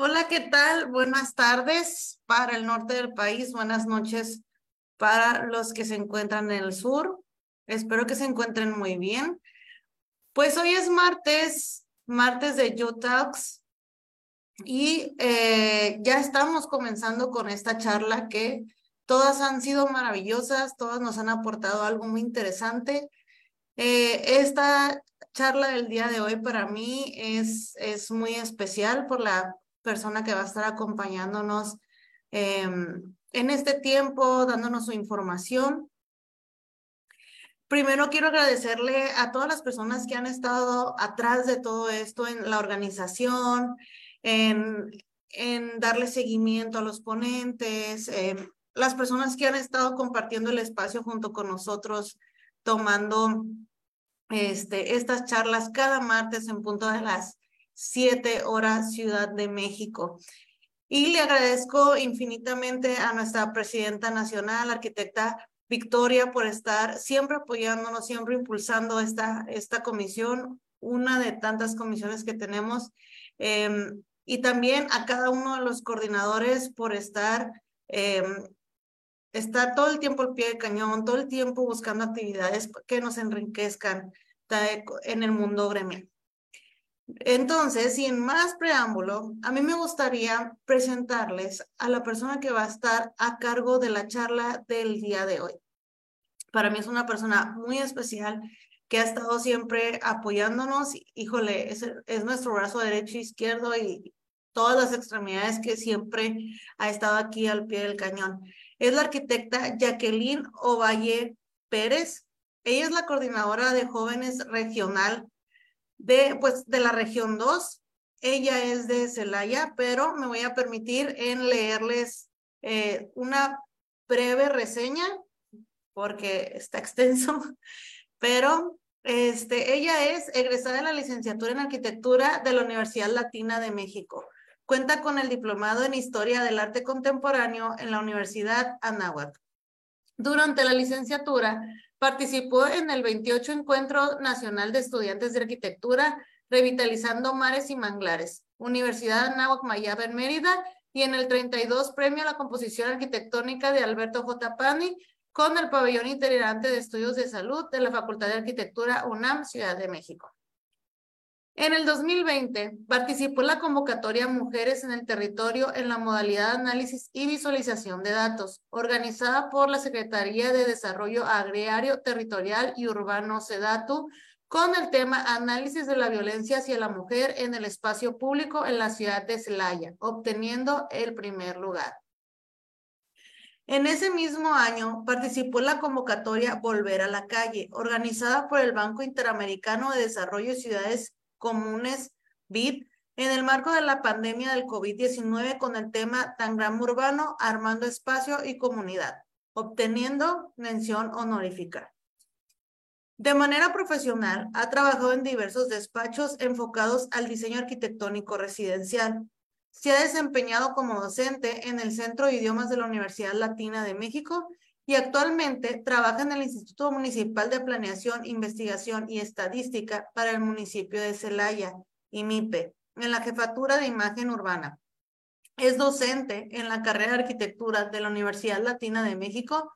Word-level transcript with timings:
Hola, 0.00 0.28
¿qué 0.28 0.38
tal? 0.38 0.92
Buenas 0.92 1.34
tardes 1.34 2.20
para 2.24 2.56
el 2.56 2.64
norte 2.66 2.94
del 2.94 3.14
país, 3.14 3.50
buenas 3.50 3.84
noches 3.84 4.42
para 4.96 5.46
los 5.46 5.72
que 5.72 5.84
se 5.84 5.96
encuentran 5.96 6.52
en 6.52 6.62
el 6.62 6.72
sur. 6.72 7.24
Espero 7.66 8.06
que 8.06 8.14
se 8.14 8.24
encuentren 8.24 8.78
muy 8.78 8.96
bien. 8.96 9.40
Pues 10.32 10.56
hoy 10.56 10.70
es 10.70 10.88
martes, 10.88 11.84
martes 12.06 12.54
de 12.54 12.76
YouTalks 12.76 13.60
y 14.64 15.16
eh, 15.18 15.98
ya 16.02 16.20
estamos 16.20 16.68
comenzando 16.68 17.32
con 17.32 17.48
esta 17.48 17.76
charla 17.76 18.28
que 18.28 18.66
todas 19.04 19.40
han 19.40 19.60
sido 19.60 19.88
maravillosas, 19.88 20.76
todas 20.76 21.00
nos 21.00 21.18
han 21.18 21.28
aportado 21.28 21.82
algo 21.82 22.04
muy 22.04 22.20
interesante. 22.20 23.10
Eh, 23.76 24.38
esta 24.40 25.02
charla 25.34 25.70
del 25.70 25.88
día 25.88 26.06
de 26.06 26.20
hoy 26.20 26.36
para 26.36 26.68
mí 26.68 27.14
es, 27.16 27.74
es 27.78 28.12
muy 28.12 28.36
especial 28.36 29.06
por 29.08 29.18
la 29.18 29.56
persona 29.88 30.22
que 30.22 30.34
va 30.34 30.42
a 30.42 30.44
estar 30.44 30.64
acompañándonos 30.64 31.78
em, 32.30 33.16
en 33.32 33.48
este 33.48 33.72
tiempo, 33.72 34.44
dándonos 34.44 34.84
su 34.84 34.92
información. 34.92 35.90
Primero 37.68 38.10
quiero 38.10 38.26
agradecerle 38.26 39.10
a 39.16 39.32
todas 39.32 39.48
las 39.48 39.62
personas 39.62 40.06
que 40.06 40.14
han 40.14 40.26
estado 40.26 40.94
atrás 40.98 41.46
de 41.46 41.58
todo 41.58 41.88
esto 41.88 42.26
en 42.26 42.50
la 42.50 42.58
organización, 42.58 43.76
en, 44.22 44.90
en 45.30 45.80
darle 45.80 46.06
seguimiento 46.06 46.76
a 46.76 46.82
los 46.82 47.00
ponentes, 47.00 48.08
em, 48.08 48.46
las 48.74 48.94
personas 48.94 49.36
que 49.36 49.46
han 49.46 49.54
estado 49.54 49.94
compartiendo 49.94 50.50
el 50.50 50.58
espacio 50.58 51.02
junto 51.02 51.32
con 51.32 51.48
nosotros, 51.48 52.18
tomando 52.62 53.46
este, 54.28 54.96
estas 54.96 55.24
charlas 55.24 55.70
cada 55.72 56.00
martes 56.00 56.46
en 56.48 56.60
punto 56.60 56.90
de 56.90 57.00
las 57.00 57.37
siete 57.80 58.42
horas 58.42 58.92
Ciudad 58.92 59.28
de 59.28 59.46
México. 59.46 60.18
Y 60.88 61.12
le 61.12 61.20
agradezco 61.20 61.96
infinitamente 61.96 62.96
a 62.96 63.12
nuestra 63.12 63.52
presidenta 63.52 64.10
nacional, 64.10 64.68
arquitecta 64.68 65.48
Victoria, 65.68 66.32
por 66.32 66.46
estar 66.46 66.98
siempre 66.98 67.36
apoyándonos, 67.36 68.04
siempre 68.04 68.34
impulsando 68.34 68.98
esta, 68.98 69.46
esta 69.48 69.84
comisión, 69.84 70.60
una 70.80 71.20
de 71.20 71.30
tantas 71.30 71.76
comisiones 71.76 72.24
que 72.24 72.34
tenemos. 72.34 72.90
Em, 73.38 74.02
y 74.24 74.38
también 74.40 74.88
a 74.90 75.06
cada 75.06 75.30
uno 75.30 75.54
de 75.54 75.62
los 75.62 75.82
coordinadores 75.82 76.70
por 76.70 76.92
estar, 76.92 77.52
eh, 77.86 78.24
todo 79.76 79.90
el 79.92 80.00
tiempo 80.00 80.22
al 80.22 80.34
pie 80.34 80.48
del 80.48 80.58
cañón, 80.58 81.04
todo 81.04 81.16
el 81.16 81.28
tiempo 81.28 81.64
buscando 81.64 82.02
actividades 82.02 82.70
que 82.88 83.00
nos 83.00 83.18
enriquezcan 83.18 84.12
en 85.04 85.22
el 85.22 85.30
mundo 85.30 85.68
gremial. 85.68 86.08
Entonces, 87.20 87.94
sin 87.94 88.18
más 88.18 88.54
preámbulo, 88.56 89.32
a 89.42 89.50
mí 89.50 89.62
me 89.62 89.74
gustaría 89.74 90.56
presentarles 90.66 91.66
a 91.78 91.88
la 91.88 92.02
persona 92.02 92.38
que 92.38 92.50
va 92.50 92.64
a 92.64 92.68
estar 92.68 93.14
a 93.16 93.38
cargo 93.38 93.78
de 93.78 93.88
la 93.88 94.06
charla 94.06 94.62
del 94.68 95.00
día 95.00 95.24
de 95.24 95.40
hoy. 95.40 95.52
Para 96.52 96.70
mí 96.70 96.78
es 96.78 96.86
una 96.86 97.06
persona 97.06 97.54
muy 97.56 97.78
especial 97.78 98.42
que 98.88 98.98
ha 98.98 99.04
estado 99.04 99.38
siempre 99.38 100.00
apoyándonos. 100.02 100.92
Híjole, 101.14 101.72
es, 101.72 101.84
es 102.06 102.24
nuestro 102.24 102.52
brazo 102.52 102.78
derecho 102.78 103.16
e 103.16 103.22
izquierdo 103.22 103.74
y 103.74 104.14
todas 104.52 104.76
las 104.76 104.92
extremidades 104.92 105.60
que 105.60 105.76
siempre 105.76 106.36
ha 106.76 106.90
estado 106.90 107.16
aquí 107.16 107.46
al 107.46 107.66
pie 107.66 107.84
del 107.84 107.96
cañón. 107.96 108.40
Es 108.78 108.92
la 108.92 109.02
arquitecta 109.02 109.78
Jacqueline 109.78 110.42
Ovalle 110.60 111.36
Pérez. 111.70 112.26
Ella 112.64 112.84
es 112.84 112.90
la 112.90 113.06
coordinadora 113.06 113.72
de 113.72 113.86
jóvenes 113.86 114.44
regional 114.46 115.26
de, 115.98 116.36
pues, 116.40 116.66
de 116.66 116.80
la 116.80 116.92
región 116.92 117.38
2. 117.38 117.82
Ella 118.20 118.64
es 118.64 118.88
de 118.88 119.08
Celaya, 119.08 119.74
pero 119.76 120.14
me 120.14 120.26
voy 120.26 120.40
a 120.40 120.54
permitir 120.54 121.14
en 121.18 121.48
leerles 121.48 122.30
eh, 122.62 123.10
una 123.14 123.60
breve 124.08 124.48
reseña 124.48 125.04
porque 125.92 126.52
está 126.54 126.78
extenso, 126.78 127.42
pero 128.18 128.78
este, 129.02 129.74
ella 129.74 130.12
es 130.12 130.30
egresada 130.34 130.76
de 130.76 130.82
la 130.82 130.92
licenciatura 130.92 131.52
en 131.52 131.60
arquitectura 131.60 132.40
de 132.44 132.52
la 132.52 132.62
Universidad 132.62 133.08
Latina 133.08 133.60
de 133.60 133.70
México. 133.70 134.28
Cuenta 134.66 135.00
con 135.00 135.18
el 135.18 135.28
diplomado 135.28 135.84
en 135.84 135.94
Historia 135.94 136.42
del 136.42 136.58
Arte 136.58 136.82
Contemporáneo 136.82 137.74
en 137.78 137.90
la 137.90 138.00
Universidad 138.00 138.76
Anáhuac. 138.82 139.40
Durante 140.18 140.62
la 140.62 140.74
licenciatura 140.74 141.62
Participó 141.98 142.66
en 142.66 142.90
el 142.90 143.02
28 143.02 143.52
Encuentro 143.52 144.20
Nacional 144.20 144.72
de 144.72 144.78
Estudiantes 144.78 145.32
de 145.32 145.40
Arquitectura, 145.40 146.24
Revitalizando 146.50 147.34
Mares 147.34 147.70
y 147.70 147.76
Manglares, 147.76 148.44
Universidad 148.56 149.26
Anáhuac 149.26 149.64
Mayab 149.64 150.00
en 150.00 150.14
Mérida, 150.14 150.64
y 150.92 151.02
en 151.02 151.14
el 151.14 151.28
32 151.28 151.92
Premio 151.92 152.22
a 152.22 152.26
la 152.26 152.36
Composición 152.36 152.90
Arquitectónica 152.90 153.72
de 153.72 153.84
Alberto 153.84 154.22
J. 154.22 154.56
Pani, 154.56 154.96
con 155.32 155.56
el 155.58 155.70
Pabellón 155.70 156.06
Itinerante 156.06 156.68
de 156.68 156.78
Estudios 156.78 157.16
de 157.16 157.28
Salud 157.28 157.66
de 157.70 157.80
la 157.80 157.90
Facultad 157.90 158.28
de 158.28 158.34
Arquitectura 158.34 159.04
UNAM, 159.06 159.44
Ciudad 159.44 159.76
de 159.76 159.88
México. 159.88 160.32
En 161.60 161.72
el 161.72 161.84
2020 161.84 162.78
participó 162.86 163.40
en 163.40 163.48
la 163.48 163.58
convocatoria 163.58 164.28
Mujeres 164.28 164.84
en 164.84 164.92
el 164.92 165.04
Territorio 165.04 165.74
en 165.74 165.88
la 165.88 165.98
modalidad 165.98 166.54
análisis 166.54 167.10
y 167.12 167.26
visualización 167.26 168.04
de 168.04 168.12
datos, 168.12 168.62
organizada 168.70 169.50
por 169.50 169.68
la 169.68 169.80
Secretaría 169.80 170.52
de 170.52 170.64
Desarrollo 170.64 171.24
Agrario, 171.24 172.00
Territorial 172.00 172.74
y 172.76 172.86
Urbano 172.86 173.40
SEDATU, 173.40 174.08
con 174.46 174.76
el 174.76 174.90
tema 174.90 175.34
Análisis 175.34 175.88
de 175.88 175.96
la 175.96 176.08
violencia 176.10 176.58
hacia 176.58 176.78
la 176.78 176.90
mujer 176.90 177.34
en 177.38 177.54
el 177.54 177.64
espacio 177.64 178.18
público 178.18 178.64
en 178.64 178.78
la 178.78 178.90
ciudad 178.90 179.26
de 179.26 179.40
Celaya, 179.40 179.94
obteniendo 179.98 180.86
el 180.92 181.12
primer 181.14 181.56
lugar. 181.56 181.92
En 183.66 183.88
ese 183.88 184.10
mismo 184.10 184.54
año 184.54 185.02
participó 185.04 185.58
en 185.58 185.66
la 185.66 185.80
convocatoria 185.80 186.54
Volver 186.62 187.02
a 187.02 187.08
la 187.08 187.26
Calle, 187.26 187.68
organizada 187.72 188.48
por 188.48 188.60
el 188.60 188.70
Banco 188.70 189.02
Interamericano 189.02 189.90
de 189.90 190.02
Desarrollo 190.02 190.50
de 190.52 190.56
Ciudades 190.56 191.14
comunes 191.38 192.12
BID 192.48 192.84
en 193.16 193.30
el 193.32 193.42
marco 193.42 193.72
de 193.72 193.80
la 193.80 194.00
pandemia 194.00 194.54
del 194.54 194.64
COVID-19 194.64 195.58
con 195.58 195.74
el 195.74 195.90
tema 195.90 196.36
Tangram 196.38 196.80
Urbano, 196.80 197.36
Armando 197.40 197.86
Espacio 197.86 198.44
y 198.44 198.58
Comunidad, 198.58 199.22
obteniendo 199.54 200.52
mención 200.56 201.12
honorífica. 201.14 201.92
De 203.16 203.34
manera 203.34 203.72
profesional, 203.72 204.48
ha 204.54 204.70
trabajado 204.70 205.12
en 205.12 205.24
diversos 205.24 205.68
despachos 205.68 206.36
enfocados 206.38 207.08
al 207.10 207.26
diseño 207.26 207.58
arquitectónico 207.58 208.38
residencial. 208.38 209.28
Se 209.70 209.90
ha 209.90 210.00
desempeñado 210.00 210.72
como 210.74 211.00
docente 211.00 211.68
en 211.68 211.80
el 211.80 211.90
Centro 211.90 212.26
de 212.26 212.34
Idiomas 212.34 212.68
de 212.68 212.76
la 212.76 212.86
Universidad 212.86 213.32
Latina 213.32 213.82
de 213.82 213.94
México 213.94 214.48
y 214.88 214.94
actualmente 214.94 215.82
trabaja 215.84 216.22
en 216.22 216.32
el 216.32 216.42
Instituto 216.42 216.90
Municipal 216.90 217.50
de 217.50 217.60
Planeación, 217.60 218.24
Investigación 218.24 219.04
y 219.06 219.20
Estadística 219.20 220.08
para 220.14 220.30
el 220.30 220.40
municipio 220.40 220.98
de 220.98 221.12
Celaya, 221.12 221.74
IMIPE, 222.10 222.72
en 222.96 223.10
la 223.10 223.20
Jefatura 223.20 223.76
de 223.76 223.86
Imagen 223.86 224.30
Urbana. 224.30 224.78
Es 225.58 225.76
docente 225.76 226.48
en 226.52 226.70
la 226.70 226.80
carrera 226.80 227.12
de 227.12 227.18
Arquitectura 227.24 227.84
de 227.90 228.00
la 228.00 228.08
Universidad 228.08 228.62
Latina 228.62 229.02
de 229.02 229.14
México 229.14 229.74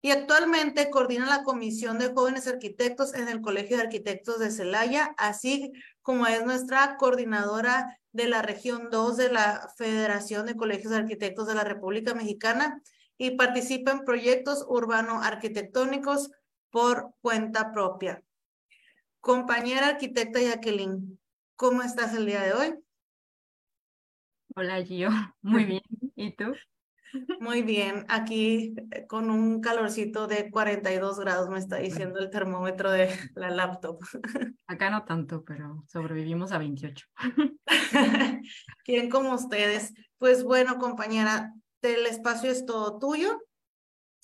y 0.00 0.12
actualmente 0.12 0.88
coordina 0.88 1.26
la 1.26 1.42
Comisión 1.42 1.98
de 1.98 2.14
Jóvenes 2.14 2.48
Arquitectos 2.48 3.12
en 3.12 3.28
el 3.28 3.42
Colegio 3.42 3.76
de 3.76 3.82
Arquitectos 3.82 4.38
de 4.38 4.50
Celaya, 4.50 5.14
así 5.18 5.72
como 6.00 6.26
es 6.26 6.42
nuestra 6.46 6.96
coordinadora 6.96 7.98
de 8.12 8.28
la 8.28 8.40
región 8.40 8.88
2 8.90 9.18
de 9.18 9.30
la 9.30 9.68
Federación 9.76 10.46
de 10.46 10.56
Colegios 10.56 10.90
de 10.92 11.00
Arquitectos 11.00 11.46
de 11.46 11.54
la 11.54 11.64
República 11.64 12.14
Mexicana 12.14 12.82
y 13.18 13.32
participa 13.32 13.90
en 13.90 14.04
proyectos 14.04 14.64
urbano-arquitectónicos 14.68 16.30
por 16.70 17.12
cuenta 17.20 17.72
propia. 17.72 18.22
Compañera 19.20 19.88
arquitecta 19.88 20.40
Jacqueline, 20.40 21.18
¿cómo 21.56 21.82
estás 21.82 22.14
el 22.14 22.26
día 22.26 22.42
de 22.42 22.52
hoy? 22.52 22.74
Hola 24.54 24.82
Gio, 24.84 25.10
muy 25.42 25.64
bien. 25.64 25.82
¿Y 26.14 26.34
tú? 26.34 26.54
Muy 27.40 27.62
bien, 27.62 28.04
aquí 28.08 28.74
eh, 28.90 29.06
con 29.06 29.30
un 29.30 29.60
calorcito 29.60 30.26
de 30.26 30.50
42 30.50 31.18
grados 31.18 31.48
me 31.48 31.58
está 31.58 31.76
diciendo 31.76 32.18
el 32.18 32.30
termómetro 32.30 32.90
de 32.90 33.10
la 33.34 33.50
laptop. 33.50 33.98
Acá 34.66 34.90
no 34.90 35.04
tanto, 35.04 35.44
pero 35.44 35.84
sobrevivimos 35.86 36.52
a 36.52 36.58
28. 36.58 37.06
¿Quién 38.84 39.08
como 39.10 39.34
ustedes? 39.34 39.94
Pues 40.18 40.44
bueno, 40.44 40.78
compañera, 40.78 41.54
el 41.82 42.06
espacio 42.06 42.50
es 42.50 42.66
todo 42.66 42.98
tuyo. 42.98 43.42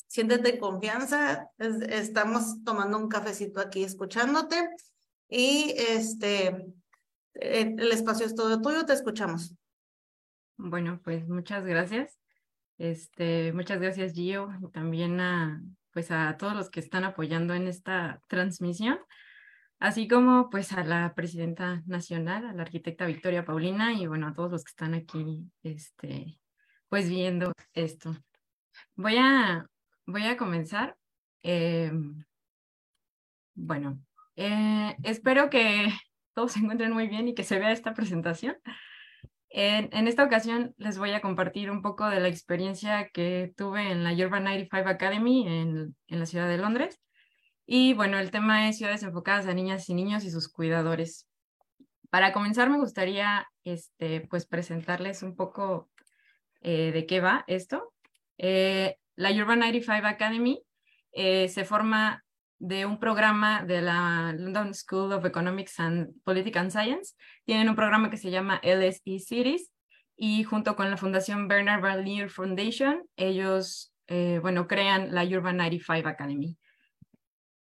Siéntete 0.07 0.55
en 0.55 0.61
confianza. 0.61 1.51
estamos 1.59 2.63
tomando 2.65 2.99
un 2.99 3.09
cafecito 3.09 3.61
aquí 3.61 3.85
escuchándote. 3.85 4.69
Y 5.29 5.75
este, 5.77 6.49
eh, 7.35 7.75
el 7.79 7.93
espacio 7.93 8.27
es 8.27 8.35
todo 8.35 8.61
tuyo. 8.61 8.85
Te 8.87 8.93
escuchamos. 8.93 9.57
Bueno, 10.57 11.01
pues 11.03 11.29
muchas 11.29 11.65
gracias. 11.65 12.19
Este, 12.79 13.53
muchas 13.53 13.81
gracias, 13.81 14.13
Gio, 14.13 14.51
y 14.61 14.71
también 14.71 15.21
a, 15.21 15.63
pues 15.93 16.11
a 16.11 16.37
todos 16.37 16.55
los 16.55 16.71
que 16.71 16.81
están 16.81 17.05
apoyando 17.05 17.55
en 17.55 17.69
esta 17.69 18.21
transmisión. 18.29 18.99
así 19.79 20.09
como 20.09 20.51
pues 20.51 20.73
a 20.73 20.85
la 20.85 21.15
presidenta 21.15 21.83
nacional, 21.87 22.47
a 22.47 22.53
la 22.53 22.63
arquitecta 22.63 23.07
Victoria 23.07 23.45
Paulina 23.45 23.93
y 23.93 24.07
bueno, 24.07 24.29
a 24.29 24.35
todos 24.35 24.51
los 24.51 24.65
que 24.65 24.71
están 24.71 24.95
aquí, 24.95 25.51
este, 25.63 26.39
pues 26.95 27.09
viendo 27.09 27.53
esto. 27.73 28.17
Voy 28.95 29.17
a, 29.19 29.67
voy 30.07 30.27
a 30.27 30.37
comenzar. 30.37 30.97
Em, 31.43 32.25
bueno, 33.53 33.99
eh, 34.37 34.95
espero 35.03 35.51
que 35.51 35.89
todos 36.35 36.53
se 36.53 36.61
encuentren 36.61 36.93
muy 36.93 37.09
bien 37.09 37.27
y 37.27 37.35
que 37.35 37.43
se 37.43 37.59
vea 37.59 37.73
esta 37.73 37.95
presentación. 37.95 38.59
En, 39.49 40.07
esta 40.07 40.23
ocasión 40.23 40.73
les 40.79 40.97
voy 40.97 41.11
a 41.11 41.21
compartir 41.21 41.69
un 41.69 41.83
poco 41.83 42.09
de 42.09 42.21
la 42.21 42.29
experiencia 42.29 43.09
que 43.09 43.53
tuve 43.57 43.91
en 43.91 44.05
la 44.05 44.13
Urban 44.13 44.45
95 44.45 44.89
Academy 44.89 45.49
en, 45.49 45.97
en 46.07 46.19
la 46.21 46.27
ciudad 46.27 46.49
de 46.49 46.59
Londres. 46.59 47.01
Y 47.67 47.95
bueno, 47.95 48.21
el 48.21 48.31
tema 48.31 48.69
es 48.69 48.79
ciudades 48.79 49.03
enfocadas 49.03 49.49
a 49.49 49.55
niñas 49.55 49.89
y 49.89 49.95
niños 49.95 50.23
y 50.23 50.31
sus 50.31 50.47
cuidadores. 50.49 51.29
Para 52.09 52.33
comenzar, 52.33 52.71
me 52.71 52.79
gustaría 52.79 53.49
este, 53.65 54.21
pues 54.29 54.47
presentarles 54.47 55.25
un 55.25 55.35
poco 55.35 55.91
eh, 56.65 56.93
de 56.93 57.05
qué 57.05 57.21
va 57.21 57.45
esto. 57.47 57.93
Eh, 58.39 58.97
la 59.17 59.31
Urban 59.31 59.59
95 59.59 60.07
Academy 60.07 60.63
eh, 61.13 61.49
se 61.51 61.67
forma 61.67 62.25
de 62.59 62.87
un 62.87 62.99
programa 62.99 63.63
de 63.65 63.83
la 63.83 64.35
London 64.35 64.73
School 64.73 65.13
of 65.13 65.27
Economics 65.27 65.79
and 65.79 66.15
Political 66.25 66.71
Science. 66.71 67.15
Tienen 67.45 67.69
un 67.69 67.77
programa 67.77 68.09
que 68.09 68.17
se 68.17 68.31
llama 68.31 68.63
LSE 68.65 69.19
Cities 69.19 69.73
y 70.17 70.45
junto 70.45 70.75
con 70.75 70.91
la 70.91 70.97
Fundación 70.97 71.49
Bernard 71.49 71.83
Valier 71.83 72.31
Foundation, 72.31 73.03
ellos, 73.17 73.93
bueno, 74.41 74.67
crean 74.67 75.13
la 75.13 75.25
Urban 75.25 75.59
95 75.59 76.09
Academy. 76.09 76.57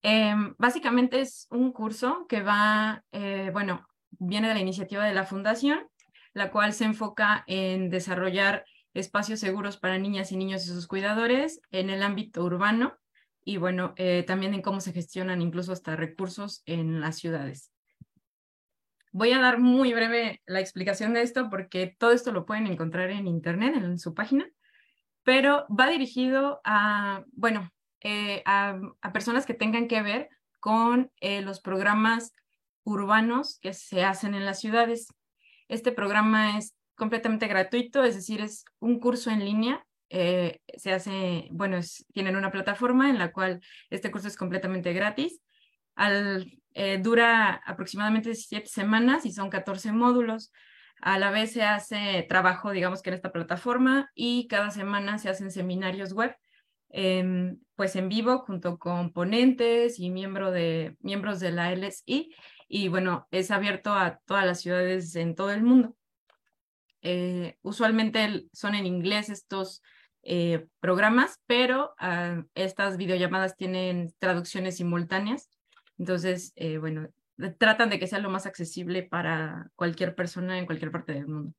Em, 0.00 0.54
básicamente 0.56 1.20
es 1.20 1.48
un 1.50 1.72
curso 1.72 2.26
que 2.28 2.42
va, 2.42 3.04
bueno, 3.52 3.86
viene 4.10 4.48
de 4.48 4.54
la 4.54 4.60
iniciativa 4.60 5.04
de 5.04 5.12
la 5.12 5.24
Fundación, 5.24 5.86
la 6.32 6.50
cual 6.50 6.72
se 6.72 6.84
enfoca 6.84 7.44
en 7.46 7.90
desarrollar 7.90 8.64
espacios 8.98 9.40
seguros 9.40 9.76
para 9.76 9.98
niñas 9.98 10.32
y 10.32 10.36
niños 10.36 10.64
y 10.64 10.68
sus 10.68 10.86
cuidadores 10.86 11.60
en 11.70 11.90
el 11.90 12.02
ámbito 12.02 12.42
urbano 12.42 12.96
y, 13.44 13.58
bueno, 13.58 13.94
eh, 13.96 14.24
también 14.26 14.54
en 14.54 14.62
cómo 14.62 14.80
se 14.80 14.92
gestionan 14.92 15.40
incluso 15.40 15.72
hasta 15.72 15.94
recursos 15.94 16.62
en 16.66 17.00
las 17.00 17.16
ciudades. 17.18 17.70
Voy 19.12 19.32
a 19.32 19.38
dar 19.38 19.60
muy 19.60 19.92
breve 19.92 20.42
la 20.46 20.60
explicación 20.60 21.14
de 21.14 21.22
esto 21.22 21.48
porque 21.48 21.94
todo 21.98 22.10
esto 22.10 22.32
lo 22.32 22.44
pueden 22.44 22.66
encontrar 22.66 23.10
en 23.10 23.26
internet, 23.26 23.76
en 23.76 23.98
su 23.98 24.14
página, 24.14 24.48
pero 25.22 25.66
va 25.68 25.88
dirigido 25.88 26.60
a, 26.64 27.24
bueno, 27.32 27.70
eh, 28.00 28.42
a, 28.46 28.80
personas 29.12 29.46
que 29.46 29.54
tengan 29.54 29.88
que 29.88 30.02
ver 30.02 30.28
con 30.58 31.12
eh, 31.20 31.42
los 31.42 31.60
programas 31.60 32.34
urbanos 32.84 33.58
que 33.60 33.72
se 33.72 34.04
hacen 34.04 34.34
en 34.34 34.44
las 34.44 34.60
ciudades. 34.60 35.08
Este 35.68 35.92
programa 35.92 36.58
es 36.58 36.74
completamente 36.96 37.46
gratuito, 37.46 38.02
es 38.04 38.14
decir, 38.14 38.40
es 38.40 38.64
un 38.80 38.98
curso 38.98 39.30
en 39.30 39.44
línea. 39.44 39.86
Eh, 40.08 40.60
se 40.76 40.92
hace, 40.92 41.48
bueno, 41.50 41.78
tienen 42.12 42.36
una 42.36 42.50
plataforma 42.50 43.10
en 43.10 43.18
la 43.18 43.32
cual 43.32 43.60
este 43.90 44.10
curso 44.10 44.28
es 44.28 44.36
completamente 44.36 44.92
gratis. 44.92 45.40
Al, 45.94 46.52
dura 47.02 47.62
aproximadamente 47.64 48.34
siete 48.34 48.66
semanas 48.66 49.24
y 49.24 49.32
son 49.32 49.48
14 49.48 49.92
módulos. 49.92 50.52
A 51.00 51.18
la 51.18 51.30
vez 51.30 51.52
se 51.52 51.62
hace 51.62 52.26
trabajo, 52.28 52.70
digamos 52.70 53.02
que 53.02 53.10
en 53.10 53.14
esta 53.14 53.32
plataforma 53.32 54.10
y 54.14 54.46
cada 54.48 54.70
semana 54.70 55.18
se 55.18 55.30
hacen 55.30 55.50
seminarios 55.50 56.12
web 56.12 56.36
Em, 56.90 57.58
pues 57.74 57.96
en 57.96 58.08
vivo 58.08 58.38
junto 58.38 58.78
con 58.78 59.12
ponentes 59.12 59.98
y 59.98 60.10
miembro 60.10 60.50
de, 60.50 60.96
miembros 61.00 61.40
de 61.40 61.50
la 61.50 61.72
LSI 61.72 62.34
y 62.68 62.88
bueno, 62.88 63.28
es 63.30 63.50
abierto 63.50 63.92
a 63.92 64.18
todas 64.24 64.46
las 64.46 64.60
ciudades 64.60 65.14
en 65.16 65.34
todo 65.34 65.50
el 65.50 65.62
mundo. 65.62 65.96
Eh, 67.08 67.56
usualmente 67.62 68.48
son 68.52 68.74
en 68.74 68.84
inglés 68.84 69.28
estos 69.28 69.80
eh, 70.24 70.66
programas, 70.80 71.40
pero 71.46 71.94
ah, 72.00 72.42
estas 72.56 72.96
videollamadas 72.96 73.56
tienen 73.56 74.12
traducciones 74.18 74.78
simultáneas. 74.78 75.48
Entonces, 75.98 76.52
eh, 76.56 76.78
bueno, 76.78 77.08
tratan 77.58 77.90
de 77.90 78.00
que 78.00 78.08
sea 78.08 78.18
lo 78.18 78.28
más 78.28 78.44
accesible 78.44 79.04
para 79.04 79.70
cualquier 79.76 80.16
persona 80.16 80.58
en 80.58 80.66
cualquier 80.66 80.90
parte 80.90 81.12
del 81.12 81.28
mundo. 81.28 81.54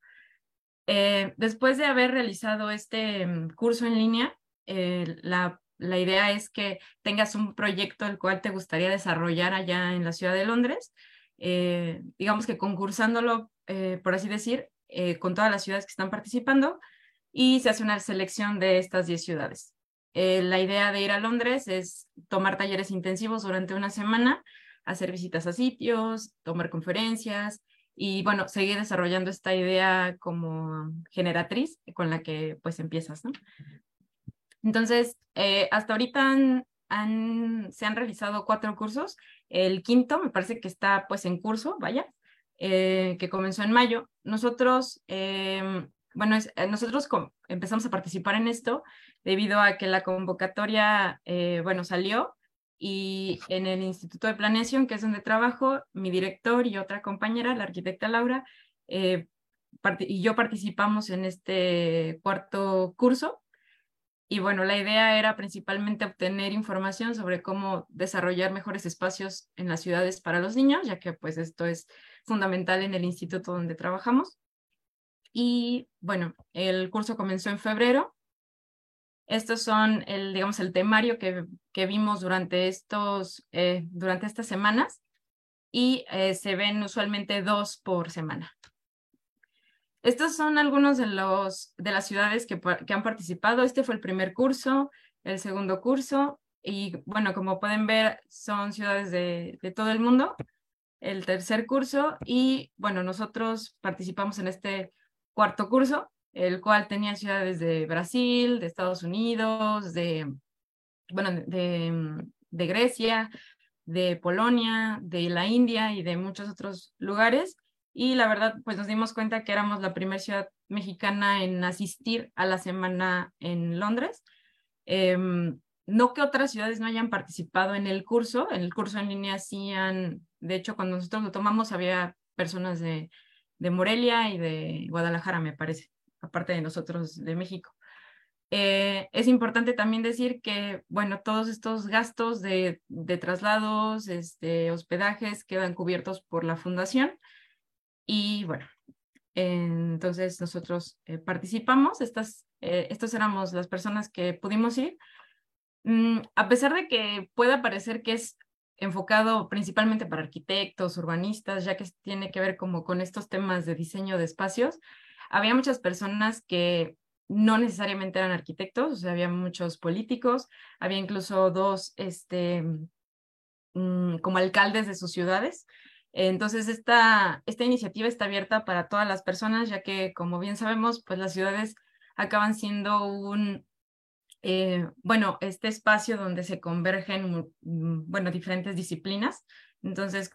después 1.37 1.77
de 1.77 1.85
haber 1.85 2.11
realizado 2.11 2.69
este 2.69 3.25
mm, 3.25 3.51
curso 3.51 3.85
en 3.85 3.95
línea, 3.95 4.37
la, 4.65 5.61
la, 5.77 5.97
idea 5.97 6.31
es 6.31 6.49
que 6.49 6.79
tengas 7.03 7.35
un 7.35 7.55
proyecto 7.55 8.05
el 8.05 8.17
cual 8.17 8.41
te 8.41 8.49
gustaría 8.49 8.89
desarrollar 8.89 9.53
allá 9.53 9.93
en 9.93 10.03
la 10.03 10.11
ciudad 10.11 10.33
de 10.33 10.45
Londres, 10.45 10.93
digamos 11.37 12.45
que 12.45 12.57
concursándolo, 12.57 13.49
por 14.03 14.13
así 14.13 14.27
decir, 14.27 14.67
con 15.19 15.35
todas 15.35 15.51
las 15.51 15.63
ciudades 15.63 15.85
que 15.85 15.91
están 15.91 16.09
participando 16.09 16.79
y 17.31 17.59
se 17.59 17.69
hace 17.69 17.83
una 17.83 17.99
selección 17.99 18.59
de 18.59 18.77
estas 18.79 19.07
10 19.07 19.23
ciudades. 19.23 19.73
la 20.13 20.59
idea 20.59 20.91
de 20.91 21.01
ir 21.01 21.11
a 21.11 21.19
Londres 21.19 21.67
es 21.67 22.07
tomar 22.27 22.57
talleres 22.57 22.91
intensivos 22.91 23.43
durante 23.43 23.73
una 23.73 23.89
semana, 23.89 24.43
hacer 24.85 25.11
visitas 25.11 25.45
a 25.45 25.53
sitios, 25.53 26.33
tomar 26.43 26.69
conferencias, 26.69 27.61
y 27.99 28.21
bueno, 28.21 28.47
seguir 28.47 28.77
desarrollando 28.77 29.31
esta 29.31 29.55
idea 29.55 30.17
como 30.19 30.91
generatriz 31.09 31.79
con 31.95 32.11
la 32.11 32.21
que 32.21 32.55
pues 32.61 32.79
empiezas. 32.79 33.23
Entonces, 34.61 35.17
eh, 35.33 35.67
hasta 35.71 35.93
ahorita 35.93 36.35
se 37.71 37.85
han 37.85 37.95
realizado 37.95 38.45
cuatro 38.45 38.75
cursos. 38.75 39.17
El 39.49 39.81
quinto 39.81 40.19
me 40.19 40.29
parece 40.29 40.59
que 40.59 40.67
está 40.67 41.05
pues 41.09 41.25
en 41.25 41.41
curso, 41.41 41.77
vaya, 41.79 42.05
eh, 42.57 43.17
que 43.19 43.29
comenzó 43.29 43.63
en 43.63 43.71
mayo. 43.71 44.09
Nosotros, 44.23 45.01
em, 45.07 45.89
bueno, 46.13 46.37
eh, 46.37 46.67
nosotros 46.67 47.07
empezamos 47.47 47.85
a 47.85 47.89
participar 47.89 48.35
en 48.35 48.47
esto 48.47 48.83
debido 49.23 49.59
a 49.59 49.77
que 49.77 49.87
la 49.87 50.03
convocatoria, 50.03 51.21
bueno, 51.63 51.83
salió 51.83 52.35
y 52.79 53.39
en 53.49 53.67
el 53.67 53.81
Instituto 53.81 54.27
de 54.27 54.35
Planeación, 54.35 54.87
que 54.87 54.95
es 54.95 55.01
donde 55.01 55.21
trabajo, 55.21 55.81
mi 55.93 56.11
director 56.11 56.67
y 56.67 56.77
otra 56.77 57.01
compañera, 57.01 57.55
la 57.55 57.63
arquitecta 57.63 58.07
Laura, 58.07 58.45
y 58.87 60.21
yo 60.21 60.35
participamos 60.35 61.09
en 61.09 61.25
este 61.25 62.19
cuarto 62.23 62.93
curso 62.97 63.41
y 64.29 64.39
bueno, 64.39 64.65
la 64.65 64.77
idea 64.77 65.17
era 65.17 65.37
principalmente 65.37 66.03
obtener 66.03 66.51
información 66.51 67.15
sobre 67.15 67.41
cómo 67.41 67.85
desarrollar 67.89 68.51
mejores 68.51 68.85
espacios 68.85 69.49
en 69.55 69.69
las 69.69 69.81
ciudades 69.81 70.19
para 70.19 70.41
los 70.41 70.55
niños, 70.55 70.85
ya 70.85 70.99
que 70.99 71.13
pues 71.13 71.37
esto 71.37 71.65
es 71.65 71.87
fundamental 72.27 72.83
en 72.83 72.93
el 72.93 73.03
instituto 73.03 73.53
donde 73.53 73.73
trabajamos. 73.73 74.37
Y 75.33 75.87
bueno, 75.99 76.35
el 76.53 76.89
curso 76.89 77.15
comenzó 77.15 77.49
en 77.49 77.57
febrero. 77.57 78.15
Estos 79.25 79.61
son 79.61 80.03
el, 80.07 80.33
digamos, 80.33 80.59
el 80.59 80.73
temario 80.73 81.17
que, 81.17 81.45
que 81.71 81.85
vimos 81.85 82.21
durante, 82.21 82.67
estos, 82.67 83.45
eh, 83.51 83.83
durante 83.85 84.25
estas 84.25 84.45
semanas 84.45 85.01
y 85.71 86.05
eh, 86.11 86.33
se 86.33 86.55
ven 86.55 86.81
usualmente 86.83 87.41
dos 87.41 87.77
por 87.77 88.11
semana. 88.11 88.51
Estos 90.03 90.35
son 90.35 90.57
algunos 90.57 90.97
de, 90.97 91.07
los, 91.07 91.73
de 91.77 91.91
las 91.91 92.07
ciudades 92.07 92.45
que, 92.45 92.59
que 92.59 92.93
han 92.93 93.03
participado. 93.03 93.63
Este 93.63 93.83
fue 93.83 93.95
el 93.95 94.01
primer 94.01 94.33
curso, 94.33 94.91
el 95.23 95.39
segundo 95.39 95.81
curso, 95.81 96.39
y 96.63 97.01
bueno, 97.05 97.33
como 97.33 97.59
pueden 97.59 97.87
ver, 97.87 98.19
son 98.29 98.73
ciudades 98.73 99.11
de, 99.11 99.57
de, 99.61 99.71
todo 99.71 99.89
el 99.89 99.99
mundo. 99.99 100.35
El 100.99 101.25
tercer 101.25 101.65
curso, 101.65 102.17
y 102.25 102.71
bueno, 102.75 103.03
nosotros 103.03 103.77
participamos 103.81 104.39
en 104.39 104.47
este 104.47 104.93
cuarto 105.33 105.69
curso, 105.69 106.09
el 106.33 106.61
cual 106.61 106.87
tenía 106.87 107.15
ciudades 107.15 107.59
de 107.59 107.85
Brasil, 107.85 108.59
de 108.59 108.65
Estados 108.65 109.03
Unidos, 109.03 109.93
de, 109.93 110.31
bueno, 111.11 111.31
de, 111.45 112.23
de 112.49 112.67
Grecia, 112.67 113.29
de 113.85 114.15
Polonia, 114.15 114.99
de 115.01 115.29
la 115.29 115.45
India 115.45 115.93
y 115.93 116.03
de 116.03 116.17
muchos 116.17 116.49
otros 116.49 116.93
lugares 116.97 117.57
y 117.99 118.13
la 118.13 118.27
verdad, 118.27 118.53
pues 118.63 118.77
nos 118.77 118.85
dimos 118.85 119.11
cuenta 119.11 119.43
que 119.43 119.51
éramos 119.51 119.81
la 119.81 119.95
primera 119.95 120.19
ciudad 120.19 120.49
mexicana 120.67 121.43
en 121.43 121.63
asistir 121.63 122.31
a 122.35 122.45
la 122.45 122.59
semana 122.59 123.33
en 123.39 123.79
Londres. 123.79 124.23
Em, 124.85 125.59
no 125.87 126.13
que 126.13 126.21
otras 126.21 126.51
ciudades 126.51 126.79
no 126.79 126.85
hayan 126.85 127.09
participado 127.09 127.73
en 127.73 127.87
el 127.87 128.03
curso, 128.05 128.51
en 128.51 128.61
el 128.61 128.73
curso 128.73 128.99
en 128.99 129.09
línea 129.09 129.39
sí 129.39 129.71
de 130.39 130.55
hecho, 130.55 130.75
cuando 130.75 130.97
nosotros 130.97 131.23
lo 131.23 131.31
tomamos 131.31 131.71
había 131.71 132.15
personas 132.35 132.79
de, 132.79 133.09
de 133.57 133.71
Morelia 133.71 134.29
y 134.29 134.37
de 134.37 134.85
Guadalajara, 134.89 135.39
me 135.39 135.53
parece, 135.53 135.89
aparte 136.21 136.53
de 136.53 136.61
nosotros 136.61 137.15
de 137.15 137.35
México. 137.35 137.73
Eh, 138.51 139.09
es 139.11 139.27
importante 139.27 139.73
también 139.73 140.03
decir 140.03 140.41
que, 140.41 140.83
bueno, 140.87 141.21
todos 141.23 141.49
estos 141.49 141.87
gastos 141.87 142.41
de, 142.41 142.81
de 142.87 143.17
traslados, 143.17 144.07
este, 144.07 144.71
hospedajes 144.71 145.43
quedan 145.43 145.73
cubiertos 145.73 146.21
por 146.21 146.43
la 146.43 146.55
fundación 146.55 147.17
y 148.05 148.45
bueno, 148.45 148.65
entonces 149.35 150.39
nosotros 150.39 150.97
eh, 151.05 151.17
participamos, 151.17 151.99
estas, 151.99 152.45
eh, 152.61 152.87
estos 152.89 153.13
éramos 153.13 153.53
las 153.53 153.67
personas 153.67 154.09
que 154.09 154.33
pudimos 154.33 154.77
ir. 154.77 154.97
Mm, 155.87 156.19
a 156.35 156.49
pesar 156.49 156.73
de 156.73 156.89
que 156.89 157.31
pueda 157.33 157.61
parecer 157.61 158.03
que 158.03 158.11
es 158.11 158.37
enfocado 158.75 159.47
principalmente 159.47 160.05
para 160.05 160.21
arquitectos, 160.21 160.97
urbanistas, 160.97 161.63
ya 161.63 161.77
que 161.77 161.85
tiene 162.01 162.29
que 162.29 162.41
ver 162.41 162.57
como 162.57 162.83
con 162.83 162.99
estos 162.99 163.29
temas 163.29 163.65
de 163.65 163.73
diseño 163.73 164.17
de 164.17 164.25
espacios. 164.25 164.79
Había 165.29 165.55
muchas 165.55 165.79
personas 165.79 166.43
que 166.45 166.97
no 167.29 167.57
necesariamente 167.57 168.19
eran 168.19 168.31
arquitectos, 168.31 168.91
o 168.91 168.95
sea, 168.97 169.11
había 169.11 169.29
muchos 169.29 169.77
políticos, 169.77 170.49
había 170.81 170.97
incluso 170.97 171.51
dos, 171.51 171.93
este, 171.95 172.63
mm, 173.73 174.17
como 174.17 174.39
alcaldes 174.39 174.87
de 174.87 174.95
sus 174.95 175.13
ciudades. 175.13 175.65
Entonces, 176.11 176.67
esta, 176.67 177.43
esta 177.45 177.63
iniciativa 177.63 178.09
está 178.09 178.25
abierta 178.25 178.65
para 178.65 178.89
todas 178.89 179.07
las 179.07 179.23
personas, 179.23 179.69
ya 179.69 179.83
que, 179.83 180.13
como 180.13 180.39
bien 180.39 180.57
sabemos, 180.57 181.01
pues 181.05 181.17
las 181.17 181.31
ciudades 181.33 181.75
acaban 182.17 182.55
siendo 182.55 183.05
un, 183.05 183.66
eh, 184.41 184.87
bueno, 185.03 185.37
este 185.41 185.67
espacio 185.67 186.17
donde 186.17 186.43
se 186.43 186.59
convergen, 186.59 187.51
mm, 187.61 188.09
bueno, 188.09 188.31
diferentes 188.31 188.75
disciplinas. 188.75 189.45
Entonces, 189.83 190.31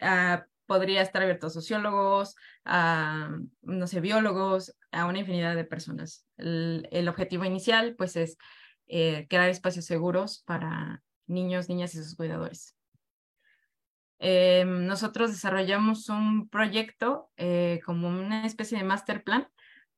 ah, 0.00 0.46
podría 0.66 1.02
estar 1.02 1.22
abierto 1.22 1.48
a 1.48 1.50
sociólogos, 1.50 2.36
a, 2.64 3.30
no 3.62 3.86
sé, 3.86 4.00
biólogos, 4.00 4.76
a 4.92 5.06
una 5.06 5.20
infinidad 5.20 5.56
de 5.56 5.64
personas. 5.64 6.26
El, 6.36 7.08
objetivo 7.08 7.44
inicial, 7.44 7.94
pues, 7.96 8.16
es 8.16 8.38
eh, 8.86 9.26
crear 9.28 9.48
espacios 9.48 9.84
seguros 9.84 10.42
para 10.46 11.02
niños, 11.26 11.68
niñas 11.68 11.94
y 11.94 11.98
sus 11.98 12.16
cuidadores. 12.16 12.76
Eh, 14.20 14.64
nosotros 14.64 15.32
desarrollamos 15.32 16.08
un 16.08 16.48
proyecto 16.48 17.30
eh, 17.36 17.80
como 17.84 18.08
una 18.08 18.46
especie 18.46 18.78
de 18.78 18.84
master 18.84 19.22
plan 19.22 19.48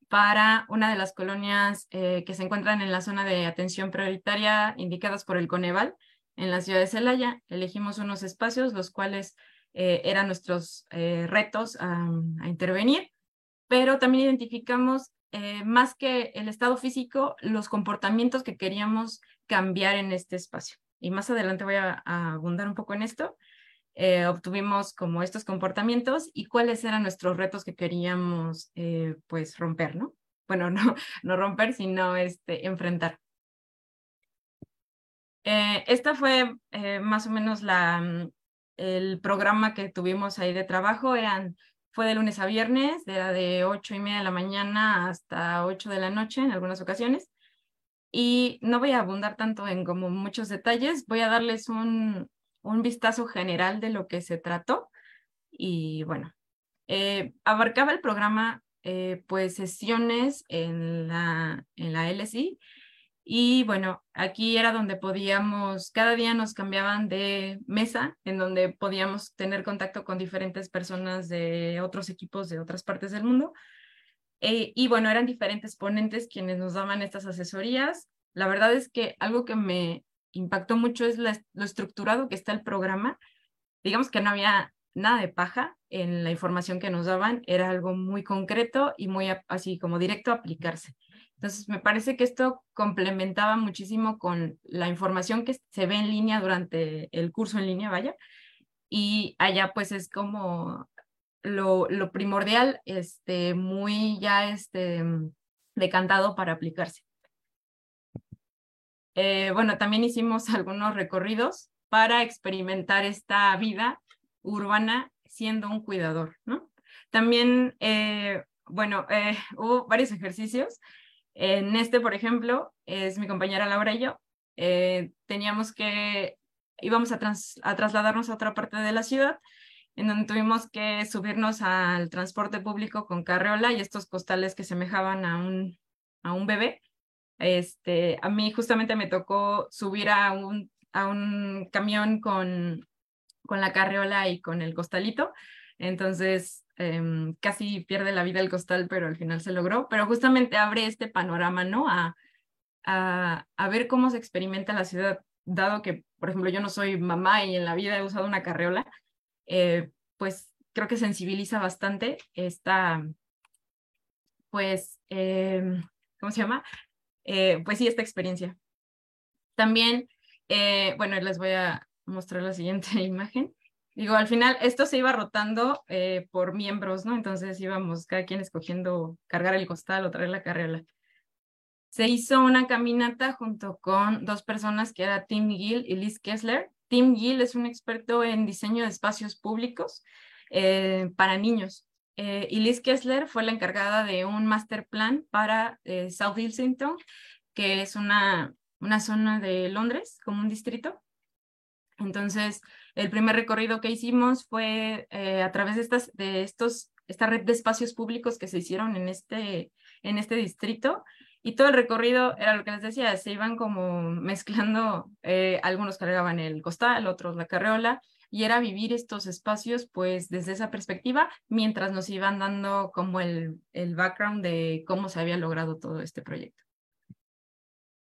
para 0.09 0.67
una 0.69 0.91
de 0.91 0.97
las 0.97 1.13
colonias 1.13 1.89
que 1.91 2.25
se 2.33 2.43
encuentran 2.43 2.81
en 2.81 2.93
la 2.93 3.01
zona 3.01 3.25
de 3.25 3.47
atención 3.47 3.91
prioritaria 3.91 4.75
indicadas 4.77 5.25
por 5.25 5.37
el 5.37 5.49
Coneval 5.49 5.95
en 6.37 6.51
la 6.51 6.61
ciudad 6.61 6.81
de 6.81 6.87
Celaya. 6.87 7.43
Elegimos 7.49 7.99
unos 7.99 8.23
espacios 8.23 8.73
los 8.73 8.91
cuales 8.91 9.37
eh, 9.79 10.03
eran 10.05 10.27
nuestros 10.27 10.87
eh, 10.91 11.27
retos 11.29 11.77
a, 11.81 12.09
intervenir, 12.47 13.11
pero 13.69 13.99
también 13.99 14.25
identificamos 14.25 15.11
eh, 15.33 15.65
más 15.65 15.95
que 15.95 16.33
el 16.35 16.49
estado 16.49 16.79
físico, 16.79 17.37
los 17.41 17.69
comportamientos 17.69 18.43
que 18.43 18.57
queríamos 18.57 19.21
cambiar 19.47 19.97
en 19.97 20.13
este 20.13 20.37
espacio. 20.37 20.79
Y 20.99 21.11
más 21.11 21.29
adelante 21.29 21.65
voy 21.65 21.75
a, 21.75 22.03
abundar 22.07 22.69
un 22.69 22.75
poco 22.75 22.95
en 22.95 23.03
esto. 23.03 23.37
Obtuvimos 24.29 24.93
como 24.93 25.23
estos 25.23 25.45
comportamientos 25.45 26.31
y 26.35 26.47
cuáles 26.47 26.85
eran 26.85 27.03
nuestros 27.03 27.37
retos 27.37 27.65
que 27.65 27.75
queríamos 27.75 28.73
pues 29.27 29.59
romper, 29.59 29.97
¿no? 29.97 30.15
Bueno, 30.47 30.71
no, 30.71 30.95
no 31.23 31.37
romper, 31.37 31.73
sino 31.73 32.17
este, 32.17 32.67
enfrentar. 32.67 33.19
esta 35.45 36.15
fue 36.15 36.55
más 37.01 37.27
o 37.27 37.31
menos 37.31 37.63
la, 37.63 38.29
el 38.77 39.21
programa 39.21 39.75
que 39.75 39.89
tuvimos 39.89 40.39
ahí 40.39 40.53
de 40.53 40.65
trabajo 40.65 41.17
eran, 41.17 41.57
fue 41.93 42.07
de 42.07 42.15
lunes 42.15 42.39
a 42.39 42.47
viernes, 42.47 43.07
era 43.07 43.33
de 43.33 43.65
ocho 43.65 43.95
y 43.95 44.01
media 44.01 44.19
de 44.19 44.25
la 44.25 44.31
mañana 44.31 45.09
hasta 45.09 45.65
ocho 45.65 45.91
de 45.91 45.99
la 45.99 46.11
noche 46.11 46.43
en 46.43 46.53
algunas 46.53 46.81
ocasiones. 46.81 47.31
Y 48.13 48.59
no 48.63 48.79
voy 48.79 48.93
a 48.93 49.01
abundar 49.01 49.37
tanto 49.37 49.67
en 49.67 49.85
como 49.85 50.11
muchos 50.11 50.49
detalles, 50.49 51.07
voy 51.07 51.21
a 51.21 51.29
darles 51.29 51.69
un, 51.69 52.29
un 52.67 52.83
vistazo 52.83 53.27
general 53.27 53.81
de 53.81 53.91
lo 53.91 54.09
que 54.09 54.21
se 54.21 54.39
trató. 54.39 54.89
Y 55.51 56.05
bueno, 56.05 56.33
eh, 56.89 57.33
abarcaba 57.45 57.93
el 57.93 58.01
programa 58.01 58.63
eh, 58.83 59.25
pues 59.27 59.55
sesiones 59.57 60.45
en 60.49 61.09
la, 61.09 61.65
en 61.77 61.93
la 61.93 62.11
LSI 62.11 62.59
y 63.29 63.65
bueno, 63.65 64.05
aquí 64.15 64.57
era 64.57 64.71
donde 64.71 64.95
podíamos, 64.95 65.91
cada 65.91 66.15
día 66.15 66.33
nos 66.33 66.55
cambiaban 66.55 67.09
de 67.09 67.59
mesa, 67.67 68.17
en 68.25 68.39
donde 68.39 68.69
podíamos 68.69 69.35
tener 69.35 69.65
contacto 69.65 70.05
con 70.05 70.17
diferentes 70.17 70.69
personas 70.69 71.29
de 71.29 71.81
otros 71.81 72.09
equipos 72.09 72.49
de 72.49 72.61
otras 72.61 72.85
partes 72.85 73.11
del 73.11 73.25
mundo. 73.25 73.53
Eh, 74.41 74.71
y 74.77 74.87
bueno, 74.87 75.11
eran 75.11 75.27
diferentes 75.27 75.75
ponentes 75.75 76.29
quienes 76.33 76.59
nos 76.59 76.75
daban 76.75 77.03
estas 77.03 77.27
asesorías. 77.27 78.09
La 78.33 78.47
verdad 78.47 78.73
es 78.73 78.89
que 78.89 79.17
algo 79.19 79.45
que 79.45 79.57
me 79.57 80.05
impactó 80.33 80.77
mucho 80.77 81.05
es 81.05 81.19
lo 81.19 81.65
estructurado 81.65 82.29
que 82.29 82.35
está 82.35 82.53
el 82.53 82.63
programa. 82.63 83.19
Digamos 83.83 84.11
que 84.11 84.21
no 84.21 84.31
había 84.31 84.73
nada 84.95 85.21
de 85.21 85.29
paja 85.29 85.77
en 85.91 86.25
la 86.25 86.31
información 86.31 86.81
que 86.81 86.91
nos 86.91 87.07
daban, 87.07 87.43
era 87.47 87.71
algo 87.71 87.95
muy 87.95 88.25
concreto 88.25 88.95
y 88.97 89.09
muy 89.09 89.29
así 89.49 89.79
como 89.79 89.99
directo 89.99 90.33
a 90.33 90.37
aplicarse. 90.37 90.97
Entonces, 91.37 91.69
me 91.69 91.81
parece 91.81 92.17
que 92.17 92.25
esto 92.25 92.63
complementaba 92.73 93.57
muchísimo 93.57 94.19
con 94.19 94.59
la 94.65 94.89
información 94.89 95.45
que 95.45 95.57
se 95.71 95.87
ve 95.87 95.97
en 95.97 96.09
línea 96.09 96.41
durante 96.41 97.09
el 97.13 97.31
curso 97.31 97.59
en 97.59 97.67
línea, 97.67 97.91
vaya. 97.91 98.15
Y 98.89 99.37
allá 99.39 99.73
pues 99.75 99.93
es 99.93 100.09
como 100.09 100.89
lo, 101.43 101.89
lo 101.91 102.11
primordial, 102.11 102.81
este, 102.87 103.55
muy 103.55 104.19
ya 104.21 104.51
este, 104.51 105.05
decantado 105.75 106.35
para 106.35 106.53
aplicarse. 106.53 107.03
Eh, 109.17 109.51
bueno, 109.53 109.79
también 109.79 110.05
hicimos 110.05 110.49
algunos 110.55 110.95
recorridos 110.95 111.71
para 111.89 112.23
experimentar 112.23 113.05
esta 113.05 113.57
vida 113.57 114.01
urbana 114.43 115.11
siendo 115.25 115.69
un 115.69 115.83
cuidador. 115.83 116.37
También, 117.11 117.75
eh, 117.81 118.45
bueno, 118.67 119.07
eh, 119.11 119.37
hubo 119.57 119.87
varios 119.87 120.13
ejercicios 120.13 120.81
en 121.35 121.77
este, 121.77 122.01
por 122.01 122.15
ejemplo, 122.15 122.73
es 122.87 123.19
mi 123.19 123.27
compañera 123.27 123.67
Laura 123.67 123.95
y 123.95 123.99
yo. 123.99 124.21
Teníamos 125.27 125.75
que, 125.75 126.39
íbamos 126.81 127.13
a, 127.13 127.19
a 127.63 127.77
trasladarnos 127.77 128.31
a 128.31 128.35
otra 128.35 128.55
parte 128.55 128.79
de 128.79 128.93
la 128.93 129.03
ciudad, 129.03 129.39
en 129.97 130.09
donde 130.09 130.27
tuvimos 130.27 130.71
que 130.71 131.05
subirnos 131.05 131.61
al 131.61 132.09
transporte 132.09 132.61
público 132.61 133.07
con 133.07 133.23
carreola 133.23 133.73
y 133.73 133.81
estos 133.81 134.07
costales 134.07 134.55
que 134.55 134.65
semejaban 134.65 135.27
a 135.27 135.37
un, 135.37 135.79
a 136.23 136.33
un 136.33 136.47
bebé. 136.47 136.81
Este, 137.39 138.19
a 138.23 138.29
mí 138.29 138.53
justamente 138.53 138.97
me 138.97 139.09
tocó 139.09 139.69
subir 139.71 140.09
a 140.09 140.33
un, 140.33 140.71
a 140.93 141.09
un 141.09 141.69
camión 141.71 142.21
con, 142.21 142.87
con 143.47 143.61
la 143.61 143.73
carreola 143.73 144.29
y 144.29 144.41
con 144.41 144.63
el 144.63 144.75
costalito. 144.75 145.33
Entonces, 145.79 146.67
Em, 146.79 147.35
casi 147.41 147.81
pierde 147.81 148.13
la 148.13 148.23
vida 148.23 148.41
el 148.41 148.51
costal, 148.51 148.87
pero 148.89 149.07
al 149.07 149.17
final 149.17 149.41
se 149.41 149.53
logró, 149.53 149.89
pero 149.89 150.07
justamente 150.07 150.59
abre 150.59 150.87
este 150.87 151.09
panorama, 151.09 151.65
¿no? 151.65 151.89
A, 151.89 152.17
a, 152.85 153.69
ver 153.71 153.87
cómo 153.89 154.11
se 154.11 154.19
experimenta 154.19 154.75
la 154.75 154.85
ciudad, 154.85 155.21
dado 155.47 155.81
que, 155.83 156.05
por 156.19 156.29
ejemplo, 156.29 156.51
yo 156.51 156.61
no 156.61 156.69
soy 156.69 156.99
mamá 156.99 157.45
y 157.45 157.57
en 157.57 157.65
la 157.65 157.75
vida 157.75 157.97
he 157.97 158.03
usado 158.03 158.27
una 158.27 158.43
carreola, 158.43 158.87
eh, 159.47 159.91
pues 160.19 160.53
creo 160.75 160.87
que 160.87 160.99
sensibiliza 160.99 161.59
bastante 161.61 162.19
esta, 162.35 163.03
pues, 164.51 165.01
eh, 165.09 165.83
¿cómo 166.21 166.31
se 166.31 166.43
llama? 166.43 166.63
Eh, 167.27 167.63
pues 167.65 167.79
sí, 167.79 167.87
esta 167.87 168.03
experiencia. 168.03 168.57
También, 169.55 170.09
bueno, 170.97 171.21
les 171.21 171.39
voy 171.39 171.51
a 171.51 171.87
mostrar 172.07 172.43
la 172.43 172.55
siguiente 172.55 172.89
imagen. 173.03 173.55
Digo, 173.97 174.15
al 174.15 174.29
final 174.29 174.59
esto 174.61 174.85
se 174.85 174.99
iba 174.99 175.11
rotando 175.13 175.83
eh, 175.89 176.29
por 176.31 176.55
miembros, 176.55 177.07
¿no? 177.07 177.15
Entonces 177.15 177.59
íbamos 177.61 178.07
cada 178.07 178.27
quien 178.27 178.41
escogiendo 178.41 179.17
cargar 179.27 179.55
el 179.55 179.67
costal 179.67 180.05
o 180.05 180.11
traer 180.11 180.29
la 180.29 180.43
carriola. 180.43 180.85
Se 181.89 182.07
hizo 182.07 182.43
una 182.43 182.67
caminata 182.67 183.33
junto 183.33 183.79
con 183.79 184.27
dos 184.27 184.43
personas 184.43 184.93
que 184.93 185.05
era 185.05 185.25
Tim 185.25 185.49
Gill 185.49 185.83
y 185.89 185.97
Liz 185.97 186.21
Kessler. 186.21 186.71
Tim 186.89 187.17
Gill 187.17 187.41
es 187.41 187.55
un 187.55 187.65
experto 187.65 188.23
en 188.23 188.45
diseño 188.45 188.83
de 188.83 188.91
espacios 188.91 189.35
públicos 189.35 190.05
eh, 190.51 191.11
para 191.17 191.39
niños. 191.39 191.86
Eh, 192.17 192.49
y 192.51 192.61
Liz 192.61 192.81
Kessler 192.81 193.29
fue 193.29 193.43
la 193.43 193.53
encargada 193.53 194.05
de 194.05 194.25
un 194.25 194.47
master 194.47 194.87
plan 194.87 195.25
para 195.31 195.81
South 196.11 196.39
Islington, 196.39 196.97
que 197.55 197.83
es 197.83 197.97
una, 197.97 198.55
una 198.81 199.01
zona 199.01 199.41
de 199.41 199.69
Londres, 199.69 200.19
como 200.25 200.41
un 200.41 200.49
distrito. 200.49 201.03
Entonces, 201.99 202.61
el 202.95 203.11
primer 203.11 203.37
recorrido 203.37 203.81
que 203.81 203.91
hicimos 203.91 204.47
fue 204.47 205.07
eh, 205.11 205.43
a 205.43 205.53
través 205.53 205.77
de, 205.77 205.83
estas, 205.83 206.11
de 206.15 206.43
estos, 206.43 206.93
esta 207.09 207.27
red 207.27 207.43
de 207.45 207.53
espacios 207.53 207.95
públicos 207.95 208.39
que 208.39 208.49
se 208.49 208.59
hicieron 208.59 208.97
en 208.97 209.09
este, 209.09 209.73
en 210.03 210.19
este 210.19 210.37
distrito. 210.37 211.05
Y 211.43 211.55
todo 211.55 211.69
el 211.69 211.75
recorrido 211.75 212.37
era 212.39 212.57
lo 212.57 212.65
que 212.65 212.73
les 212.73 212.83
decía, 212.83 213.17
se 213.17 213.31
iban 213.31 213.57
como 213.57 214.03
mezclando, 214.03 215.11
eh, 215.23 215.61
algunos 215.63 215.97
cargaban 215.97 216.41
el 216.41 216.61
costal, 216.61 217.07
otros 217.07 217.37
la 217.37 217.47
carreola, 217.47 218.01
y 218.31 218.45
era 218.45 218.61
vivir 218.61 218.93
estos 218.93 219.27
espacios 219.27 219.89
pues 219.93 220.29
desde 220.29 220.53
esa 220.53 220.71
perspectiva, 220.71 221.31
mientras 221.49 221.93
nos 221.93 222.09
iban 222.11 222.39
dando 222.39 222.91
como 222.93 223.21
el, 223.21 223.61
el 223.73 223.95
background 223.95 224.43
de 224.43 224.85
cómo 224.87 225.09
se 225.09 225.21
había 225.21 225.37
logrado 225.37 225.79
todo 225.79 226.01
este 226.01 226.23
proyecto. 226.23 226.63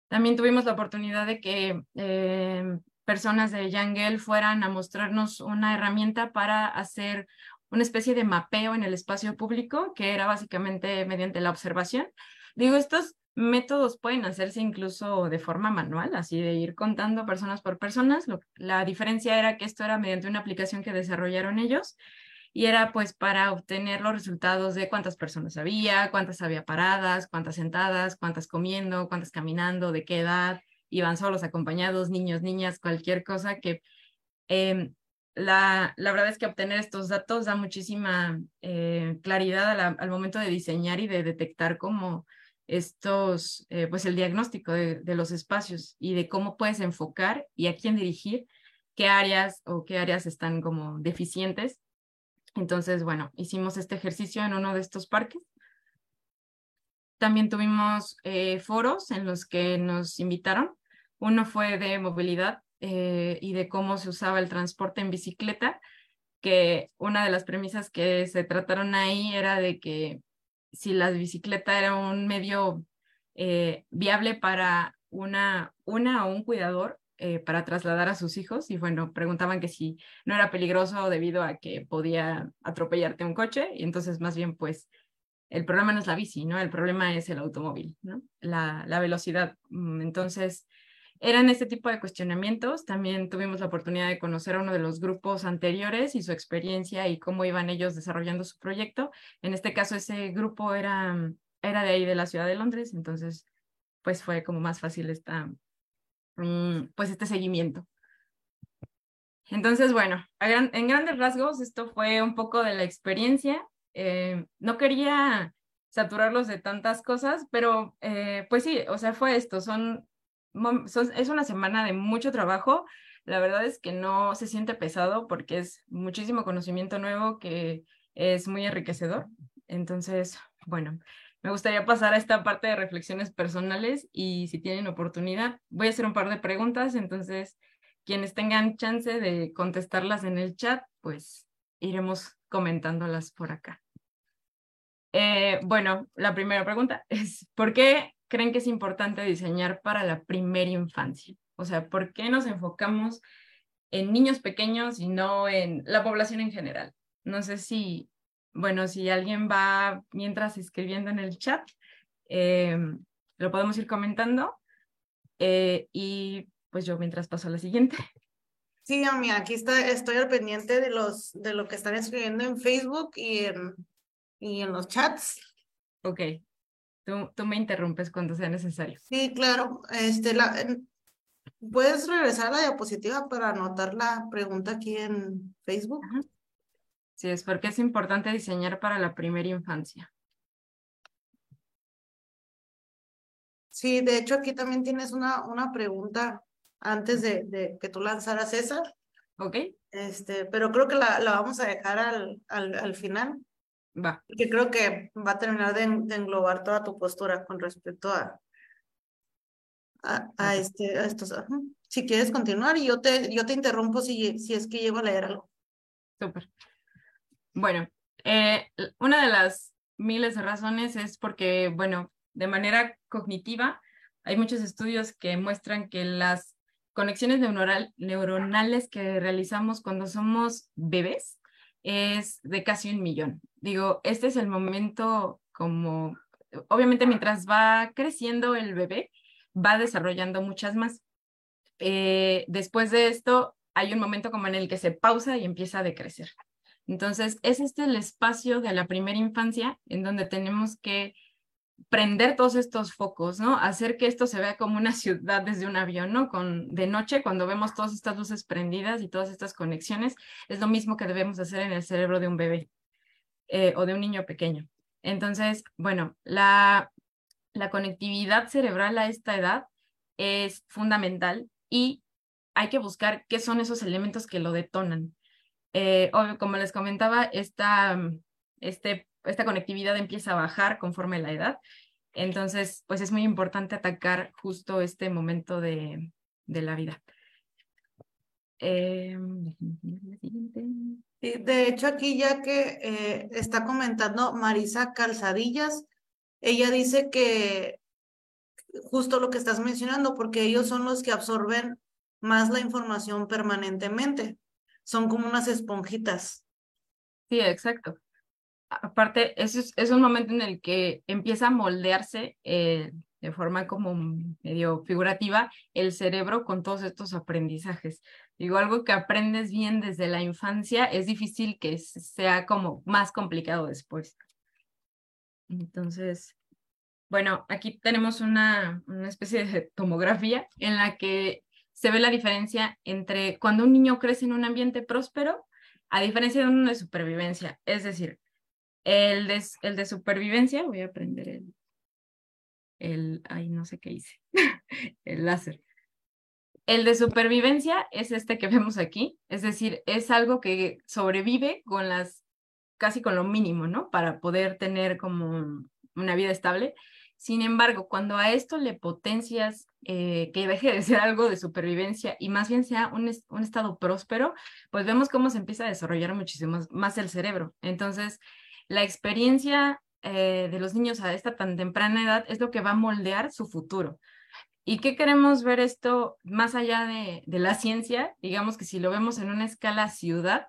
También 0.09 0.37
tuvimos 0.37 0.67
la 0.67 0.73
oportunidad 0.73 1.27
de 1.27 1.41
que 1.41 1.83
eh, 1.95 2.79
personas 3.05 3.51
de 3.51 3.71
Yangel 3.71 4.21
fueran 4.21 4.63
a 4.63 4.69
mostrarnos 4.69 5.41
una 5.41 5.75
herramienta 5.75 6.33
para 6.33 6.67
hacer 6.67 7.27
una 7.71 7.83
especie 7.83 8.15
de 8.15 8.25
mapeo 8.25 8.75
en 8.75 8.85
el 8.85 8.93
espacio 8.93 9.35
público, 9.37 9.95
que 9.95 10.13
era 10.13 10.27
básicamente 10.27 11.07
mediante 11.07 11.41
la 11.41 11.49
observación. 11.49 12.07
Digo, 12.55 12.77
estos 12.77 13.15
métodos 13.35 13.99
pueden 13.99 14.25
hacerse 14.25 14.61
incluso 14.61 15.29
de 15.29 15.39
forma 15.39 15.71
manual, 15.71 16.15
así 16.15 16.41
de 16.41 16.55
ir 16.55 16.75
contando 16.75 17.27
personas 17.27 17.63
por 17.63 17.79
personas. 17.79 18.27
la 18.57 18.85
diferencia 18.85 19.39
era 19.39 19.57
que 19.57 19.65
esto 19.65 19.85
era 19.85 19.99
mediante 19.99 20.29
una 20.29 20.41
aplicación 20.41 20.83
que 20.83 20.93
desarrollaron 20.93 21.59
ellos 21.59 21.97
y 22.53 22.67
era 22.67 22.93
pues 22.93 23.15
para 23.15 23.53
obtener 23.53 24.03
los 24.03 24.13
resultados 24.13 24.75
de 24.75 24.89
cuántas 24.89 25.17
personas 25.17 25.57
había, 25.57 26.11
cuántas 26.11 26.43
había 26.43 26.65
paradas, 26.65 27.27
cuántas 27.29 27.55
sentadas, 27.55 28.17
cuántas 28.17 28.47
comiendo, 28.47 29.09
cuántas 29.09 29.31
caminando, 29.31 29.93
de 29.93 30.05
qué 30.05 30.21
edad, 30.21 30.61
iban 30.91 31.17
solos, 31.17 31.43
acompañados, 31.43 32.11
niños, 32.11 32.43
niñas, 32.43 32.79
cualquier 32.79 33.25
cosa 33.25 33.59
que... 33.61 33.83
Em, 34.49 34.95
la, 35.35 35.95
la, 35.97 36.13
verdad 36.13 36.29
es 36.29 36.37
que 36.37 36.45
obtener 36.45 36.79
estos 36.79 37.09
datos 37.09 37.47
da 37.47 37.57
muchísima 37.57 38.39
eh, 38.61 39.19
claridad 39.23 39.97
al 39.99 40.11
momento 40.11 40.39
de 40.39 40.49
diseñar 40.49 41.01
y 41.01 41.07
de 41.09 41.23
detectar 41.23 41.79
cómo 41.79 42.27
estos, 42.67 43.67
eh, 43.71 43.87
pues 43.87 44.07
el 44.07 44.17
diagnóstico 44.17 44.73
de, 44.73 45.03
los 45.15 45.31
espacios 45.31 45.97
y 45.99 46.15
de 46.15 46.29
cómo 46.29 46.57
puedes 46.57 46.81
enfocar 46.81 47.47
y 47.55 47.67
a 47.67 47.77
quién 47.77 47.97
dirigir, 47.97 48.47
qué 48.95 49.09
áreas 49.09 49.63
o 49.65 49.85
qué 49.85 49.99
áreas 49.99 50.27
están 50.27 50.61
como 50.61 50.99
deficientes. 50.99 51.81
Entonces, 52.55 53.05
bueno, 53.05 53.31
hicimos 53.37 53.77
este 53.77 53.95
ejercicio 53.95 54.45
en 54.45 54.55
uno 54.55 54.75
de 54.75 54.81
estos 54.81 55.07
parques. 55.07 55.43
También 57.19 57.49
tuvimos 57.49 58.17
eh, 58.25 58.59
foros 58.59 59.11
en 59.11 59.25
los 59.25 59.47
que 59.47 59.79
nos 59.79 60.19
invitaron. 60.19 60.75
Uno 61.19 61.45
fue 61.45 61.79
de 61.79 61.99
movilidad 61.99 62.63
eh, 62.81 63.39
y 63.41 63.53
de 63.53 63.69
cómo 63.69 63.97
se 63.97 64.09
usaba 64.09 64.41
el 64.41 64.49
transporte 64.49 65.01
en 65.01 65.11
bicicleta, 65.11 65.81
que 66.41 66.89
una 66.99 67.25
de 67.25 67.31
las 67.31 67.45
premisas 67.45 67.91
que 67.91 68.27
se 68.27 68.43
trataron 68.43 68.95
ahí 68.97 69.35
era 69.35 69.61
de 69.61 69.79
que 69.79 70.21
si 70.73 70.93
la 70.93 71.11
bicicleta 71.11 71.79
era 71.79 71.95
un 71.95 72.27
medio 72.27 72.85
eh, 73.35 73.85
viable 73.91 74.35
para 74.35 74.97
una, 75.11 75.75
una 75.85 76.27
o 76.27 76.35
un 76.35 76.45
cuidador 76.45 76.99
eh, 77.19 77.39
para 77.39 77.65
trasladar 77.65 78.09
a 78.09 78.15
sus 78.15 78.37
hijos 78.37 78.71
y 78.71 78.79
bueno, 78.79 79.13
preguntaban 79.13 79.61
que 79.61 79.69
si 79.69 79.99
no 80.25 80.35
era 80.35 80.51
peligroso 80.51 81.09
debido 81.09 81.43
a 81.43 81.57
que 81.57 81.87
podía 81.89 82.51
atropellarte 82.63 83.25
un 83.25 83.35
coche 83.35 83.69
y 83.75 83.85
entonces 83.85 84.21
más 84.21 84.35
bien 84.35 84.57
pues 84.57 84.89
el 85.53 85.67
problema 85.67 85.93
no 85.93 86.01
es 86.01 86.07
la 86.07 86.17
bici, 86.17 86.47
¿no? 86.47 86.59
El 86.59 86.71
problema 86.71 87.15
es 87.15 87.29
el 87.29 87.39
automóvil, 87.39 87.95
¿no? 88.01 88.23
La, 88.41 88.85
la 88.89 89.01
velocidad. 89.01 89.57
Mm, 89.69 90.01
entonces, 90.01 90.67
eran 91.23 91.49
este 91.49 91.67
tipo 91.67 91.89
de 91.89 92.01
cuestionamientos. 92.01 92.85
También 92.85 93.31
tuvimos 93.31 93.61
la 93.61 93.67
oportunidad 93.67 94.09
de 94.09 94.19
conocer 94.19 94.57
a 94.57 94.61
uno 94.61 94.73
de 94.73 94.81
los 94.81 94.99
grupos 94.99 95.45
anteriores 95.45 96.17
y 96.17 96.23
su 96.23 96.33
experiencia 96.33 97.07
y 97.07 97.21
cómo 97.21 97.45
iban 97.45 97.71
ellos 97.71 97.95
desarrollando 97.95 98.43
su 98.43 98.59
proyecto. 98.59 99.13
En 99.41 99.55
este 99.55 99.73
caso, 99.73 99.95
ese 99.95 100.31
grupo 100.31 100.75
era, 100.75 101.17
era 101.63 101.85
de 101.85 101.91
ahí, 101.91 102.05
de 102.05 102.17
la 102.17 102.27
ciudad 102.27 102.47
de 102.47 102.57
Londres, 102.57 102.93
entonces, 102.93 103.47
pues 104.03 104.25
fue 104.25 104.43
como 104.43 104.59
más 104.59 104.81
fácil 104.81 105.11
esta, 105.11 105.49
mm, 106.37 106.89
pues 106.97 107.11
este 107.11 107.27
seguimiento. 107.27 107.87
Entonces, 109.51 109.93
bueno, 109.93 110.27
en 110.41 110.89
grandes 110.89 111.19
rasgos, 111.19 111.61
esto 111.61 111.87
fue 111.87 112.21
un 112.21 112.35
poco 112.35 112.65
de 112.65 112.75
la 112.75 112.83
experiencia. 112.83 113.65
Eh, 113.95 114.47
no 114.59 114.77
quería 114.77 115.55
saturarlos 115.91 116.49
de 116.49 116.59
tantas 116.59 117.03
cosas, 117.03 117.47
pero 117.53 117.97
eh, 118.01 118.47
pues 118.51 118.65
sí, 118.65 118.81
o 118.89 118.99
sea, 118.99 119.13
fue 119.13 119.37
esto, 119.37 119.61
son 119.61 120.09
es 121.15 121.29
una 121.29 121.45
semana 121.45 121.85
de 121.85 121.93
mucho 121.93 122.33
trabajo. 122.33 122.85
La 123.25 123.41
verdad 123.41 123.65
es 123.65 123.79
que 123.79 123.93
no 123.93 124.35
se 124.35 124.47
siente 124.47 124.75
pesado 124.75 125.29
porque 125.29 125.59
es 125.59 125.83
muchísimo 125.89 126.45
conocimiento 126.45 126.99
nuevo 126.99 127.39
que 127.39 127.85
es 128.15 128.49
muy 128.49 128.67
enriquecedor. 128.67 129.27
Entonces, 129.69 130.39
bueno, 130.67 130.99
me 131.43 131.51
gustaría 131.51 131.85
pasar 131.85 132.15
a 132.15 132.19
esta 132.19 132.43
parte 132.43 132.69
de 132.69 132.77
reflexiones 132.77 133.33
personales 133.33 134.09
y 134.13 134.49
si 134.49 134.59
tienen 134.61 134.87
oportunidad, 134.87 135.61
voy 135.71 135.89
a 135.89 135.91
hacer 135.91 136.07
un 136.07 136.13
par 136.13 136.29
de 136.29 136.37
preguntas. 136.37 136.95
Entonces, 136.95 137.59
quienes 138.05 138.35
tengan 138.35 138.77
chance 138.77 139.21
de 139.21 139.53
contestarlas 139.53 140.25
en 140.25 140.39
el 140.39 140.57
chat, 140.57 140.83
pues 141.01 141.47
iremos 141.81 142.37
comentándolas 142.49 143.33
por 143.33 143.51
acá. 143.53 143.83
Eh, 145.13 145.61
bueno, 145.63 146.07
la 146.15 146.35
primera 146.35 146.65
pregunta 146.65 147.05
es, 147.09 147.47
¿por 147.55 147.73
qué 147.73 148.15
creen 148.33 148.51
que 148.51 148.59
es 148.59 148.67
importante 148.67 149.21
diseñar 149.21 149.83
para 149.83 150.05
la 150.05 150.23
primera 150.25 150.71
infancia? 150.71 151.37
O 151.57 151.67
sea, 151.67 151.91
¿por 151.91 152.15
qué 152.15 152.31
nos 152.31 152.47
enfocamos 152.47 153.21
en 153.91 154.11
niños 154.11 154.39
pequeños 154.39 154.99
y 155.01 155.09
no 155.09 155.51
en 155.51 155.83
la 155.85 156.03
población 156.03 156.41
en 156.41 156.51
general? 156.51 156.95
No 157.25 157.43
sé 157.43 157.59
si, 157.59 158.09
bueno, 158.55 158.89
si 158.89 159.11
alguien 159.11 159.51
va 159.51 160.03
mientras 160.13 160.57
escribiendo 160.57 161.11
en 161.11 161.19
el 161.19 161.37
chat, 161.37 161.61
eh, 162.31 162.79
lo 163.37 163.51
podemos 163.51 163.77
ir 163.77 163.87
comentando. 163.87 164.57
Eh, 165.39 165.89
y 165.93 166.49
pues 166.71 166.87
yo 166.87 166.97
mientras 166.97 167.29
paso 167.29 167.49
a 167.49 167.51
la 167.51 167.59
siguiente. 167.59 167.99
Sí, 168.83 169.05
mí 169.21 169.31
aquí 169.31 169.53
está, 169.53 169.89
estoy 169.89 170.17
al 170.17 170.29
pendiente 170.29 170.81
de, 170.81 170.89
los, 170.89 171.33
de 171.35 171.53
lo 171.53 171.69
que 171.69 171.75
están 171.75 171.97
escribiendo 171.97 172.45
en 172.45 172.59
Facebook 172.59 173.11
y 173.17 173.45
en, 173.45 173.75
y 174.41 174.63
en 174.63 174.73
los 174.73 174.89
chats. 174.89 175.39
Ok, 176.03 176.21
Tú, 177.05 177.47
me 177.47 177.57
interrumpes 177.57 178.11
cuando 178.11 178.35
sea 178.35 178.49
necesario. 178.49 178.99
Sí, 179.03 179.33
claro. 179.35 179.83
Este, 179.91 180.35
la, 180.35 180.55
¿Puedes 181.71 182.09
regresar 182.09 182.49
a 182.49 182.51
la 182.51 182.61
diapositiva 182.61 183.29
para 183.29 183.51
anotar 183.51 183.95
la 183.95 184.27
pregunta 184.31 184.73
aquí 184.73 184.97
en 184.97 185.55
Facebook? 185.65 186.03
Sí, 187.15 187.29
es 187.29 187.45
porque 187.45 187.69
es 187.69 187.79
importante 187.79 188.31
diseñar 188.31 188.81
para 188.81 188.99
la 188.99 189.15
primera 189.15 189.49
infancia. 189.49 190.13
Sí, 193.71 194.01
de 194.01 194.19
hecho 194.19 194.35
aquí 194.35 194.53
también 194.53 194.83
tienes 194.83 195.13
una, 195.13 195.45
una 195.45 195.73
pregunta 195.73 196.43
antes 196.81 197.23
de, 197.23 197.45
de 197.45 197.79
que 197.81 197.89
tú 197.89 198.01
lanzaras 198.01 198.51
César. 198.51 198.83
Ok. 199.39 199.57
Este, 199.91 200.47
pero 200.47 200.71
creo 200.73 200.89
que 200.89 200.95
la, 200.95 201.21
la 201.21 201.41
vamos 201.41 201.61
a 201.61 201.67
dejar 201.67 201.99
al, 201.99 202.41
al, 202.49 202.75
al 202.75 202.95
final. 202.95 203.39
Va. 203.95 204.25
Que 204.29 204.49
creo 204.49 204.71
que 204.71 205.13
va 205.15 205.33
a 205.33 205.39
terminar 205.39 205.75
de, 205.75 205.83
englobar 205.83 206.65
toda 206.65 206.83
tu 206.83 206.99
postura 206.99 207.45
con 207.45 207.61
respecto 207.61 208.11
a, 208.11 208.41
a, 210.03 210.57
este, 210.57 210.99
a 210.99 211.05
estos. 211.05 211.35
Si 211.89 212.07
quieres 212.07 212.31
continuar, 212.31 212.79
yo 212.79 213.01
te, 213.01 213.35
yo 213.35 213.45
te 213.45 213.53
interrumpo 213.53 214.01
si, 214.01 214.39
si 214.39 214.55
es 214.55 214.67
que 214.67 214.79
llego 214.79 214.99
a 214.99 215.03
leer 215.03 215.25
algo. 215.25 215.51
Súper. 216.19 216.49
Bueno, 217.55 217.87
eh, 218.25 218.69
una 218.99 219.23
de 219.23 219.31
las 219.31 219.75
miles 219.99 220.37
de 220.37 220.43
razones 220.43 220.97
es 220.97 221.19
porque, 221.19 221.69
bueno, 221.69 222.11
de 222.33 222.47
manera 222.47 222.99
cognitiva, 223.09 223.81
hay 224.25 224.37
muchos 224.37 224.63
estudios 224.63 225.13
que 225.13 225.37
muestran 225.37 225.91
que 225.91 226.05
las 226.05 226.57
conexiones 226.95 227.41
neuronal, 227.41 227.93
neuronales 227.97 228.89
que 228.89 229.21
realizamos 229.21 229.83
cuando 229.83 230.07
somos 230.07 230.71
bebés 230.77 231.39
es 231.83 232.41
de 232.43 232.65
casi 232.65 232.91
un 232.91 233.03
millón. 233.03 233.41
Digo, 233.61 234.01
este 234.05 234.29
es 234.29 234.37
el 234.37 234.49
momento 234.49 235.41
como, 235.53 236.17
obviamente 236.69 237.07
mientras 237.07 237.47
va 237.47 237.93
creciendo 237.95 238.55
el 238.55 238.75
bebé, 238.75 239.11
va 239.55 239.79
desarrollando 239.79 240.43
muchas 240.43 240.75
más. 240.75 241.03
Eh, 241.79 242.45
después 242.49 242.91
de 242.91 243.09
esto, 243.09 243.57
hay 243.75 243.93
un 243.93 243.99
momento 243.99 244.31
como 244.31 244.47
en 244.47 244.55
el 244.55 244.69
que 244.69 244.79
se 244.79 244.93
pausa 244.93 245.37
y 245.37 245.45
empieza 245.45 245.81
a 245.81 245.83
decrecer. 245.83 246.31
Entonces, 246.87 247.39
es 247.43 247.61
este 247.61 247.85
el 247.85 247.97
espacio 247.97 248.61
de 248.61 248.73
la 248.73 248.87
primera 248.87 249.19
infancia 249.19 249.79
en 249.87 250.03
donde 250.03 250.27
tenemos 250.27 250.79
que 250.81 251.15
prender 251.89 252.37
todos 252.37 252.55
estos 252.55 252.93
focos, 252.93 253.41
¿no? 253.41 253.57
Hacer 253.57 253.97
que 253.97 254.07
esto 254.07 254.27
se 254.27 254.41
vea 254.41 254.57
como 254.57 254.77
una 254.77 254.93
ciudad 254.93 255.43
desde 255.43 255.67
un 255.67 255.77
avión, 255.77 256.13
¿no? 256.13 256.29
Con, 256.29 256.75
de 256.75 256.87
noche, 256.87 257.23
cuando 257.23 257.47
vemos 257.47 257.75
todas 257.75 257.93
estas 257.93 258.17
luces 258.17 258.45
prendidas 258.45 259.03
y 259.03 259.09
todas 259.09 259.31
estas 259.31 259.55
conexiones, 259.55 260.15
es 260.49 260.61
lo 260.61 260.69
mismo 260.69 260.97
que 260.97 261.07
debemos 261.07 261.39
hacer 261.39 261.61
en 261.61 261.73
el 261.73 261.83
cerebro 261.83 262.21
de 262.21 262.29
un 262.29 262.37
bebé 262.37 262.71
eh, 263.49 263.75
o 263.77 263.87
de 263.87 263.95
un 263.95 264.01
niño 264.01 264.25
pequeño. 264.25 264.69
Entonces, 265.03 265.65
bueno, 265.77 266.17
la, 266.25 266.93
la 267.55 267.71
conectividad 267.71 268.49
cerebral 268.49 268.99
a 268.99 269.09
esta 269.09 269.37
edad 269.37 269.67
es 270.17 270.65
fundamental 270.69 271.51
y 271.69 272.03
hay 272.55 272.69
que 272.69 272.79
buscar 272.79 273.25
qué 273.29 273.39
son 273.39 273.61
esos 273.61 273.83
elementos 273.83 274.27
que 274.27 274.39
lo 274.39 274.53
detonan. 274.53 275.15
Eh, 275.73 276.11
como 276.39 276.57
les 276.57 276.73
comentaba, 276.73 277.25
esta, 277.25 277.99
este 278.61 279.09
esta 279.25 279.45
conectividad 279.45 279.97
empieza 279.97 280.33
a 280.33 280.37
bajar 280.37 280.79
conforme 280.79 281.19
la 281.19 281.33
edad. 281.33 281.59
Entonces, 282.13 282.85
pues 282.87 283.01
es 283.01 283.11
muy 283.13 283.23
importante 283.23 283.75
atacar 283.75 284.33
justo 284.41 284.81
este 284.81 285.09
momento 285.11 285.61
de, 285.61 286.13
de 286.47 286.63
la 286.63 286.75
vida. 286.75 287.03
Eh, 288.59 289.19
de 291.21 291.69
hecho, 291.69 291.87
aquí 291.87 292.19
ya 292.19 292.43
que 292.43 292.79
eh, 292.83 293.29
está 293.33 293.65
comentando 293.65 294.33
Marisa 294.33 294.93
Calzadillas, 294.93 295.85
ella 296.41 296.71
dice 296.71 297.09
que 297.11 297.81
justo 298.85 299.21
lo 299.21 299.31
que 299.31 299.39
estás 299.39 299.61
mencionando, 299.61 300.15
porque 300.15 300.43
ellos 300.43 300.69
son 300.69 300.85
los 300.85 301.03
que 301.03 301.13
absorben 301.13 301.79
más 302.21 302.51
la 302.51 302.61
información 302.61 303.27
permanentemente. 303.27 304.39
Son 304.85 305.09
como 305.09 305.29
unas 305.29 305.49
esponjitas. 305.49 306.45
Sí, 307.31 307.41
exacto 307.41 307.95
aparte, 308.83 309.41
es, 309.43 309.91
un 309.91 310.01
momento 310.01 310.33
en 310.33 310.43
el 310.43 310.61
que 310.61 311.03
empieza 311.07 311.49
a 311.49 311.51
moldearse 311.51 312.37
eh, 312.45 312.93
de 313.21 313.33
forma 313.33 313.67
como 313.67 313.95
medio 314.43 314.83
figurativa 314.85 315.51
el 315.75 315.93
cerebro 315.93 316.45
con 316.45 316.63
todos 316.63 316.83
estos 316.83 317.15
aprendizajes. 317.15 318.03
Digo, 318.39 318.59
algo 318.59 318.85
que 318.85 318.93
aprendes 318.93 319.51
bien 319.51 319.81
desde 319.81 320.09
la 320.09 320.23
infancia 320.23 320.85
es 320.85 321.07
difícil 321.07 321.59
que 321.59 321.79
sea 321.79 322.47
como 322.47 322.83
más 322.85 323.13
complicado 323.13 323.67
después. 323.67 324.17
Entonces, 325.49 326.37
bueno, 327.09 327.45
aquí 327.49 327.79
tenemos 327.79 328.21
una, 328.21 328.83
una 328.87 329.09
especie 329.09 329.45
de 329.45 329.71
tomografía 329.75 330.49
en 330.59 330.77
la 330.77 330.97
que 330.97 331.45
se 331.73 331.91
ve 331.91 332.01
la 332.01 332.11
diferencia 332.11 332.79
entre 332.85 333.39
cuando 333.39 333.65
un 333.65 333.73
niño 333.73 333.99
crece 333.99 334.25
en 334.25 334.33
un 334.33 334.45
ambiente 334.45 334.83
próspero 334.83 335.47
a 335.91 336.01
diferencia 336.01 336.41
de 336.41 336.49
uno 336.49 336.69
de 336.71 336.75
supervivencia. 336.75 337.61
Es 337.67 337.85
decir, 337.85 338.19
el 338.85 339.29
de, 339.29 339.43
el 339.63 339.77
de 339.77 339.87
supervivencia, 339.87 340.65
voy 340.65 340.81
a 340.81 340.87
aprender 340.87 341.29
el, 341.29 341.55
el, 342.79 343.23
ay, 343.29 343.49
no 343.49 343.65
sé 343.65 343.79
qué 343.79 343.93
hice, 343.93 344.21
el 345.05 345.25
láser. 345.25 345.61
El 346.67 346.85
de 346.85 346.95
supervivencia 346.95 347.87
es 347.91 348.13
este 348.13 348.39
que 348.39 348.49
vemos 348.49 348.79
aquí, 348.79 349.19
es 349.29 349.43
decir, 349.43 349.83
es 349.87 350.11
algo 350.11 350.41
que 350.41 350.79
sobrevive 350.87 351.63
con 351.65 351.89
las, 351.89 352.25
casi 352.79 353.03
con 353.03 353.17
lo 353.17 353.25
mínimo, 353.25 353.67
¿no? 353.67 353.91
Para 353.91 354.21
poder 354.21 354.59
tener 354.59 354.97
como 354.97 355.65
una 355.95 356.15
vida 356.15 356.31
estable. 356.31 356.75
Sin 357.17 357.43
embargo, 357.43 357.89
cuando 357.89 358.17
a 358.17 358.33
esto 358.33 358.59
le 358.59 358.75
potencias 358.75 359.67
eh, 359.85 360.31
que 360.33 360.47
deje 360.47 360.73
de 360.73 360.83
ser 360.83 360.99
algo 360.99 361.29
de 361.29 361.37
supervivencia 361.37 362.17
y 362.19 362.29
más 362.29 362.49
bien 362.49 362.65
sea 362.65 362.89
un, 362.89 363.11
un 363.29 363.43
estado 363.43 363.79
próspero, 363.79 364.35
pues 364.71 364.87
vemos 364.87 365.09
cómo 365.09 365.31
se 365.31 365.39
empieza 365.39 365.65
a 365.65 365.69
desarrollar 365.69 366.15
muchísimo 366.15 366.61
más 366.71 366.99
el 366.99 367.09
cerebro. 367.09 367.55
Entonces, 367.61 368.19
la 368.73 368.83
experiencia 368.83 369.83
eh, 370.01 370.49
de 370.51 370.59
los 370.59 370.73
niños 370.73 371.01
a 371.01 371.13
esta 371.13 371.37
tan 371.37 371.59
temprana 371.59 372.03
edad 372.03 372.25
es 372.29 372.41
lo 372.41 372.51
que 372.51 372.63
va 372.63 372.71
a 372.71 372.75
moldear 372.75 373.31
su 373.31 373.47
futuro. 373.47 374.01
¿Y 374.65 374.79
qué 374.79 374.97
queremos 374.97 375.43
ver 375.43 375.61
esto 375.61 376.17
más 376.23 376.55
allá 376.55 376.87
de, 376.87 377.23
de 377.27 377.39
la 377.39 377.55
ciencia? 377.55 378.15
Digamos 378.23 378.57
que 378.57 378.65
si 378.65 378.79
lo 378.81 378.91
vemos 378.91 379.19
en 379.19 379.29
una 379.29 379.45
escala 379.45 379.91
ciudad, 379.91 380.47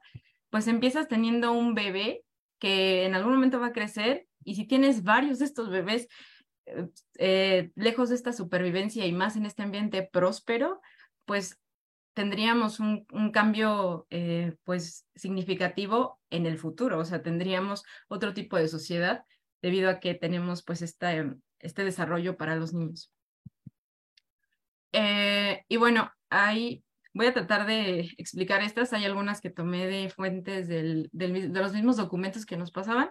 pues 0.49 0.67
empiezas 0.67 1.09
teniendo 1.09 1.51
un 1.51 1.75
bebé 1.75 2.23
que 2.59 3.03
en 3.05 3.13
algún 3.13 3.33
momento 3.33 3.59
va 3.59 3.67
a 3.67 3.73
crecer 3.73 4.25
y 4.45 4.55
si 4.55 4.65
tienes 4.65 5.03
varios 5.03 5.39
de 5.39 5.45
estos 5.45 5.69
bebés 5.69 6.07
eh, 6.65 6.87
eh, 7.17 7.71
lejos 7.75 8.07
de 8.07 8.15
esta 8.15 8.31
supervivencia 8.31 9.05
y 9.05 9.11
más 9.11 9.35
en 9.35 9.45
este 9.45 9.63
ambiente 9.63 10.01
próspero, 10.01 10.79
pues 11.25 11.59
tendríamos 12.13 12.79
un, 12.79 13.05
un 13.11 13.31
cambio 13.31 14.07
pues 14.63 15.07
significativo 15.15 16.19
en 16.29 16.45
el 16.45 16.57
futuro, 16.57 16.99
o 16.99 17.05
sea, 17.05 17.21
tendríamos 17.21 17.83
otro 18.07 18.33
tipo 18.33 18.57
de 18.57 18.67
sociedad 18.67 19.23
debido 19.63 19.89
a 19.89 19.99
que 19.99 20.13
tenemos 20.13 20.61
pues 20.61 20.81
esta, 20.81 21.15
em, 21.15 21.41
este 21.59 21.83
desarrollo 21.83 22.37
para 22.37 22.55
los 22.55 22.73
niños. 22.73 23.11
Eh, 24.91 25.63
y 25.67 25.77
bueno, 25.77 26.11
ahí 26.29 26.83
voy 27.13 27.27
a 27.27 27.33
tratar 27.33 27.65
de 27.65 28.11
explicar 28.17 28.61
estas. 28.61 28.93
Hay 28.93 29.05
algunas 29.05 29.41
que 29.41 29.49
tomé 29.49 29.87
de 29.87 30.09
fuentes 30.09 30.67
del, 30.67 31.09
de 31.11 31.49
los 31.49 31.73
mismos 31.73 31.97
documentos 31.97 32.45
que 32.45 32.57
nos 32.57 32.71
pasaban, 32.71 33.09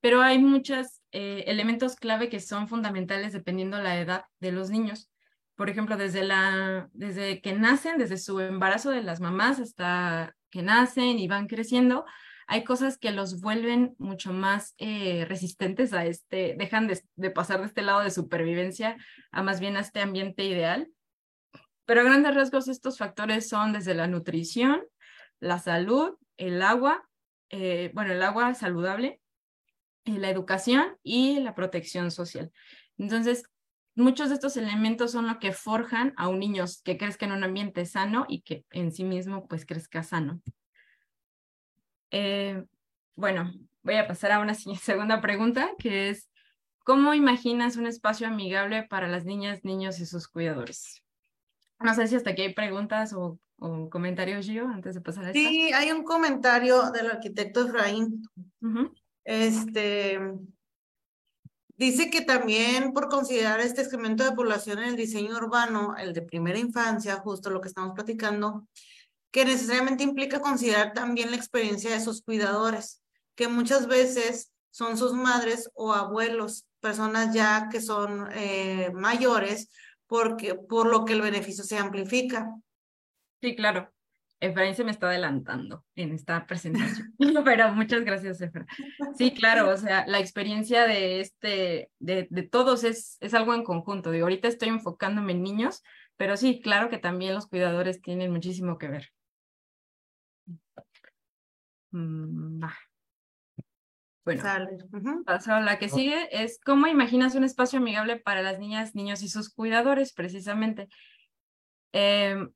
pero 0.00 0.22
hay 0.22 0.38
muchos 0.38 1.02
eh, 1.12 1.44
elementos 1.46 1.94
clave 1.94 2.30
que 2.30 2.40
son 2.40 2.66
fundamentales 2.68 3.34
dependiendo 3.34 3.78
la 3.78 4.00
edad 4.00 4.24
de 4.40 4.50
los 4.50 4.70
niños. 4.70 5.11
Por 5.56 5.68
ejemplo, 5.68 5.96
desde, 5.96 6.24
la, 6.24 6.88
desde 6.92 7.40
que 7.40 7.52
nacen, 7.52 7.98
desde 7.98 8.16
su 8.16 8.40
embarazo 8.40 8.90
de 8.90 9.02
las 9.02 9.20
mamás 9.20 9.60
hasta 9.60 10.34
que 10.50 10.62
nacen 10.62 11.18
y 11.18 11.28
van 11.28 11.46
creciendo, 11.46 12.04
hay 12.46 12.64
cosas 12.64 12.98
que 12.98 13.12
los 13.12 13.40
vuelven 13.40 13.94
mucho 13.98 14.32
más 14.32 14.74
eh, 14.78 15.24
resistentes 15.28 15.92
a 15.92 16.04
este, 16.04 16.54
dejan 16.58 16.86
de, 16.88 17.30
pasar 17.30 17.60
de 17.60 17.66
este 17.66 17.82
lado 17.82 18.00
de 18.00 18.10
supervivencia 18.10 18.96
a 19.30 19.42
más 19.42 19.60
bien 19.60 19.76
a 19.76 19.80
este 19.80 20.00
ambiente 20.00 20.44
ideal. 20.44 20.90
Pero 21.84 22.00
a 22.00 22.04
grandes 22.04 22.34
rasgos 22.34 22.68
estos 22.68 22.98
factores 22.98 23.48
son 23.48 23.72
desde 23.72 23.94
la 23.94 24.06
nutrición, 24.06 24.82
la 25.40 25.58
salud, 25.58 26.16
el 26.36 26.62
agua, 26.62 27.08
eh, 27.50 27.90
bueno, 27.94 28.12
el 28.12 28.22
agua 28.22 28.54
saludable, 28.54 29.20
eh, 30.04 30.18
la 30.18 30.30
educación 30.30 30.96
y 31.02 31.40
la 31.40 31.54
protección 31.54 32.10
social. 32.10 32.52
Entonces, 32.98 33.44
muchos 33.94 34.28
de 34.28 34.34
estos 34.34 34.56
elementos 34.56 35.12
son 35.12 35.26
lo 35.26 35.38
que 35.38 35.52
forjan 35.52 36.14
a 36.16 36.28
un 36.28 36.38
niño 36.38 36.64
que 36.84 36.96
crezca 36.96 37.26
en 37.26 37.32
un 37.32 37.44
ambiente 37.44 37.84
sano 37.86 38.24
y 38.28 38.42
que 38.42 38.64
en 38.70 38.92
sí 38.92 39.04
mismo 39.04 39.46
pues 39.46 39.66
crezca 39.66 40.02
sano. 40.02 40.40
Eh, 42.10 42.62
bueno, 43.14 43.52
voy 43.82 43.96
a 43.96 44.06
pasar 44.06 44.32
a 44.32 44.40
una 44.40 44.54
segunda 44.54 45.20
pregunta, 45.20 45.70
que 45.78 46.10
es, 46.10 46.30
¿cómo 46.84 47.14
imaginas 47.14 47.76
un 47.76 47.86
espacio 47.86 48.26
amigable 48.26 48.84
para 48.84 49.08
las 49.08 49.24
niñas, 49.24 49.64
niños 49.64 50.00
y 50.00 50.06
sus 50.06 50.28
cuidadores? 50.28 51.02
No 51.80 51.94
sé 51.94 52.06
si 52.06 52.16
hasta 52.16 52.30
aquí 52.30 52.42
hay 52.42 52.54
preguntas 52.54 53.12
o, 53.12 53.38
comentarios, 53.90 54.46
Gio, 54.46 54.66
antes 54.66 54.94
de 54.94 55.00
pasar 55.00 55.24
a 55.24 55.28
esta. 55.28 55.38
Sí, 55.38 55.72
hay 55.72 55.92
un 55.92 56.02
comentario 56.02 56.90
del 56.90 57.12
arquitecto 57.12 57.66
Efraín. 57.66 58.22
Este 59.24 60.18
dice 61.82 62.10
que 62.10 62.20
también 62.20 62.92
por 62.92 63.08
considerar 63.08 63.60
este 63.60 63.80
excremento 63.80 64.22
de 64.22 64.32
población 64.32 64.78
en 64.78 64.90
el 64.90 64.96
diseño 64.96 65.36
urbano, 65.36 65.96
el 65.98 66.12
de 66.12 66.22
primera 66.22 66.58
infancia, 66.58 67.16
justo 67.16 67.50
lo 67.50 67.60
que 67.60 67.68
estamos 67.68 67.92
platicando, 67.94 68.68
que 69.32 69.44
necesariamente 69.44 70.04
implica 70.04 70.40
considerar 70.40 70.92
también 70.92 71.30
la 71.30 71.36
experiencia 71.36 71.90
de 71.90 72.00
sus 72.00 72.22
cuidadores, 72.22 73.02
que 73.34 73.48
muchas 73.48 73.88
veces 73.88 74.52
son 74.70 74.96
sus 74.96 75.12
madres 75.12 75.70
o 75.74 75.92
abuelos, 75.92 76.66
personas 76.78 77.34
ya 77.34 77.68
que 77.68 77.80
son 77.80 78.28
eh, 78.32 78.90
mayores, 78.94 79.68
porque, 80.06 80.54
por 80.54 80.86
lo 80.86 81.04
que 81.04 81.14
el 81.14 81.22
beneficio 81.22 81.64
se 81.64 81.78
amplifica. 81.78 82.54
Sí, 83.40 83.56
claro. 83.56 83.92
Efraín 84.42 84.74
se 84.74 84.82
me 84.82 84.90
está 84.90 85.06
adelantando 85.06 85.84
en 85.94 86.12
esta 86.12 86.46
presentación, 86.46 87.14
pero 87.44 87.72
muchas 87.72 88.04
gracias, 88.04 88.40
Efra. 88.40 88.66
Sí, 89.16 89.32
claro, 89.32 89.70
o 89.70 89.76
sea, 89.76 90.04
la 90.08 90.18
experiencia 90.18 90.84
de 90.84 91.20
este, 91.20 91.92
de, 92.00 92.26
de 92.28 92.42
todos 92.42 92.82
es, 92.82 93.18
es 93.20 93.34
algo 93.34 93.54
en 93.54 93.62
conjunto. 93.62 94.10
Digo, 94.10 94.24
ahorita 94.24 94.48
estoy 94.48 94.70
enfocándome 94.70 95.30
en 95.30 95.44
niños, 95.44 95.84
pero 96.16 96.36
sí, 96.36 96.60
claro 96.60 96.90
que 96.90 96.98
también 96.98 97.34
los 97.34 97.46
cuidadores 97.46 98.02
tienen 98.02 98.32
muchísimo 98.32 98.78
que 98.78 98.88
ver. 98.88 99.12
Mm, 101.92 102.64
bueno, 104.24 104.42
paso 105.24 105.52
a 105.52 105.60
la 105.60 105.78
que 105.78 105.88
sigue, 105.88 106.28
es 106.32 106.58
¿cómo 106.64 106.88
imaginas 106.88 107.36
un 107.36 107.44
espacio 107.44 107.78
amigable 107.78 108.18
para 108.18 108.42
las 108.42 108.58
niñas, 108.58 108.96
niños 108.96 109.22
y 109.22 109.28
sus 109.28 109.54
cuidadores, 109.54 110.12
precisamente? 110.12 110.88
Em, 111.92 112.50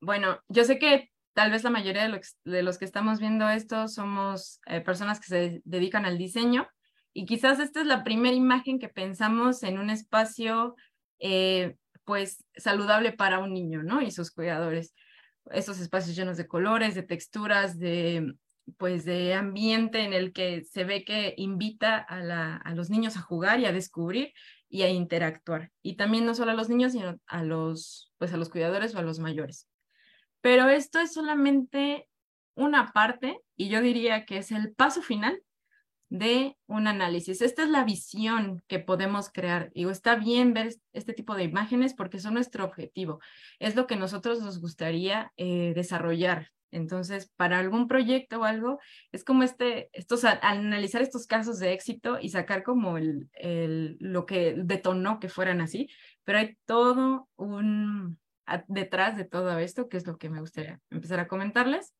bueno, 0.00 0.40
yo 0.48 0.64
sé 0.64 0.78
que 0.78 1.10
tal 1.32 1.50
vez 1.50 1.64
la 1.64 1.70
mayoría 1.70 2.08
de 2.44 2.62
los, 2.62 2.78
que 2.78 2.84
estamos 2.84 3.18
viendo 3.18 3.48
esto 3.48 3.88
somos 3.88 4.60
eh, 4.66 4.80
personas 4.80 5.20
que 5.20 5.26
se 5.26 5.62
dedican 5.64 6.04
al 6.04 6.18
diseño 6.18 6.68
y 7.12 7.26
quizás 7.26 7.58
esta 7.60 7.80
es 7.80 7.86
la 7.86 8.04
primera 8.04 8.34
imagen 8.34 8.78
que 8.78 8.88
pensamos 8.88 9.62
en 9.62 9.78
un 9.78 9.90
espacio 9.90 10.76
eh, 11.18 11.76
pues 12.04 12.44
saludable 12.56 13.12
para 13.12 13.38
un 13.38 13.52
niño, 13.52 13.82
¿no? 13.82 14.02
Y 14.02 14.10
sus 14.10 14.30
cuidadores 14.30 14.94
estos 15.52 15.80
espacios 15.80 16.16
llenos 16.16 16.36
de 16.36 16.46
colores, 16.46 16.94
de 16.94 17.02
texturas, 17.02 17.78
de 17.78 18.34
pues 18.78 19.04
de 19.04 19.34
ambiente 19.34 20.04
en 20.04 20.14
el 20.14 20.32
que 20.32 20.64
se 20.64 20.84
ve 20.84 21.04
que 21.04 21.34
invita 21.36 21.98
a, 22.08 22.56
a 22.56 22.74
los 22.74 22.88
niños 22.88 23.16
a 23.16 23.20
jugar 23.20 23.60
y 23.60 23.66
a 23.66 23.72
descubrir 23.72 24.32
y 24.70 24.82
a 24.82 24.88
interactuar. 24.88 25.70
Y 25.82 25.96
también 25.96 26.24
no 26.24 26.34
solo 26.34 26.52
a 26.52 26.54
los 26.54 26.70
niños, 26.70 26.92
sino 26.92 27.18
a 27.26 27.42
los, 27.42 28.10
pues 28.16 28.32
a 28.32 28.38
los 28.38 28.48
cuidadores 28.48 28.94
o 28.94 28.98
a 28.98 29.02
los 29.02 29.18
mayores. 29.18 29.68
Pero 30.44 30.68
esto 30.68 31.00
es 31.00 31.14
solamente 31.14 32.06
una 32.54 32.92
parte 32.92 33.40
y 33.56 33.70
yo 33.70 33.80
diría 33.80 34.26
que 34.26 34.36
es 34.36 34.52
el 34.52 34.74
paso 34.74 35.00
final 35.00 35.42
de 36.10 36.58
un 36.66 36.86
análisis. 36.86 37.40
Esta 37.40 37.62
es 37.62 37.70
la 37.70 37.82
visión 37.82 38.62
que 38.66 38.78
podemos 38.78 39.30
crear. 39.32 39.72
Digo, 39.74 39.90
está 39.90 40.16
bien 40.16 40.52
ver 40.52 40.74
este 40.92 41.14
tipo 41.14 41.34
de 41.34 41.44
imágenes 41.44 41.94
porque 41.94 42.18
son 42.18 42.34
nuestro 42.34 42.62
objetivo. 42.66 43.20
Es 43.58 43.74
lo 43.74 43.86
que 43.86 43.96
nosotros 43.96 44.42
nos 44.42 44.60
gustaría 44.60 45.32
eh, 45.38 45.72
desarrollar. 45.74 46.50
Entonces, 46.70 47.32
para 47.36 47.58
algún 47.58 47.88
proyecto 47.88 48.40
o 48.40 48.44
algo, 48.44 48.80
es 49.12 49.24
como 49.24 49.44
este, 49.44 49.88
estos, 49.94 50.26
analizar 50.26 51.00
estos 51.00 51.26
casos 51.26 51.58
de 51.58 51.72
éxito 51.72 52.18
y 52.20 52.28
sacar 52.28 52.64
como 52.64 52.98
el, 52.98 53.30
el, 53.32 53.96
lo 53.98 54.26
que 54.26 54.56
detonó 54.58 55.20
que 55.20 55.30
fueran 55.30 55.62
así, 55.62 55.88
pero 56.22 56.40
hay 56.40 56.58
todo 56.66 57.30
un, 57.36 58.18
detrás 58.68 59.16
de 59.16 59.24
todo 59.24 59.58
esto, 59.58 59.88
que 59.88 59.96
es 59.96 60.06
lo 60.06 60.18
que 60.18 60.30
me 60.30 60.40
gustaría 60.40 60.80
empezar 60.90 61.20
a 61.20 61.28
comentarles. 61.28 61.94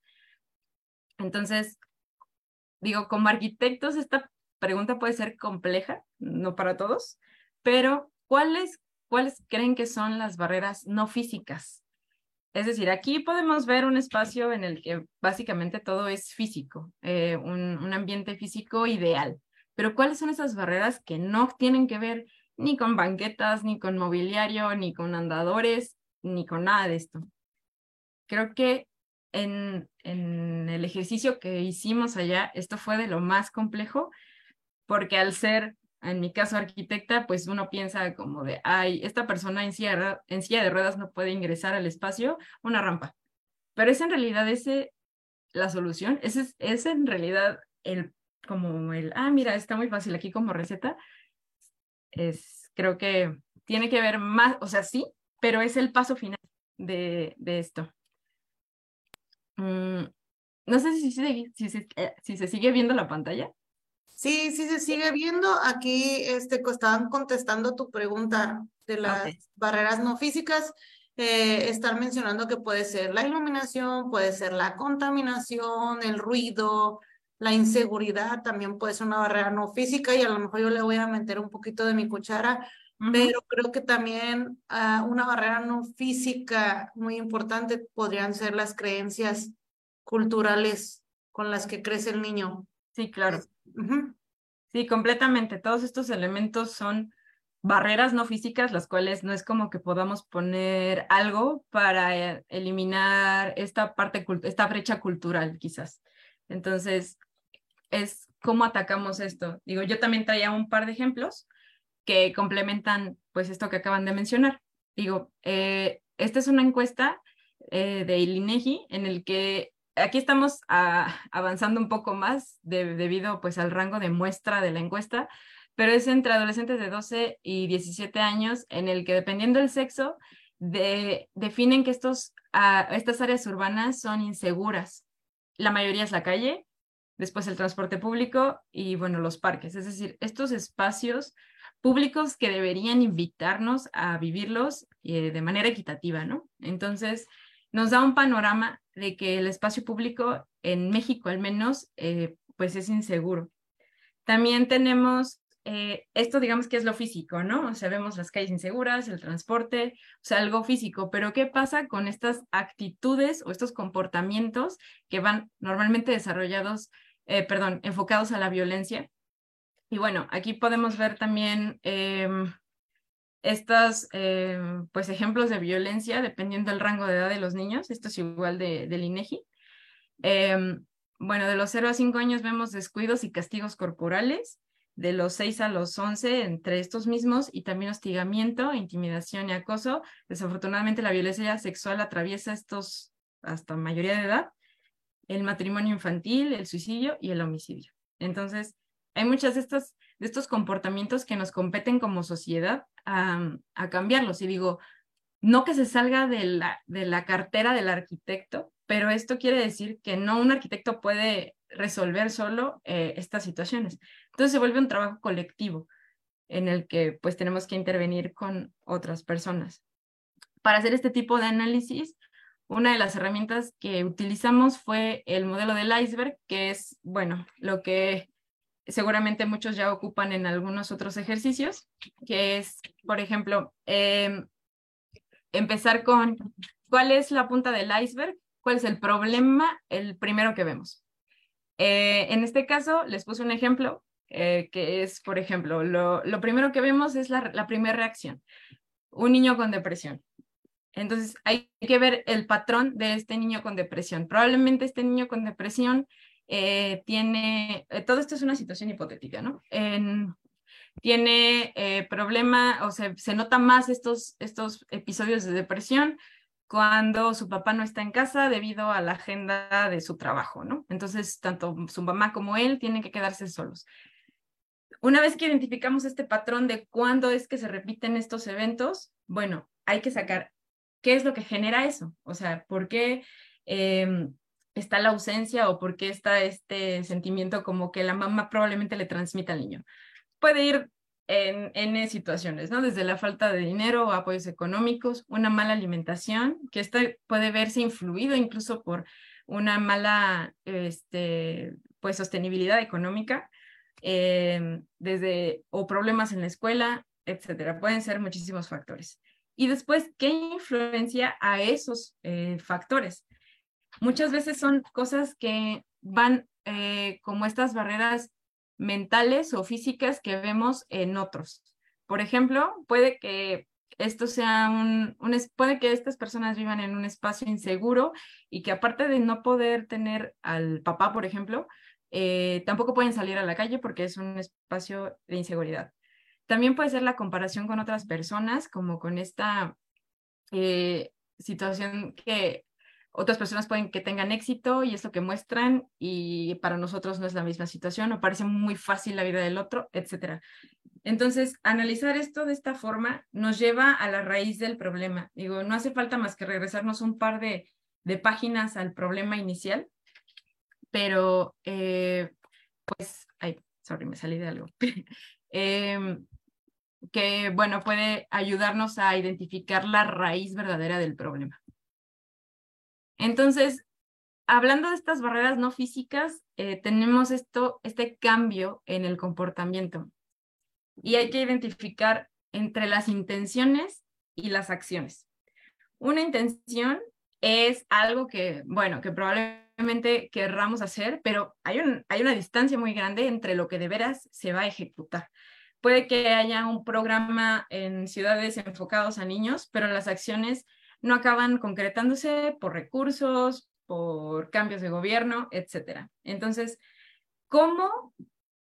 Entonces, 1.18 1.78
digo, 2.80 3.08
como 3.08 3.28
arquitectos 3.28 3.96
esta 3.96 4.30
pregunta 4.58 4.98
puede 4.98 5.12
ser 5.12 5.36
compleja, 5.36 6.02
no 6.18 6.54
para 6.56 6.76
todos, 6.76 7.18
pero 7.62 8.10
¿cuáles, 8.26 8.80
cuáles 9.08 9.42
creen 9.48 9.74
que 9.74 9.86
son 9.86 10.18
las 10.18 10.36
barreras 10.36 10.86
no 10.86 11.06
físicas? 11.06 11.82
Es 12.52 12.66
decir, 12.66 12.88
aquí 12.88 13.18
podemos 13.18 13.66
ver 13.66 13.84
un 13.84 13.96
espacio 13.96 14.52
en 14.52 14.62
el 14.62 14.80
que 14.80 15.04
básicamente 15.20 15.80
todo 15.80 16.06
es 16.08 16.32
físico, 16.34 16.92
eh, 17.02 17.36
un, 17.36 17.78
un 17.78 17.92
ambiente 17.92 18.36
físico 18.36 18.86
ideal, 18.86 19.40
pero 19.74 19.94
¿cuáles 19.94 20.18
son 20.18 20.28
esas 20.30 20.54
barreras 20.54 21.00
que 21.04 21.18
no 21.18 21.48
tienen 21.58 21.88
que 21.88 21.98
ver 21.98 22.26
ni 22.56 22.76
con 22.76 22.96
banquetas, 22.96 23.64
ni 23.64 23.78
con 23.78 23.98
mobiliario, 23.98 24.74
ni 24.76 24.94
con 24.94 25.14
andadores, 25.14 25.93
ni 26.24 26.46
con 26.46 26.64
nada 26.64 26.88
de 26.88 26.96
esto. 26.96 27.20
Creo 28.26 28.54
que 28.54 28.88
en, 29.32 29.88
en 30.02 30.68
el 30.68 30.84
ejercicio 30.84 31.38
que 31.38 31.60
hicimos 31.60 32.16
allá, 32.16 32.50
esto 32.54 32.78
fue 32.78 32.96
de 32.96 33.06
lo 33.06 33.20
más 33.20 33.50
complejo, 33.50 34.10
porque 34.86 35.18
al 35.18 35.32
ser, 35.32 35.76
en 36.02 36.20
mi 36.20 36.32
caso, 36.32 36.56
arquitecta, 36.56 37.26
pues 37.26 37.48
uno 37.48 37.68
piensa 37.68 38.14
como 38.14 38.44
de, 38.44 38.60
ay, 38.64 39.00
esta 39.02 39.26
persona 39.26 39.64
en 39.64 39.72
silla, 39.72 40.18
de 40.26 40.70
ruedas 40.70 40.98
no 40.98 41.10
puede 41.10 41.30
ingresar 41.30 41.74
al 41.74 41.86
espacio, 41.86 42.38
una 42.62 42.80
rampa. 42.80 43.14
Pero 43.74 43.90
es 43.90 44.00
en 44.00 44.10
realidad 44.10 44.48
ese 44.48 44.92
la 45.52 45.68
solución, 45.68 46.18
ese 46.22 46.40
es, 46.40 46.56
es 46.58 46.86
en 46.86 47.06
realidad 47.06 47.60
el, 47.84 48.12
como 48.46 48.92
el, 48.92 49.12
ah, 49.14 49.30
mira, 49.30 49.54
está 49.54 49.76
muy 49.76 49.88
fácil 49.88 50.14
aquí 50.14 50.30
como 50.30 50.52
receta, 50.52 50.96
es, 52.10 52.70
creo 52.74 52.98
que 52.98 53.36
tiene 53.64 53.88
que 53.88 54.00
ver 54.00 54.18
más, 54.18 54.56
o 54.60 54.66
sea, 54.66 54.82
sí, 54.82 55.06
pero 55.44 55.60
es 55.60 55.76
el 55.76 55.92
paso 55.92 56.16
final 56.16 56.38
de, 56.78 57.34
de 57.36 57.58
esto. 57.58 57.92
Mm, 59.56 60.04
no 60.64 60.78
sé 60.78 60.94
si, 60.94 61.12
si, 61.12 61.52
si, 61.54 61.88
eh, 61.96 62.14
si, 62.22 62.38
se 62.38 62.48
sigue 62.48 62.72
viendo 62.72 62.94
la 62.94 63.06
pantalla. 63.06 63.52
Sí, 64.06 64.52
sí 64.52 64.66
se 64.66 64.80
sigue 64.80 65.12
viendo. 65.12 65.52
Aquí 65.62 66.22
este, 66.22 66.62
estaban 66.66 67.10
contestando 67.10 67.74
tu 67.74 67.90
pregunta 67.90 68.64
de 68.86 68.96
las 68.96 69.50
barreras 69.54 70.02
no 70.02 70.16
físicas. 70.16 70.72
Eh, 71.18 71.68
estar 71.68 72.00
mencionando 72.00 72.48
que 72.48 72.56
puede 72.56 72.86
ser 72.86 73.12
la 73.12 73.26
iluminación, 73.26 74.10
puede 74.10 74.32
ser 74.32 74.54
la 74.54 74.76
contaminación, 74.76 76.02
el 76.02 76.18
ruido, 76.18 77.00
la 77.38 77.52
inseguridad, 77.52 78.42
también 78.42 78.78
puede 78.78 78.94
ser 78.94 79.08
una 79.08 79.18
barrera 79.18 79.50
no 79.50 79.68
física 79.74 80.14
y 80.14 80.22
a 80.22 80.30
lo 80.30 80.38
mejor 80.38 80.60
yo 80.60 80.70
le 80.70 80.80
voy 80.80 80.96
a 80.96 81.06
meter 81.06 81.38
un 81.38 81.50
poquito 81.50 81.84
de 81.84 81.92
mi 81.92 82.08
cuchara, 82.08 82.66
pero 83.12 83.42
creo 83.48 83.72
que 83.72 83.80
también 83.80 84.62
uh, 84.70 85.04
una 85.04 85.26
barrera 85.26 85.60
no 85.60 85.84
física 85.84 86.92
muy 86.94 87.16
importante 87.16 87.78
podrían 87.94 88.34
ser 88.34 88.54
las 88.54 88.74
creencias 88.74 89.50
culturales 90.04 91.02
con 91.32 91.50
las 91.50 91.66
que 91.66 91.82
crece 91.82 92.10
el 92.10 92.22
niño. 92.22 92.66
Sí, 92.92 93.10
claro. 93.10 93.40
Sí, 94.72 94.86
completamente. 94.86 95.58
Todos 95.58 95.82
estos 95.82 96.10
elementos 96.10 96.72
son 96.72 97.12
barreras 97.62 98.12
no 98.12 98.24
físicas, 98.26 98.72
las 98.72 98.86
cuales 98.86 99.24
no 99.24 99.32
es 99.32 99.42
como 99.42 99.70
que 99.70 99.78
podamos 99.78 100.24
poner 100.24 101.06
algo 101.08 101.64
para 101.70 102.16
eh, 102.16 102.44
eliminar 102.48 103.54
esta 103.56 103.94
parte, 103.94 104.24
esta 104.42 104.66
brecha 104.66 105.00
cultural, 105.00 105.58
quizás. 105.58 106.02
Entonces, 106.48 107.18
es 107.90 108.28
cómo 108.42 108.64
atacamos 108.64 109.18
esto. 109.20 109.60
Digo, 109.64 109.82
yo 109.82 109.98
también 109.98 110.26
traía 110.26 110.50
un 110.50 110.68
par 110.68 110.86
de 110.86 110.92
ejemplos 110.92 111.48
que 112.04 112.32
complementan, 112.32 113.18
pues, 113.32 113.50
esto 113.50 113.70
que 113.70 113.76
acaban 113.76 114.04
de 114.04 114.12
mencionar. 114.12 114.60
Digo, 114.96 115.32
eh, 115.42 116.00
esta 116.18 116.38
es 116.38 116.48
una 116.48 116.62
encuesta 116.62 117.20
eh, 117.70 118.04
de 118.06 118.18
INEGI 118.18 118.86
en 118.90 119.06
el 119.06 119.24
que 119.24 119.72
aquí 119.96 120.18
estamos 120.18 120.60
ah, 120.68 121.20
avanzando 121.32 121.80
un 121.80 121.88
poco 121.88 122.14
más 122.14 122.58
debido, 122.62 123.40
pues, 123.40 123.58
al 123.58 123.70
rango 123.70 123.98
de 123.98 124.10
muestra 124.10 124.60
de 124.60 124.70
la 124.70 124.80
encuesta, 124.80 125.28
pero 125.74 125.92
es 125.92 126.06
entre 126.06 126.32
adolescentes 126.32 126.78
de 126.78 126.90
12 126.90 127.38
y 127.42 127.66
17 127.66 128.20
años 128.20 128.66
en 128.68 128.88
el 128.88 129.04
que 129.04 129.14
dependiendo 129.14 129.58
del 129.58 129.70
sexo, 129.70 130.16
de, 130.58 131.28
definen 131.34 131.84
que 131.84 131.90
estos, 131.90 132.32
uh, 132.54 132.92
estas 132.92 133.20
áreas 133.20 133.46
urbanas 133.46 134.00
son 134.00 134.20
inseguras. 134.20 135.04
La 135.56 135.70
mayoría 135.70 136.04
es 136.04 136.12
la 136.12 136.22
calle, 136.22 136.64
después 137.18 137.46
el 137.46 137.56
transporte 137.56 137.98
público 137.98 138.60
y, 138.70 138.96
bueno, 138.96 139.18
los 139.18 139.38
parques. 139.38 139.74
Es 139.74 139.84
decir, 139.84 140.16
estos 140.20 140.52
espacios 140.52 141.34
públicos 141.84 142.38
que 142.38 142.48
deberían 142.48 143.02
invitarnos 143.02 143.90
a 143.92 144.16
vivirlos 144.16 144.86
eh, 145.02 145.30
de 145.32 145.42
manera 145.42 145.68
equitativa, 145.68 146.24
¿no? 146.24 146.48
Entonces, 146.60 147.26
nos 147.72 147.90
da 147.90 148.02
un 148.02 148.14
panorama 148.14 148.80
de 148.94 149.16
que 149.16 149.36
el 149.36 149.46
espacio 149.46 149.84
público 149.84 150.48
en 150.62 150.88
México 150.88 151.28
al 151.28 151.40
menos, 151.40 151.90
eh, 151.98 152.36
pues 152.56 152.74
es 152.74 152.88
inseguro. 152.88 153.50
También 154.24 154.66
tenemos 154.66 155.42
eh, 155.66 156.06
esto 156.14 156.40
digamos 156.40 156.68
que 156.68 156.78
es 156.78 156.84
lo 156.84 156.94
físico, 156.94 157.42
¿no? 157.42 157.68
O 157.68 157.74
sea, 157.74 157.90
vemos 157.90 158.16
las 158.16 158.30
calles 158.30 158.50
inseguras, 158.50 159.08
el 159.08 159.20
transporte, 159.20 159.92
o 159.98 160.18
sea, 160.22 160.38
algo 160.38 160.64
físico, 160.64 161.10
pero 161.10 161.34
¿qué 161.34 161.44
pasa 161.44 161.86
con 161.86 162.08
estas 162.08 162.44
actitudes 162.50 163.42
o 163.44 163.50
estos 163.50 163.72
comportamientos 163.72 164.78
que 165.10 165.20
van 165.20 165.50
normalmente 165.58 166.12
desarrollados, 166.12 166.90
perdón, 167.26 167.80
enfocados 167.82 168.32
a 168.32 168.38
la 168.38 168.48
violencia? 168.48 169.10
Y 169.94 169.98
bueno, 169.98 170.26
aquí 170.32 170.54
podemos 170.54 170.98
ver 170.98 171.16
también 171.16 171.78
em, 171.84 172.52
estos, 173.42 174.08
em, 174.12 174.88
pues, 174.88 175.08
ejemplos 175.08 175.50
de 175.50 175.60
violencia 175.60 176.20
dependiendo 176.20 176.72
del 176.72 176.80
rango 176.80 177.06
de 177.06 177.14
edad 177.14 177.28
de 177.28 177.38
los 177.38 177.54
niños. 177.54 177.92
Esto 177.92 178.08
es 178.08 178.18
igual 178.18 178.58
de, 178.58 178.88
del 178.88 179.04
INEGI. 179.04 179.44
Em, 180.20 180.84
bueno, 181.20 181.46
de 181.46 181.54
los 181.54 181.70
0 181.70 181.88
a 181.90 181.94
5 181.94 182.18
años 182.18 182.42
vemos 182.42 182.72
descuidos 182.72 183.22
y 183.22 183.30
castigos 183.30 183.76
corporales 183.76 184.58
de 184.96 185.12
los 185.12 185.34
6 185.34 185.60
a 185.60 185.68
los 185.68 185.96
11 185.96 186.42
entre 186.42 186.80
estos 186.80 187.06
mismos 187.06 187.48
y 187.52 187.62
también 187.62 187.92
hostigamiento, 187.92 188.74
intimidación 188.74 189.48
y 189.48 189.52
acoso. 189.52 190.02
Desafortunadamente 190.28 191.02
la 191.02 191.12
violencia 191.12 191.56
sexual 191.58 192.00
atraviesa 192.00 192.52
estos 192.52 193.12
hasta 193.42 193.76
mayoría 193.76 194.18
de 194.18 194.24
edad, 194.24 194.48
el 195.28 195.44
matrimonio 195.44 195.94
infantil, 195.94 196.52
el 196.52 196.66
suicidio 196.66 197.16
y 197.20 197.30
el 197.30 197.40
homicidio. 197.40 197.92
Entonces, 198.18 198.74
hay 199.14 199.24
muchas 199.24 199.54
de 199.54 199.60
estos, 200.20 200.48
comportamientos 200.48 201.24
que 201.24 201.36
nos 201.36 201.52
competen 201.52 202.00
como 202.00 202.22
sociedad 202.22 202.86
a, 203.04 203.58
cambiarlos. 203.90 204.42
Y 204.42 204.46
digo, 204.46 204.80
no 205.40 205.64
que 205.64 205.74
se 205.74 205.86
salga 205.86 206.26
de 206.26 206.44
la, 206.44 206.82
de 206.86 207.06
la 207.06 207.24
cartera 207.24 207.72
del 207.74 207.88
arquitecto, 207.88 208.72
pero 208.86 209.10
esto 209.10 209.38
quiere 209.38 209.58
decir 209.58 210.00
que 210.02 210.16
no 210.16 210.40
un 210.40 210.52
arquitecto 210.52 211.00
puede 211.00 211.54
resolver 211.68 212.30
solo 212.30 212.80
eh, 212.84 213.14
estas 213.16 213.44
situaciones. 213.44 213.98
Entonces 214.32 214.52
se 214.52 214.58
vuelve 214.58 214.78
un 214.78 214.88
trabajo 214.88 215.20
colectivo 215.20 215.88
en 216.48 216.68
el 216.68 216.86
que 216.86 217.18
pues 217.20 217.36
tenemos 217.36 217.66
que 217.66 217.76
intervenir 217.76 218.34
con 218.34 218.74
otras 218.84 219.22
personas. 219.22 219.82
Para 220.62 220.78
hacer 220.78 220.94
este 220.94 221.10
tipo 221.10 221.38
de 221.38 221.46
análisis, 221.46 222.16
una 222.66 222.92
de 222.92 222.98
las 222.98 223.16
herramientas 223.16 223.74
que 223.78 224.04
utilizamos 224.04 224.78
fue 224.78 225.22
el 225.26 225.44
modelo 225.44 225.74
del 225.74 225.92
iceberg, 226.02 226.36
que 226.46 226.70
es, 226.70 226.98
bueno, 227.02 227.46
lo 227.58 227.82
que 227.82 228.28
seguramente 228.86 229.46
muchos 229.46 229.76
ya 229.76 229.92
ocupan 229.92 230.32
en 230.32 230.46
algunos 230.46 230.92
otros 230.92 231.16
ejercicios, 231.16 231.88
que 232.26 232.58
es, 232.58 232.80
por 233.04 233.20
ejemplo, 233.20 233.72
em, 233.86 234.46
empezar 235.52 236.02
con 236.02 236.36
cuál 236.90 237.12
es 237.12 237.30
la 237.30 237.48
punta 237.48 237.70
del 237.72 237.90
iceberg, 238.02 238.36
cuál 238.60 238.76
es 238.76 238.84
el 238.84 238.98
problema, 238.98 239.80
el 239.88 240.16
primero 240.16 240.54
que 240.54 240.64
vemos. 240.64 241.04
Eh, 241.78 242.26
en 242.30 242.44
este 242.44 242.66
caso, 242.66 243.04
les 243.04 243.24
puse 243.24 243.42
un 243.42 243.50
ejemplo, 243.50 244.04
eh, 244.28 244.68
que 244.70 245.02
es, 245.02 245.20
por 245.20 245.38
ejemplo, 245.38 245.82
lo, 245.82 246.22
primero 246.40 246.72
que 246.72 246.80
vemos 246.80 247.14
es 247.16 247.30
la, 247.30 247.66
primera 247.66 247.96
reacción, 247.96 248.42
un 249.10 249.32
niño 249.32 249.56
con 249.56 249.70
depresión. 249.70 250.22
Entonces, 250.92 251.34
hay 251.44 251.70
que 251.80 251.98
ver 251.98 252.22
el 252.26 252.46
patrón 252.46 252.96
de 252.96 253.14
este 253.14 253.36
niño 253.36 253.62
con 253.62 253.74
depresión. 253.74 254.28
Probablemente 254.28 254.84
este 254.84 255.02
niño 255.02 255.26
con 255.26 255.44
depresión 255.44 256.06
eh, 256.48 257.02
tiene, 257.06 257.86
todo 258.06 258.20
esto 258.20 258.34
es 258.34 258.42
una 258.42 258.56
situación 258.56 258.90
hipotética, 258.90 259.42
¿no? 259.42 259.62
tiene 261.02 262.06
problema 262.08 262.78
o 262.84 262.90
se, 262.92 263.14
se 263.16 263.34
nota 263.34 263.58
más 263.58 263.88
estos, 263.88 264.36
estos 264.38 264.86
episodios 264.90 265.44
de 265.44 265.52
depresión 265.52 266.18
cuando 266.74 267.34
su 267.34 267.48
papá 267.48 267.72
no 267.72 267.82
está 267.82 268.02
en 268.02 268.10
casa 268.10 268.48
debido 268.48 268.90
a 268.90 269.00
la 269.00 269.12
agenda 269.12 269.88
de 269.90 270.00
su 270.00 270.16
trabajo, 270.16 270.64
¿no? 270.64 270.86
Entonces, 270.88 271.38
tanto 271.40 271.76
su 271.88 272.02
mamá 272.02 272.32
como 272.32 272.56
él 272.56 272.78
tienen 272.78 273.02
que 273.02 273.10
quedarse 273.10 273.46
solos. 273.48 273.86
Una 275.00 275.20
vez 275.20 275.36
que 275.36 275.46
identificamos 275.46 276.04
este 276.04 276.24
patrón 276.24 276.66
de 276.66 276.86
cuándo 276.86 277.30
es 277.30 277.46
que 277.46 277.58
se 277.58 277.68
repiten 277.68 278.16
estos 278.16 278.46
eventos, 278.46 279.12
bueno, 279.26 279.68
hay 279.84 280.00
que 280.00 280.10
sacar 280.10 280.50
qué 281.02 281.14
es 281.14 281.24
lo 281.24 281.34
que 281.34 281.42
genera 281.42 281.84
eso, 281.84 282.14
o 282.22 282.34
sea, 282.34 282.64
por 282.66 282.88
qué 282.88 283.24
em, 283.66 284.34
está 284.74 284.98
la 284.98 285.10
ausencia 285.10 285.68
o 285.68 285.78
por 285.78 285.96
qué 285.96 286.08
está 286.08 286.42
este 286.42 287.02
sentimiento 287.04 287.62
como 287.62 287.92
que 287.92 288.04
la 288.04 288.14
mamá 288.14 288.50
probablemente 288.50 288.96
le 288.96 289.06
transmite 289.06 289.52
al 289.52 289.60
niño. 289.60 289.84
Puede 290.38 290.64
ir 290.64 290.90
en 291.26 291.70
N 291.74 292.06
situaciones, 292.08 292.70
¿no? 292.70 292.82
Desde 292.82 293.04
la 293.04 293.16
falta 293.16 293.52
de 293.52 293.60
dinero 293.60 294.08
o 294.08 294.12
apoyos 294.12 294.46
económicos, 294.46 295.24
una 295.28 295.48
mala 295.48 295.72
alimentación, 295.72 296.58
que 296.70 296.80
esta 296.80 297.00
puede 297.26 297.50
verse 297.50 297.80
influido 297.80 298.34
incluso 298.36 298.82
por 298.82 299.04
una 299.46 299.78
mala, 299.78 300.54
este, 300.64 301.74
pues, 302.00 302.16
sostenibilidad 302.16 302.80
económica, 302.80 303.48
em, 304.02 304.84
desde, 304.98 305.62
o 305.70 305.86
problemas 305.86 306.32
en 306.32 306.40
la 306.40 306.46
escuela, 306.46 307.06
etcétera. 307.24 307.80
Pueden 307.80 308.02
ser 308.02 308.20
muchísimos 308.20 308.68
factores. 308.68 309.20
Y 309.56 309.68
después, 309.68 310.10
¿qué 310.18 310.28
influencia 310.28 311.36
a 311.40 311.62
esos 311.62 312.14
eh, 312.22 312.58
factores? 312.58 313.24
Muchas 314.00 314.32
veces 314.32 314.58
son 314.58 314.82
cosas 314.92 315.34
que 315.34 315.84
van 316.00 316.48
eh, 316.64 317.20
como 317.22 317.46
estas 317.46 317.74
barreras 317.74 318.30
mentales 318.76 319.54
o 319.54 319.64
físicas 319.64 320.20
que 320.20 320.36
vemos 320.36 320.84
en 320.88 321.16
otros. 321.16 321.62
Por 322.06 322.20
ejemplo, 322.20 322.74
puede 322.86 323.18
que 323.18 323.66
esto 323.98 324.26
sea 324.26 324.70
un, 324.70 325.16
puede 325.56 325.78
que 325.78 325.92
estas 325.92 326.16
personas 326.16 326.58
vivan 326.58 326.80
en 326.80 326.96
un 326.96 327.04
espacio 327.04 327.48
inseguro 327.48 328.12
y 328.50 328.62
que 328.62 328.72
aparte 328.72 329.08
de 329.08 329.20
no 329.20 329.42
poder 329.42 329.86
tener 329.86 330.34
al 330.42 330.80
papá, 330.82 331.12
por 331.12 331.24
ejemplo, 331.24 331.68
eh, 332.10 332.62
tampoco 332.66 332.94
pueden 332.94 333.12
salir 333.12 333.38
a 333.38 333.44
la 333.44 333.54
calle 333.54 333.78
porque 333.78 334.04
es 334.04 334.16
un 334.16 334.38
espacio 334.38 335.16
de 335.26 335.36
inseguridad. 335.36 335.92
También 336.46 336.74
puede 336.74 336.90
ser 336.90 337.02
la 337.02 337.16
comparación 337.16 337.66
con 337.66 337.80
otras 337.80 338.06
personas, 338.06 338.68
como 338.68 338.98
con 338.98 339.18
esta 339.18 339.76
eh, 340.52 341.10
situación 341.38 342.14
que 342.14 342.64
otras 343.16 343.38
personas 343.38 343.68
pueden 343.68 343.90
que 343.92 344.00
tengan 344.00 344.32
éxito 344.32 344.82
y 344.82 344.92
es 344.92 345.04
lo 345.04 345.12
que 345.12 345.20
muestran 345.20 345.86
y 346.00 346.56
para 346.56 346.76
nosotros 346.76 347.20
no 347.20 347.26
es 347.26 347.34
la 347.34 347.44
misma 347.44 347.68
situación 347.68 348.10
o 348.10 348.20
parece 348.20 348.42
muy 348.42 348.74
fácil 348.74 349.14
la 349.14 349.22
vida 349.22 349.40
del 349.40 349.56
otro, 349.56 349.88
etcétera. 349.92 350.42
Entonces, 351.04 351.54
analizar 351.62 352.16
esto 352.16 352.44
de 352.44 352.52
esta 352.52 352.74
forma 352.74 353.24
nos 353.30 353.60
lleva 353.60 353.92
a 353.92 354.10
la 354.10 354.22
raíz 354.22 354.58
del 354.58 354.76
problema. 354.76 355.30
Digo, 355.36 355.62
no 355.62 355.76
hace 355.76 355.92
falta 355.92 356.18
más 356.18 356.34
que 356.34 356.44
regresarnos 356.44 357.02
un 357.02 357.16
par 357.16 357.38
de, 357.38 357.68
de 358.02 358.18
páginas 358.18 358.76
al 358.76 358.92
problema 358.94 359.36
inicial, 359.36 359.86
pero 360.90 361.54
eh, 361.62 362.32
pues, 362.84 363.28
ay, 363.38 363.60
sorry, 363.82 364.06
me 364.06 364.16
salí 364.16 364.38
de 364.38 364.48
algo. 364.48 364.66
Em, 365.56 366.26
que, 367.12 367.50
bueno, 367.50 367.78
puede 367.84 368.26
ayudarnos 368.32 368.98
a 368.98 369.16
identificar 369.16 369.84
la 369.84 370.02
raíz 370.02 370.52
verdadera 370.54 370.98
del 370.98 371.14
problema. 371.14 371.60
Entonces, 373.18 373.84
hablando 374.46 374.90
de 374.90 374.96
estas 374.96 375.20
barreras 375.20 375.58
no 375.58 375.70
físicas, 375.70 376.42
eh, 376.56 376.80
tenemos 376.80 377.30
esto, 377.30 377.80
este 377.82 378.16
cambio 378.16 378.82
en 378.86 379.04
el 379.04 379.16
comportamiento 379.16 380.10
y 380.96 381.16
hay 381.16 381.30
que 381.30 381.42
identificar 381.42 382.28
entre 382.52 382.86
las 382.86 383.08
intenciones 383.08 384.04
y 384.36 384.50
las 384.50 384.70
acciones. 384.70 385.26
Una 385.98 386.20
intención 386.20 387.00
es 387.40 387.86
algo 387.90 388.26
que, 388.26 388.62
bueno, 388.64 389.00
que 389.00 389.12
probablemente 389.12 390.30
querramos 390.30 390.82
hacer, 390.82 391.20
pero 391.22 391.54
hay, 391.64 391.80
un, 391.80 392.04
hay 392.08 392.20
una 392.20 392.34
distancia 392.34 392.78
muy 392.78 392.94
grande 392.94 393.26
entre 393.26 393.54
lo 393.54 393.68
que 393.68 393.78
de 393.78 393.88
veras 393.88 394.28
se 394.32 394.52
va 394.52 394.62
a 394.62 394.66
ejecutar. 394.66 395.30
Puede 395.80 396.06
que 396.06 396.28
haya 396.28 396.66
un 396.66 396.84
programa 396.84 397.66
en 397.68 398.08
ciudades 398.08 398.56
enfocados 398.56 399.18
a 399.18 399.24
niños, 399.24 399.68
pero 399.70 399.88
las 399.88 400.08
acciones 400.08 400.64
no 401.04 401.14
acaban 401.14 401.58
concretándose 401.58 402.56
por 402.58 402.72
recursos, 402.72 403.68
por 403.84 404.48
cambios 404.48 404.80
de 404.80 404.88
gobierno, 404.88 405.48
etcétera. 405.50 406.10
Entonces, 406.24 406.78
¿cómo 407.48 408.14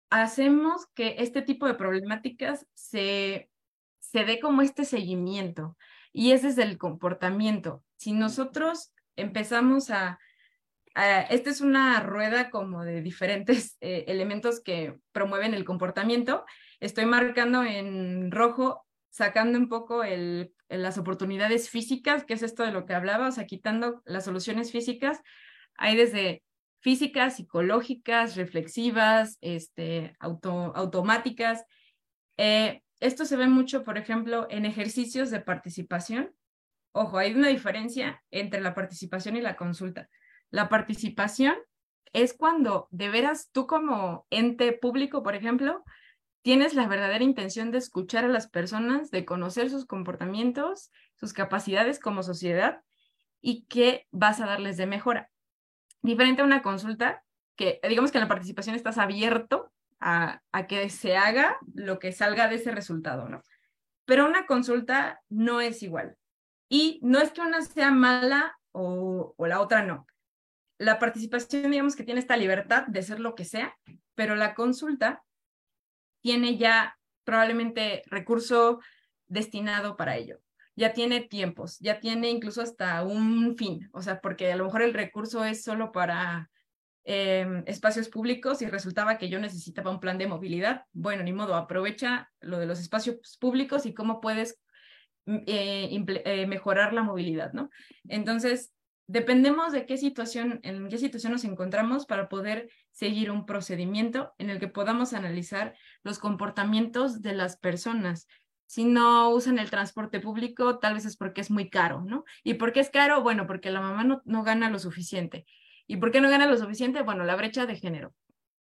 hacemos 0.09 0.87
que 0.95 1.17
este 1.19 1.43
tipo 1.43 1.67
de 1.67 1.75
problemáticas 1.75 2.65
se, 2.73 3.51
se 3.99 4.25
dé 4.25 4.39
como 4.39 4.63
este 4.63 4.85
seguimiento? 4.85 5.77
Y 6.11 6.31
ese 6.31 6.47
es 6.47 6.57
el 6.57 6.79
comportamiento. 6.79 7.83
Si 7.97 8.11
nosotros 8.11 8.91
empezamos 9.15 9.91
a, 9.91 10.17
esta 10.95 11.51
es 11.51 11.61
una 11.61 11.99
rueda 11.99 12.49
como 12.49 12.83
de 12.83 13.03
diferentes 13.03 13.77
eh, 13.81 14.05
elementos 14.07 14.61
que 14.61 14.97
promueven 15.11 15.53
el 15.53 15.63
comportamiento. 15.63 16.43
Estoy 16.79 17.05
marcando 17.05 17.63
en 17.63 18.31
rojo, 18.31 18.83
sacando 19.11 19.59
un 19.59 19.69
poco 19.69 20.03
el 20.03 20.55
las 20.77 20.97
oportunidades 20.97 21.69
físicas, 21.69 22.23
que 22.23 22.33
es 22.33 22.43
esto 22.43 22.63
de 22.63 22.71
lo 22.71 22.85
que 22.85 22.93
hablaba, 22.93 23.27
o 23.27 23.31
sea, 23.31 23.45
quitando 23.45 24.01
las 24.05 24.25
soluciones 24.25 24.71
físicas, 24.71 25.21
hay 25.75 25.95
desde 25.95 26.43
físicas, 26.79 27.35
psicológicas, 27.35 28.35
reflexivas, 28.35 29.37
este, 29.41 30.15
auto, 30.19 30.73
automáticas. 30.75 31.65
Eh, 32.37 32.81
esto 32.99 33.25
se 33.25 33.35
ve 33.35 33.47
mucho, 33.47 33.83
por 33.83 33.97
ejemplo, 33.97 34.47
en 34.49 34.65
ejercicios 34.65 35.29
de 35.29 35.39
participación. 35.39 36.33
Ojo, 36.93 37.17
hay 37.17 37.33
una 37.33 37.47
diferencia 37.47 38.23
entre 38.31 38.61
la 38.61 38.73
participación 38.73 39.35
y 39.37 39.41
la 39.41 39.55
consulta. 39.55 40.09
La 40.49 40.69
participación 40.69 41.55
es 42.13 42.33
cuando 42.33 42.87
de 42.91 43.09
veras 43.09 43.49
tú 43.51 43.67
como 43.67 44.25
ente 44.29 44.73
público, 44.73 45.23
por 45.23 45.35
ejemplo, 45.35 45.83
tienes 46.41 46.73
la 46.73 46.87
verdadera 46.87 47.23
intención 47.23 47.71
de 47.71 47.77
escuchar 47.77 48.25
a 48.25 48.29
las 48.29 48.47
personas, 48.47 49.11
de 49.11 49.25
conocer 49.25 49.69
sus 49.69 49.85
comportamientos, 49.85 50.91
sus 51.15 51.33
capacidades 51.33 51.99
como 51.99 52.23
sociedad 52.23 52.81
y 53.41 53.65
qué 53.65 54.07
vas 54.11 54.39
a 54.41 54.45
darles 54.45 54.77
de 54.77 54.87
mejora. 54.87 55.29
Diferente 56.01 56.41
a 56.41 56.45
una 56.45 56.61
consulta, 56.61 57.23
que 57.55 57.79
digamos 57.87 58.11
que 58.11 58.17
en 58.17 58.23
la 58.23 58.27
participación 58.27 58.75
estás 58.75 58.97
abierto 58.97 59.71
a, 59.99 60.41
que 60.67 60.89
se 60.89 61.15
haga 61.15 61.57
lo 61.73 61.99
que 61.99 62.11
salga 62.11 62.47
de 62.47 62.55
ese 62.55 62.71
resultado, 62.71 63.29
¿no? 63.29 63.43
Pero 64.05 64.25
una 64.25 64.47
consulta 64.47 65.21
no 65.29 65.61
es 65.61 65.83
igual. 65.83 66.17
Y 66.69 66.99
no 67.03 67.19
es 67.19 67.31
que 67.31 67.41
una 67.41 67.61
sea 67.61 67.91
mala 67.91 68.57
o, 68.71 69.35
la 69.37 69.61
otra 69.61 69.83
no. 69.83 70.07
La 70.79 70.97
participación, 70.97 71.69
digamos 71.69 71.95
que 71.95 72.03
tiene 72.03 72.19
esta 72.19 72.37
libertad 72.37 72.87
de 72.87 73.03
ser 73.03 73.19
lo 73.19 73.35
que 73.35 73.45
sea, 73.45 73.77
pero 74.15 74.35
la 74.35 74.55
consulta 74.55 75.23
tiene 76.21 76.57
ya 76.57 76.97
probablemente 77.23 78.03
recurso 78.07 78.79
destinado 79.27 79.97
para 79.97 80.17
ello. 80.17 80.39
Ya 80.75 80.93
tiene 80.93 81.21
tiempos, 81.21 81.77
ya 81.79 81.99
tiene 81.99 82.29
incluso 82.29 82.61
hasta 82.61 83.03
un 83.03 83.55
fin, 83.57 83.89
o 83.93 84.01
sea, 84.01 84.21
porque 84.21 84.51
a 84.51 84.55
lo 84.55 84.65
mejor 84.65 84.81
el 84.81 84.93
recurso 84.93 85.43
es 85.43 85.63
solo 85.63 85.91
para 85.91 86.49
em, 87.03 87.63
espacios 87.67 88.09
públicos 88.09 88.61
y 88.61 88.67
resultaba 88.67 89.17
que 89.17 89.29
yo 89.29 89.39
necesitaba 89.39 89.91
un 89.91 89.99
plan 89.99 90.17
de 90.17 90.27
movilidad. 90.27 90.85
Bueno, 90.93 91.23
ni 91.23 91.33
modo, 91.33 91.55
aprovecha 91.55 92.31
lo 92.39 92.57
de 92.57 92.65
los 92.65 92.79
espacios 92.79 93.37
públicos 93.39 93.85
y 93.85 93.93
cómo 93.93 94.21
puedes 94.21 94.59
mm, 95.25 95.37
eh, 95.45 96.05
eh, 96.25 96.47
mejorar 96.47 96.93
la 96.93 97.03
movilidad, 97.03 97.51
¿no? 97.53 97.69
Entonces, 98.07 98.71
dependemos 99.07 99.71
de 99.71 99.85
qué 99.85 99.97
situación, 99.97 100.59
en 100.63 100.87
qué 100.89 100.97
situación 100.97 101.33
nos 101.33 101.43
encontramos 101.43 102.05
para 102.05 102.29
poder 102.29 102.69
seguir 102.91 103.31
un 103.31 103.45
procedimiento 103.45 104.33
en 104.37 104.49
el 104.49 104.59
que 104.59 104.67
podamos 104.67 105.13
analizar 105.13 105.75
los 106.03 106.19
comportamientos 106.19 107.21
de 107.21 107.33
las 107.33 107.57
personas. 107.57 108.27
Si 108.65 108.85
no 108.85 109.29
usan 109.29 109.59
el 109.59 109.69
transporte 109.69 110.19
público, 110.19 110.79
tal 110.79 110.93
vez 110.93 111.05
es 111.05 111.17
porque 111.17 111.41
es 111.41 111.51
muy 111.51 111.69
caro, 111.69 112.01
¿no? 112.05 112.23
¿Y 112.43 112.53
por 112.53 112.71
qué 112.71 112.79
es 112.79 112.89
caro? 112.89 113.21
Bueno, 113.21 113.47
porque 113.47 113.69
la 113.69 113.81
mamá 113.81 114.03
no, 114.03 114.21
no 114.25 114.43
gana 114.43 114.69
lo 114.69 114.79
suficiente. 114.79 115.45
¿Y 115.87 115.97
por 115.97 116.11
qué 116.11 116.21
no 116.21 116.29
gana 116.29 116.47
lo 116.47 116.57
suficiente? 116.57 117.01
Bueno, 117.01 117.25
la 117.25 117.35
brecha 117.35 117.65
de 117.65 117.75
género. 117.75 118.13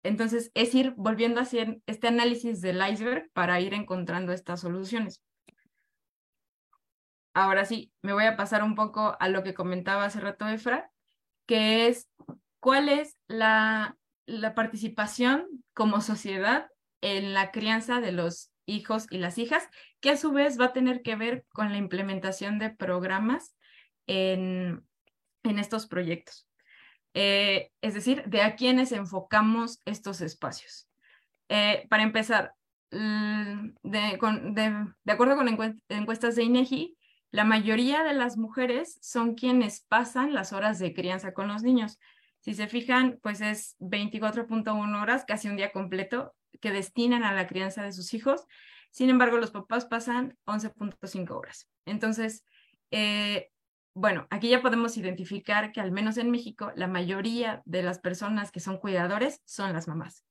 Entonces, 0.03 0.51
es 0.55 0.75
ir 0.75 0.93
volviendo 0.97 1.39
a 1.39 1.43
hacer 1.43 1.79
este 1.85 2.07
análisis 2.09 2.59
del 2.59 2.81
iceberg 2.85 3.31
para 3.31 3.61
ir 3.61 3.73
encontrando 3.73 4.33
estas 4.33 4.59
soluciones 4.59 5.23
ahora 7.33 7.65
sí, 7.65 7.91
me 8.01 8.13
voy 8.13 8.25
a 8.25 8.37
pasar 8.37 8.63
un 8.63 8.75
poco 8.75 9.17
a 9.19 9.27
lo 9.29 9.43
que 9.43 9.53
comentaba 9.53 10.05
hace 10.05 10.19
rato 10.19 10.47
Efra, 10.47 10.91
que 11.45 11.87
es 11.87 12.09
cuál 12.59 12.89
es 12.89 13.17
la, 13.27 13.97
participación 14.55 15.47
como 15.73 15.99
sociedad 16.01 16.67
en 17.01 17.33
la 17.33 17.51
crianza 17.51 17.99
de 17.99 18.13
los 18.13 18.51
hijos 18.65 19.07
y 19.09 19.17
las 19.17 19.37
hijas, 19.37 19.67
que 19.99 20.11
a 20.11 20.17
su 20.17 20.31
vez 20.31 20.59
va 20.59 20.65
a 20.65 20.73
tener 20.73 21.01
que 21.01 21.15
ver 21.15 21.45
con 21.49 21.71
la 21.71 21.77
implementación 21.77 22.59
de 22.59 22.69
programas 22.69 23.55
en, 24.07 24.85
en 25.43 25.59
estos 25.59 25.87
proyectos. 25.87 26.47
Eh, 27.13 27.71
es 27.81 27.93
decir, 27.93 28.23
de 28.25 28.41
a 28.41 28.55
quiénes 28.55 28.91
enfocamos 28.91 29.81
estos 29.85 30.21
espacios. 30.21 30.87
Eh, 31.49 31.85
para 31.89 32.03
empezar, 32.03 32.53
de, 32.89 33.73
de, 33.83 35.11
acuerdo 35.11 35.35
con 35.35 35.47
encuestas 35.89 36.35
de 36.35 36.43
INEGI, 36.43 36.95
la 37.33 37.45
mayoría 37.45 38.03
de 38.03 38.13
las 38.13 38.37
mujeres 38.37 38.99
son 39.01 39.33
quienes 39.33 39.81
pasan 39.81 40.35
las 40.35 40.53
horas 40.53 40.77
de 40.77 40.93
crianza 40.93 41.33
con 41.33 41.47
los 41.47 41.63
niños. 41.63 41.99
Si 42.41 42.53
se 42.53 42.67
fijan, 42.67 43.19
pues 43.23 43.41
es 43.41 43.75
24.1 43.79 45.01
horas, 45.01 45.25
casi 45.25 45.47
un 45.47 45.55
día 45.55 45.71
completo, 45.71 46.35
que 46.61 46.71
destinan 46.71 47.23
a 47.23 47.33
la 47.33 47.47
crianza 47.47 47.81
de 47.81 47.91
sus 47.91 48.13
hijos. 48.13 48.45
Sin 48.91 49.09
embargo, 49.09 49.37
los 49.37 49.49
papás 49.49 49.85
pasan 49.85 50.37
11.5 50.45 51.31
horas. 51.31 51.67
Entonces, 51.87 52.45
eh, 52.91 53.49
bueno, 53.95 54.27
aquí 54.29 54.49
ya 54.49 54.61
podemos 54.61 54.95
identificar 54.95 55.71
que 55.71 55.81
al 55.81 55.91
menos 55.91 56.17
en 56.17 56.29
México, 56.29 56.71
la 56.75 56.87
mayoría 56.87 57.63
de 57.65 57.81
las 57.81 57.97
personas 57.97 58.51
que 58.51 58.59
son 58.59 58.77
cuidadores 58.77 59.41
son 59.45 59.73
las 59.73 59.87
mamás. 59.87 60.23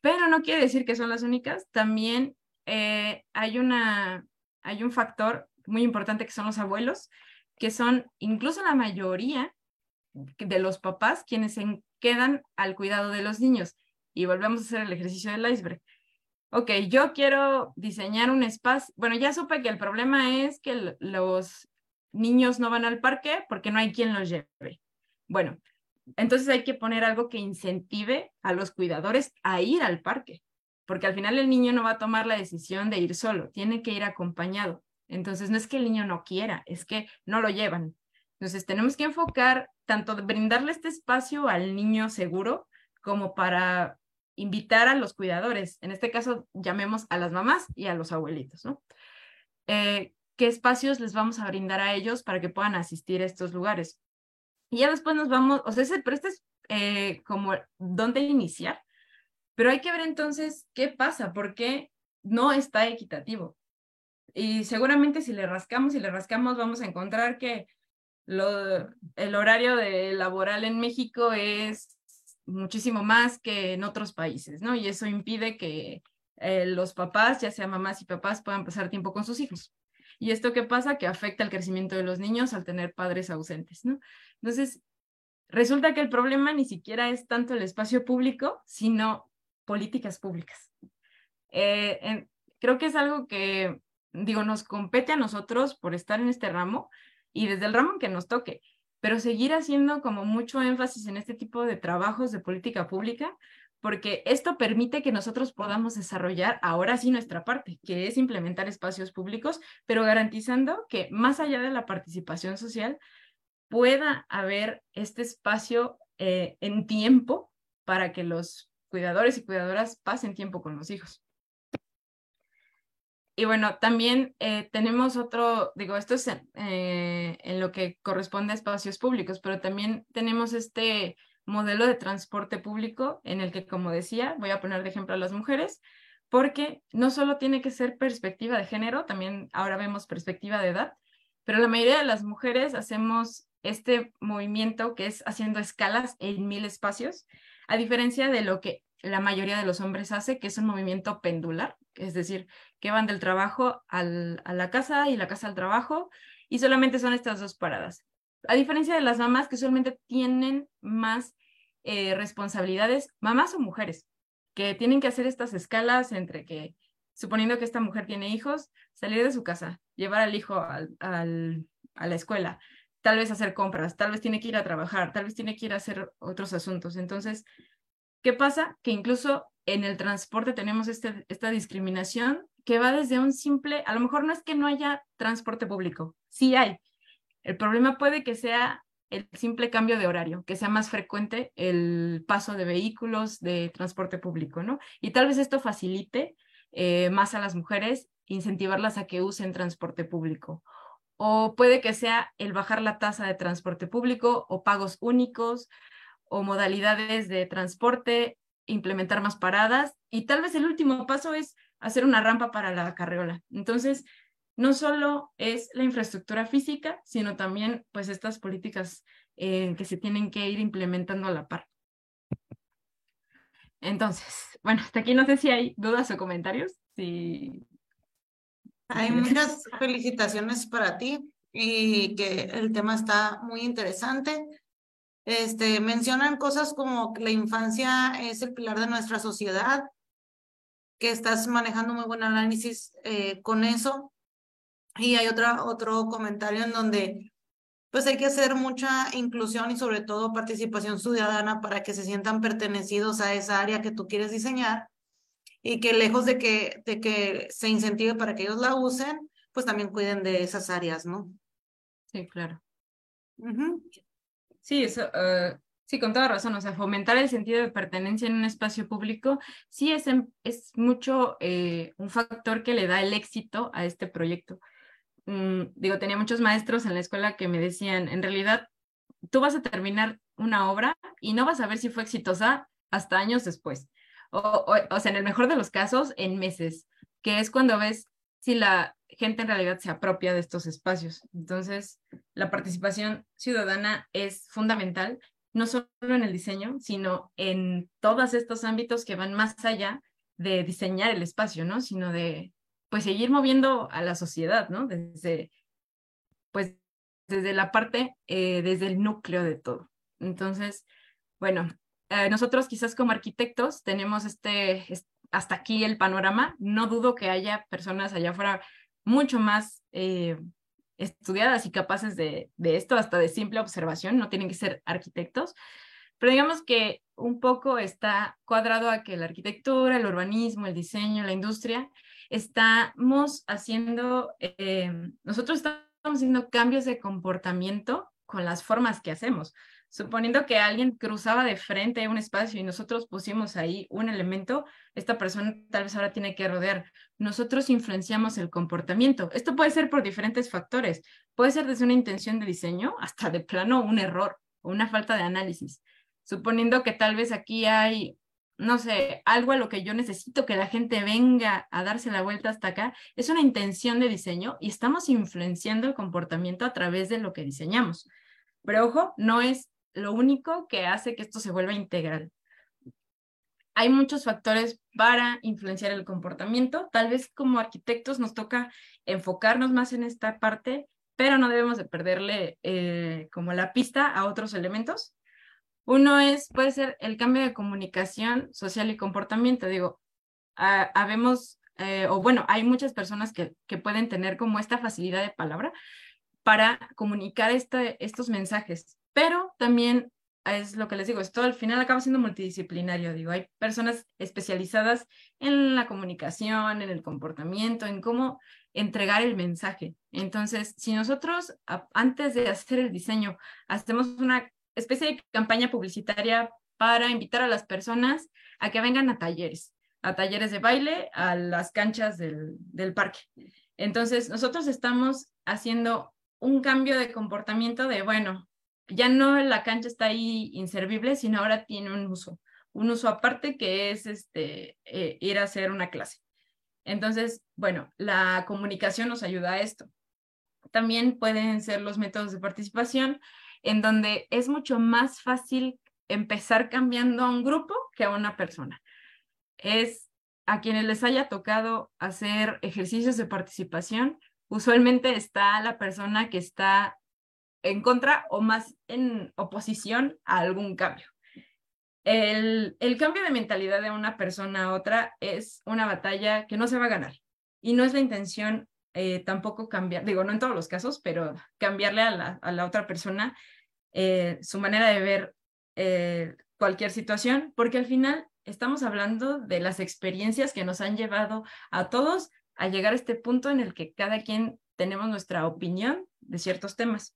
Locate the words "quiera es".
36.24-36.84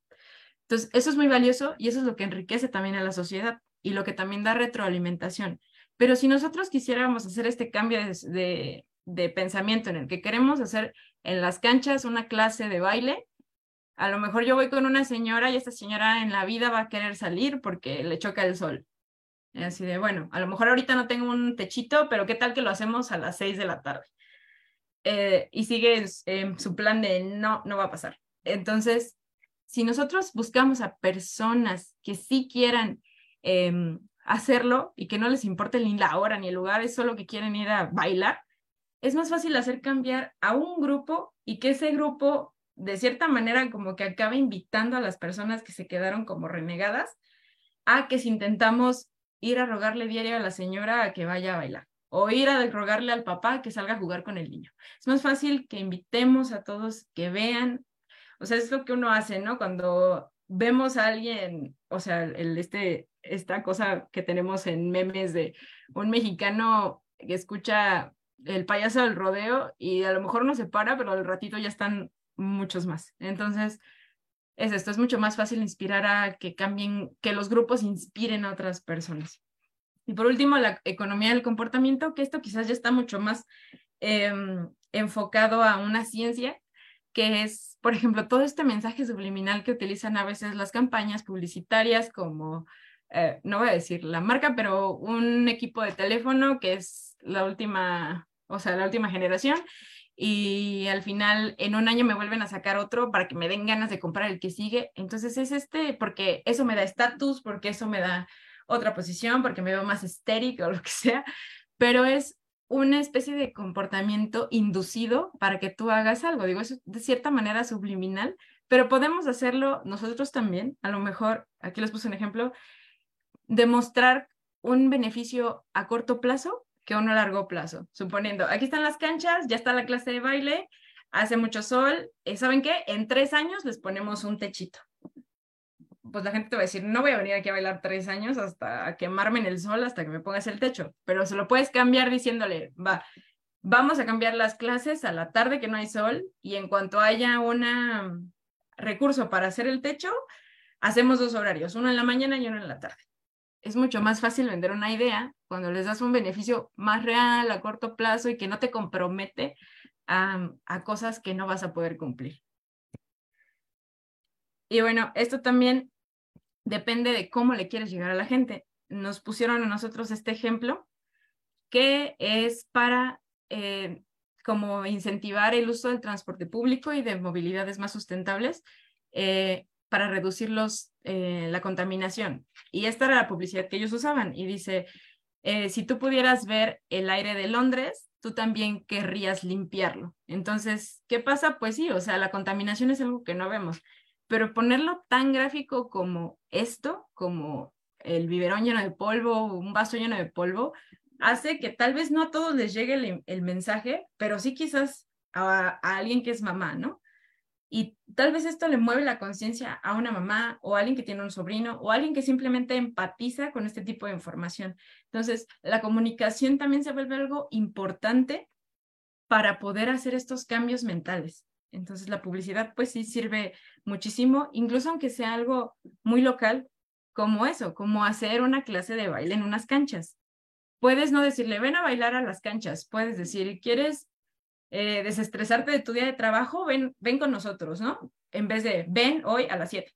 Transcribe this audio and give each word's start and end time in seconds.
Entonces, 0.70 0.88
eso 0.92 1.10
es 1.10 1.16
muy 1.16 1.26
valioso 1.26 1.74
y 1.78 1.88
eso 1.88 1.98
es 1.98 2.04
lo 2.04 2.14
que 2.14 2.22
enriquece 2.22 2.68
también 2.68 2.94
a 2.94 3.02
la 3.02 3.10
sociedad 3.10 3.58
y 3.82 3.90
lo 3.90 4.04
que 4.04 4.12
también 4.12 4.44
da 4.44 4.54
retroalimentación. 4.54 5.60
Pero 5.96 6.14
si 6.14 6.28
nosotros 6.28 6.70
quisiéramos 6.70 7.26
hacer 7.26 7.48
este 7.48 7.72
cambio 7.72 7.98
de, 7.98 8.86
de 9.04 9.28
pensamiento 9.30 9.90
en 9.90 9.96
el 9.96 10.06
que 10.06 10.22
queremos 10.22 10.60
hacer 10.60 10.94
en 11.24 11.40
las 11.40 11.58
canchas 11.58 12.04
una 12.04 12.28
clase 12.28 12.68
de 12.68 12.78
baile, 12.78 13.26
a 13.96 14.10
lo 14.10 14.20
mejor 14.20 14.44
yo 14.44 14.54
voy 14.54 14.70
con 14.70 14.86
una 14.86 15.04
señora 15.04 15.50
y 15.50 15.56
esta 15.56 15.72
señora 15.72 16.22
en 16.22 16.30
la 16.30 16.44
vida 16.44 16.70
va 16.70 16.82
a 16.82 16.88
querer 16.88 17.16
salir 17.16 17.60
porque 17.60 18.04
le 18.04 18.20
choca 18.20 18.44
el 18.44 18.54
sol. 18.54 18.86
así 19.54 19.84
de, 19.84 19.98
bueno, 19.98 20.28
a 20.30 20.38
lo 20.38 20.46
mejor 20.46 20.68
ahorita 20.68 20.94
no 20.94 21.08
tengo 21.08 21.28
un 21.28 21.56
techito, 21.56 22.08
pero 22.08 22.26
¿qué 22.26 22.36
tal 22.36 22.54
que 22.54 22.62
lo 22.62 22.70
hacemos 22.70 23.10
a 23.10 23.18
las 23.18 23.36
seis 23.36 23.58
de 23.58 23.64
la 23.64 23.82
tarde? 23.82 24.06
Eh, 25.02 25.48
y 25.50 25.64
sigue 25.64 26.06
su 26.06 26.76
plan 26.76 27.02
de 27.02 27.24
no, 27.24 27.60
no 27.64 27.76
va 27.76 27.86
a 27.86 27.90
pasar. 27.90 28.20
Entonces, 28.44 29.16
si 29.70 29.84
nosotros 29.84 30.32
buscamos 30.34 30.80
a 30.80 30.96
personas 30.96 31.94
que 32.02 32.16
sí 32.16 32.48
quieran 32.50 33.00
em, 33.42 34.00
hacerlo 34.24 34.92
y 34.96 35.06
que 35.06 35.16
no 35.16 35.28
les 35.28 35.44
importe 35.44 35.78
ni 35.78 35.96
la 35.96 36.18
hora 36.18 36.40
ni 36.40 36.48
el 36.48 36.56
lugar, 36.56 36.80
es 36.82 36.92
solo 36.92 37.14
que 37.14 37.24
quieren 37.24 37.54
ir 37.54 37.68
a 37.68 37.86
bailar, 37.86 38.40
es 39.00 39.14
más 39.14 39.30
fácil 39.30 39.54
hacer 39.54 39.80
cambiar 39.80 40.34
a 40.40 40.56
un 40.56 40.80
grupo 40.80 41.36
y 41.44 41.60
que 41.60 41.70
ese 41.70 41.92
grupo 41.92 42.52
de 42.74 42.96
cierta 42.96 43.28
manera 43.28 43.70
como 43.70 43.94
que 43.94 44.02
acaba 44.02 44.34
invitando 44.34 44.96
a 44.96 45.00
las 45.00 45.18
personas 45.18 45.62
que 45.62 45.70
se 45.70 45.86
quedaron 45.86 46.24
como 46.24 46.48
renegadas 46.48 47.16
a 47.84 48.08
que 48.08 48.18
si 48.18 48.28
intentamos 48.28 49.08
ir 49.38 49.60
a 49.60 49.66
rogarle 49.66 50.08
diario 50.08 50.34
a 50.34 50.40
la 50.40 50.50
señora 50.50 51.04
a 51.04 51.12
que 51.12 51.26
vaya 51.26 51.54
a 51.54 51.58
bailar 51.58 51.86
o 52.08 52.28
ir 52.28 52.48
a 52.48 52.66
rogarle 52.66 53.12
al 53.12 53.22
papá 53.22 53.62
que 53.62 53.70
salga 53.70 53.92
a 53.92 53.98
jugar 53.98 54.24
con 54.24 54.36
el 54.36 54.50
niño. 54.50 54.72
Es 54.98 55.06
más 55.06 55.22
fácil 55.22 55.68
que 55.68 55.78
invitemos 55.78 56.50
a 56.50 56.64
todos 56.64 57.06
que 57.14 57.30
vean, 57.30 57.86
o 58.40 58.46
sea, 58.46 58.56
es 58.56 58.70
lo 58.70 58.84
que 58.84 58.94
uno 58.94 59.10
hace, 59.10 59.38
¿no? 59.38 59.58
Cuando 59.58 60.32
vemos 60.48 60.96
a 60.96 61.06
alguien, 61.06 61.76
o 61.88 62.00
sea, 62.00 62.24
el, 62.24 62.58
este, 62.58 63.08
esta 63.22 63.62
cosa 63.62 64.08
que 64.10 64.22
tenemos 64.22 64.66
en 64.66 64.90
memes 64.90 65.32
de 65.32 65.54
un 65.94 66.10
mexicano 66.10 67.04
que 67.18 67.34
escucha 67.34 68.14
el 68.44 68.64
payaso 68.64 69.02
del 69.02 69.14
rodeo 69.14 69.74
y 69.78 70.02
a 70.04 70.12
lo 70.12 70.20
mejor 70.22 70.44
no 70.44 70.54
se 70.54 70.66
para, 70.66 70.96
pero 70.96 71.12
al 71.12 71.24
ratito 71.24 71.58
ya 71.58 71.68
están 71.68 72.10
muchos 72.36 72.86
más. 72.86 73.14
Entonces, 73.18 73.78
es 74.56 74.72
esto, 74.72 74.90
es 74.90 74.98
mucho 74.98 75.18
más 75.18 75.36
fácil 75.36 75.60
inspirar 75.60 76.06
a 76.06 76.34
que 76.34 76.54
cambien, 76.54 77.10
que 77.20 77.32
los 77.32 77.48
grupos 77.48 77.82
inspiren 77.82 78.44
a 78.44 78.52
otras 78.52 78.80
personas. 78.80 79.42
Y 80.06 80.14
por 80.14 80.26
último, 80.26 80.58
la 80.58 80.80
economía 80.84 81.30
del 81.30 81.42
comportamiento, 81.42 82.14
que 82.14 82.22
esto 82.22 82.40
quizás 82.40 82.66
ya 82.66 82.72
está 82.72 82.90
mucho 82.90 83.20
más 83.20 83.46
em, 84.00 84.68
enfocado 84.92 85.62
a 85.62 85.76
una 85.78 86.04
ciencia, 86.04 86.60
que 87.12 87.42
es, 87.42 87.69
por 87.80 87.94
ejemplo, 87.94 88.28
todo 88.28 88.42
este 88.42 88.64
mensaje 88.64 89.06
subliminal 89.06 89.64
que 89.64 89.72
utilizan 89.72 90.16
a 90.16 90.24
veces 90.24 90.54
las 90.54 90.72
campañas 90.72 91.22
publicitarias 91.22 92.10
como, 92.12 92.66
eh, 93.10 93.40
no 93.42 93.58
voy 93.58 93.68
a 93.68 93.72
decir 93.72 94.04
la 94.04 94.20
marca, 94.20 94.54
pero 94.56 94.94
un 94.96 95.48
equipo 95.48 95.82
de 95.82 95.92
teléfono 95.92 96.60
que 96.60 96.74
es 96.74 97.16
la 97.20 97.44
última, 97.44 98.28
o 98.46 98.58
sea, 98.58 98.76
la 98.76 98.84
última 98.84 99.10
generación 99.10 99.58
y 100.22 100.86
al 100.88 101.02
final 101.02 101.54
en 101.56 101.74
un 101.74 101.88
año 101.88 102.04
me 102.04 102.12
vuelven 102.12 102.42
a 102.42 102.46
sacar 102.46 102.76
otro 102.76 103.10
para 103.10 103.26
que 103.26 103.34
me 103.34 103.48
den 103.48 103.66
ganas 103.66 103.88
de 103.88 103.98
comprar 103.98 104.30
el 104.30 104.38
que 104.38 104.50
sigue. 104.50 104.90
Entonces 104.94 105.38
es 105.38 105.50
este, 105.50 105.94
porque 105.94 106.42
eso 106.44 106.66
me 106.66 106.76
da 106.76 106.82
estatus, 106.82 107.40
porque 107.40 107.70
eso 107.70 107.86
me 107.86 108.00
da 108.00 108.28
otra 108.66 108.92
posición, 108.92 109.42
porque 109.42 109.62
me 109.62 109.70
veo 109.72 109.82
más 109.84 110.04
estérico 110.04 110.66
o 110.66 110.72
lo 110.72 110.82
que 110.82 110.90
sea, 110.90 111.24
pero 111.78 112.04
es 112.04 112.36
una 112.70 113.00
especie 113.00 113.34
de 113.34 113.52
comportamiento 113.52 114.46
inducido 114.52 115.32
para 115.40 115.58
que 115.58 115.70
tú 115.70 115.90
hagas 115.90 116.22
algo. 116.22 116.44
Digo, 116.44 116.60
es 116.60 116.80
de 116.84 117.00
cierta 117.00 117.32
manera 117.32 117.64
subliminal, 117.64 118.36
pero 118.68 118.88
podemos 118.88 119.26
hacerlo 119.26 119.82
nosotros 119.84 120.30
también. 120.30 120.78
A 120.80 120.88
lo 120.88 121.00
mejor, 121.00 121.48
aquí 121.58 121.80
les 121.80 121.90
puse 121.90 122.06
un 122.06 122.14
ejemplo, 122.14 122.52
demostrar 123.48 124.28
un 124.62 124.88
beneficio 124.88 125.64
a 125.74 125.88
corto 125.88 126.20
plazo 126.20 126.64
que 126.84 126.94
uno 126.94 127.10
a 127.10 127.16
largo 127.16 127.48
plazo. 127.48 127.88
Suponiendo, 127.90 128.46
aquí 128.46 128.66
están 128.66 128.84
las 128.84 128.98
canchas, 128.98 129.46
ya 129.48 129.56
está 129.56 129.72
la 129.72 129.84
clase 129.84 130.12
de 130.12 130.20
baile, 130.20 130.68
hace 131.10 131.36
mucho 131.36 131.64
sol, 131.64 132.12
eh, 132.24 132.36
¿saben 132.36 132.62
qué? 132.62 132.84
En 132.86 133.08
tres 133.08 133.32
años 133.32 133.64
les 133.64 133.78
ponemos 133.78 134.22
un 134.22 134.38
techito. 134.38 134.78
Pues 136.02 136.24
la 136.24 136.30
gente 136.30 136.50
te 136.50 136.56
va 136.56 136.62
a 136.62 136.64
decir, 136.64 136.82
no 136.82 137.02
voy 137.02 137.10
a 137.10 137.18
venir 137.18 137.34
aquí 137.34 137.48
a 137.48 137.52
bailar 137.52 137.80
tres 137.82 138.08
años 138.08 138.38
hasta 138.38 138.96
quemarme 138.96 139.40
en 139.40 139.46
el 139.46 139.58
sol, 139.58 139.84
hasta 139.84 140.04
que 140.04 140.10
me 140.10 140.20
pongas 140.20 140.46
el 140.46 140.58
techo, 140.58 140.94
pero 141.04 141.26
se 141.26 141.36
lo 141.36 141.46
puedes 141.46 141.70
cambiar 141.70 142.10
diciéndole, 142.10 142.72
va, 142.78 143.04
vamos 143.62 143.98
a 143.98 144.06
cambiar 144.06 144.34
las 144.34 144.54
clases 144.54 145.04
a 145.04 145.12
la 145.12 145.32
tarde 145.32 145.60
que 145.60 145.68
no 145.68 145.76
hay 145.76 145.86
sol 145.86 146.24
y 146.42 146.56
en 146.56 146.68
cuanto 146.68 147.00
haya 147.00 147.38
un 147.40 148.32
recurso 148.76 149.28
para 149.28 149.48
hacer 149.48 149.66
el 149.66 149.82
techo, 149.82 150.10
hacemos 150.80 151.18
dos 151.18 151.34
horarios, 151.34 151.74
uno 151.74 151.90
en 151.90 151.96
la 151.96 152.04
mañana 152.04 152.38
y 152.38 152.46
uno 152.46 152.56
en 152.56 152.68
la 152.68 152.80
tarde. 152.80 153.02
Es 153.62 153.76
mucho 153.76 154.00
más 154.00 154.20
fácil 154.20 154.48
vender 154.48 154.72
una 154.72 154.90
idea 154.90 155.34
cuando 155.46 155.70
les 155.70 155.84
das 155.84 156.00
un 156.00 156.12
beneficio 156.12 156.72
más 156.76 157.04
real 157.04 157.50
a 157.50 157.60
corto 157.60 157.94
plazo 157.94 158.30
y 158.30 158.38
que 158.38 158.48
no 158.48 158.58
te 158.58 158.70
compromete 158.70 159.56
a 160.06 160.82
cosas 160.82 161.20
que 161.20 161.34
no 161.34 161.46
vas 161.46 161.62
a 161.62 161.72
poder 161.72 161.96
cumplir. 161.96 162.40
Y 164.70 164.80
bueno, 164.80 165.10
esto 165.16 165.42
también 165.42 165.90
depende 166.64 167.10
de 167.12 167.28
cómo 167.28 167.54
le 167.54 167.68
quieres 167.68 167.90
llegar 167.90 168.10
a 168.10 168.14
la 168.14 168.24
gente. 168.24 168.64
Nos 168.88 169.20
pusieron 169.20 169.62
a 169.62 169.66
nosotros 169.66 170.10
este 170.12 170.30
ejemplo 170.30 170.86
que 171.70 172.14
es 172.18 172.68
para 172.72 173.20
eh, 173.48 174.02
como 174.44 174.86
incentivar 174.86 175.54
el 175.54 175.68
uso 175.68 175.88
del 175.88 176.00
transporte 176.00 176.46
público 176.46 176.92
y 176.92 177.02
de 177.02 177.20
movilidades 177.20 177.78
más 177.78 177.92
sustentables 177.92 178.62
eh, 179.12 179.66
para 179.88 180.08
reducir 180.08 180.50
los, 180.50 180.92
eh, 181.02 181.48
la 181.50 181.60
contaminación. 181.60 182.46
Y 182.70 182.86
esta 182.86 183.06
era 183.06 183.16
la 183.16 183.28
publicidad 183.28 183.68
que 183.68 183.76
ellos 183.76 183.92
usaban. 183.92 184.36
Y 184.36 184.46
dice, 184.46 184.86
si 185.68 185.84
tú 185.84 185.98
pudieras 185.98 186.46
ver 186.46 186.80
el 186.90 187.10
aire 187.10 187.34
de 187.34 187.48
Londres, 187.48 188.08
tú 188.20 188.34
también 188.34 188.84
querrías 188.84 189.42
limpiarlo. 189.42 190.14
Entonces, 190.28 191.02
¿qué 191.08 191.18
pasa? 191.18 191.58
Pues 191.58 191.76
sí, 191.76 191.90
o 191.90 192.00
sea, 192.00 192.18
la 192.18 192.30
contaminación 192.30 192.90
es 192.90 193.00
algo 193.00 193.24
que 193.24 193.34
no 193.34 193.48
vemos, 193.48 193.82
pero 194.30 194.54
ponerlo 194.54 195.04
tan 195.08 195.32
gráfico 195.32 195.90
como 195.90 196.38
esto, 196.52 197.08
como 197.14 197.74
el 197.98 198.28
biberón 198.28 198.64
lleno 198.64 198.80
de 198.80 198.92
polvo, 198.92 199.42
un 199.42 199.72
vaso 199.72 199.96
lleno 199.96 200.16
de 200.16 200.26
polvo, 200.26 200.72
hace 201.18 201.58
que 201.58 201.70
tal 201.70 201.94
vez 201.94 202.12
no 202.12 202.22
a 202.22 202.30
todos 202.30 202.54
les 202.54 202.72
llegue 202.72 203.22
el, 203.26 203.42
mensaje, 203.42 204.06
pero 204.18 204.38
sí 204.38 204.54
quizás 204.54 205.08
a, 205.32 205.80
alguien 205.82 206.22
que 206.22 206.30
es 206.30 206.42
mamá, 206.42 206.76
¿no? 206.76 207.02
Y 207.68 207.98
tal 208.14 208.32
vez 208.32 208.44
esto 208.44 208.68
le 208.68 208.76
mueve 208.76 209.02
la 209.02 209.18
conciencia 209.18 209.72
a 209.72 209.96
una 209.96 210.12
mamá 210.12 210.60
o 210.62 210.76
a 210.76 210.78
alguien 210.78 210.94
que 210.94 211.02
tiene 211.02 211.24
un 211.24 211.32
sobrino 211.32 211.80
o 211.80 211.90
a 211.90 211.96
alguien 211.96 212.14
que 212.14 212.22
simplemente 212.22 212.76
empatiza 212.76 213.50
con 213.50 213.66
este 213.66 213.82
tipo 213.82 214.06
de 214.06 214.12
información. 214.12 214.76
Entonces, 215.06 215.48
la 215.62 215.80
comunicación 215.80 216.56
también 216.56 216.84
se 216.84 216.92
vuelve 216.92 217.16
algo 217.16 217.48
importante 217.50 218.48
para 219.26 219.58
poder 219.58 219.90
hacer 219.90 220.14
estos 220.14 220.44
cambios 220.44 220.84
mentales. 220.84 221.44
Entonces, 221.72 222.08
la 222.08 222.22
publicidad 222.22 222.74
pues 222.74 222.92
sí 222.92 223.04
sirve 223.04 223.54
muchísimo, 223.84 224.48
incluso 224.52 224.90
aunque 224.90 225.10
sea 225.10 225.34
algo 225.34 225.76
muy 226.02 226.20
local, 226.20 226.68
como 227.12 227.46
eso, 227.46 227.74
como 227.74 228.04
hacer 228.04 228.42
una 228.42 228.64
clase 228.64 228.94
de 228.94 229.08
baile 229.08 229.34
en 229.34 229.42
unas 229.42 229.66
canchas 229.66 230.16
puedes 230.80 231.12
no 231.12 231.22
decirle, 231.22 231.60
ven 231.60 231.76
a 231.76 231.82
bailar 231.82 232.14
a 232.14 232.22
las 232.22 232.40
canchas, 232.40 232.88
puedes 232.90 233.16
decir, 233.16 233.60
¿quieres 233.60 234.08
eh, 234.70 235.02
desestresarte 235.04 235.70
de 235.70 235.80
tu 235.80 235.92
día 235.92 236.06
de 236.06 236.14
trabajo? 236.14 236.64
Ven, 236.64 236.96
ven 236.98 237.18
con 237.18 237.30
nosotros, 237.30 237.80
¿no? 237.80 238.10
En 238.32 238.48
vez 238.48 238.64
de, 238.64 238.86
ven 238.88 239.22
hoy 239.24 239.46
a 239.48 239.56
las 239.56 239.70
7. 239.70 239.92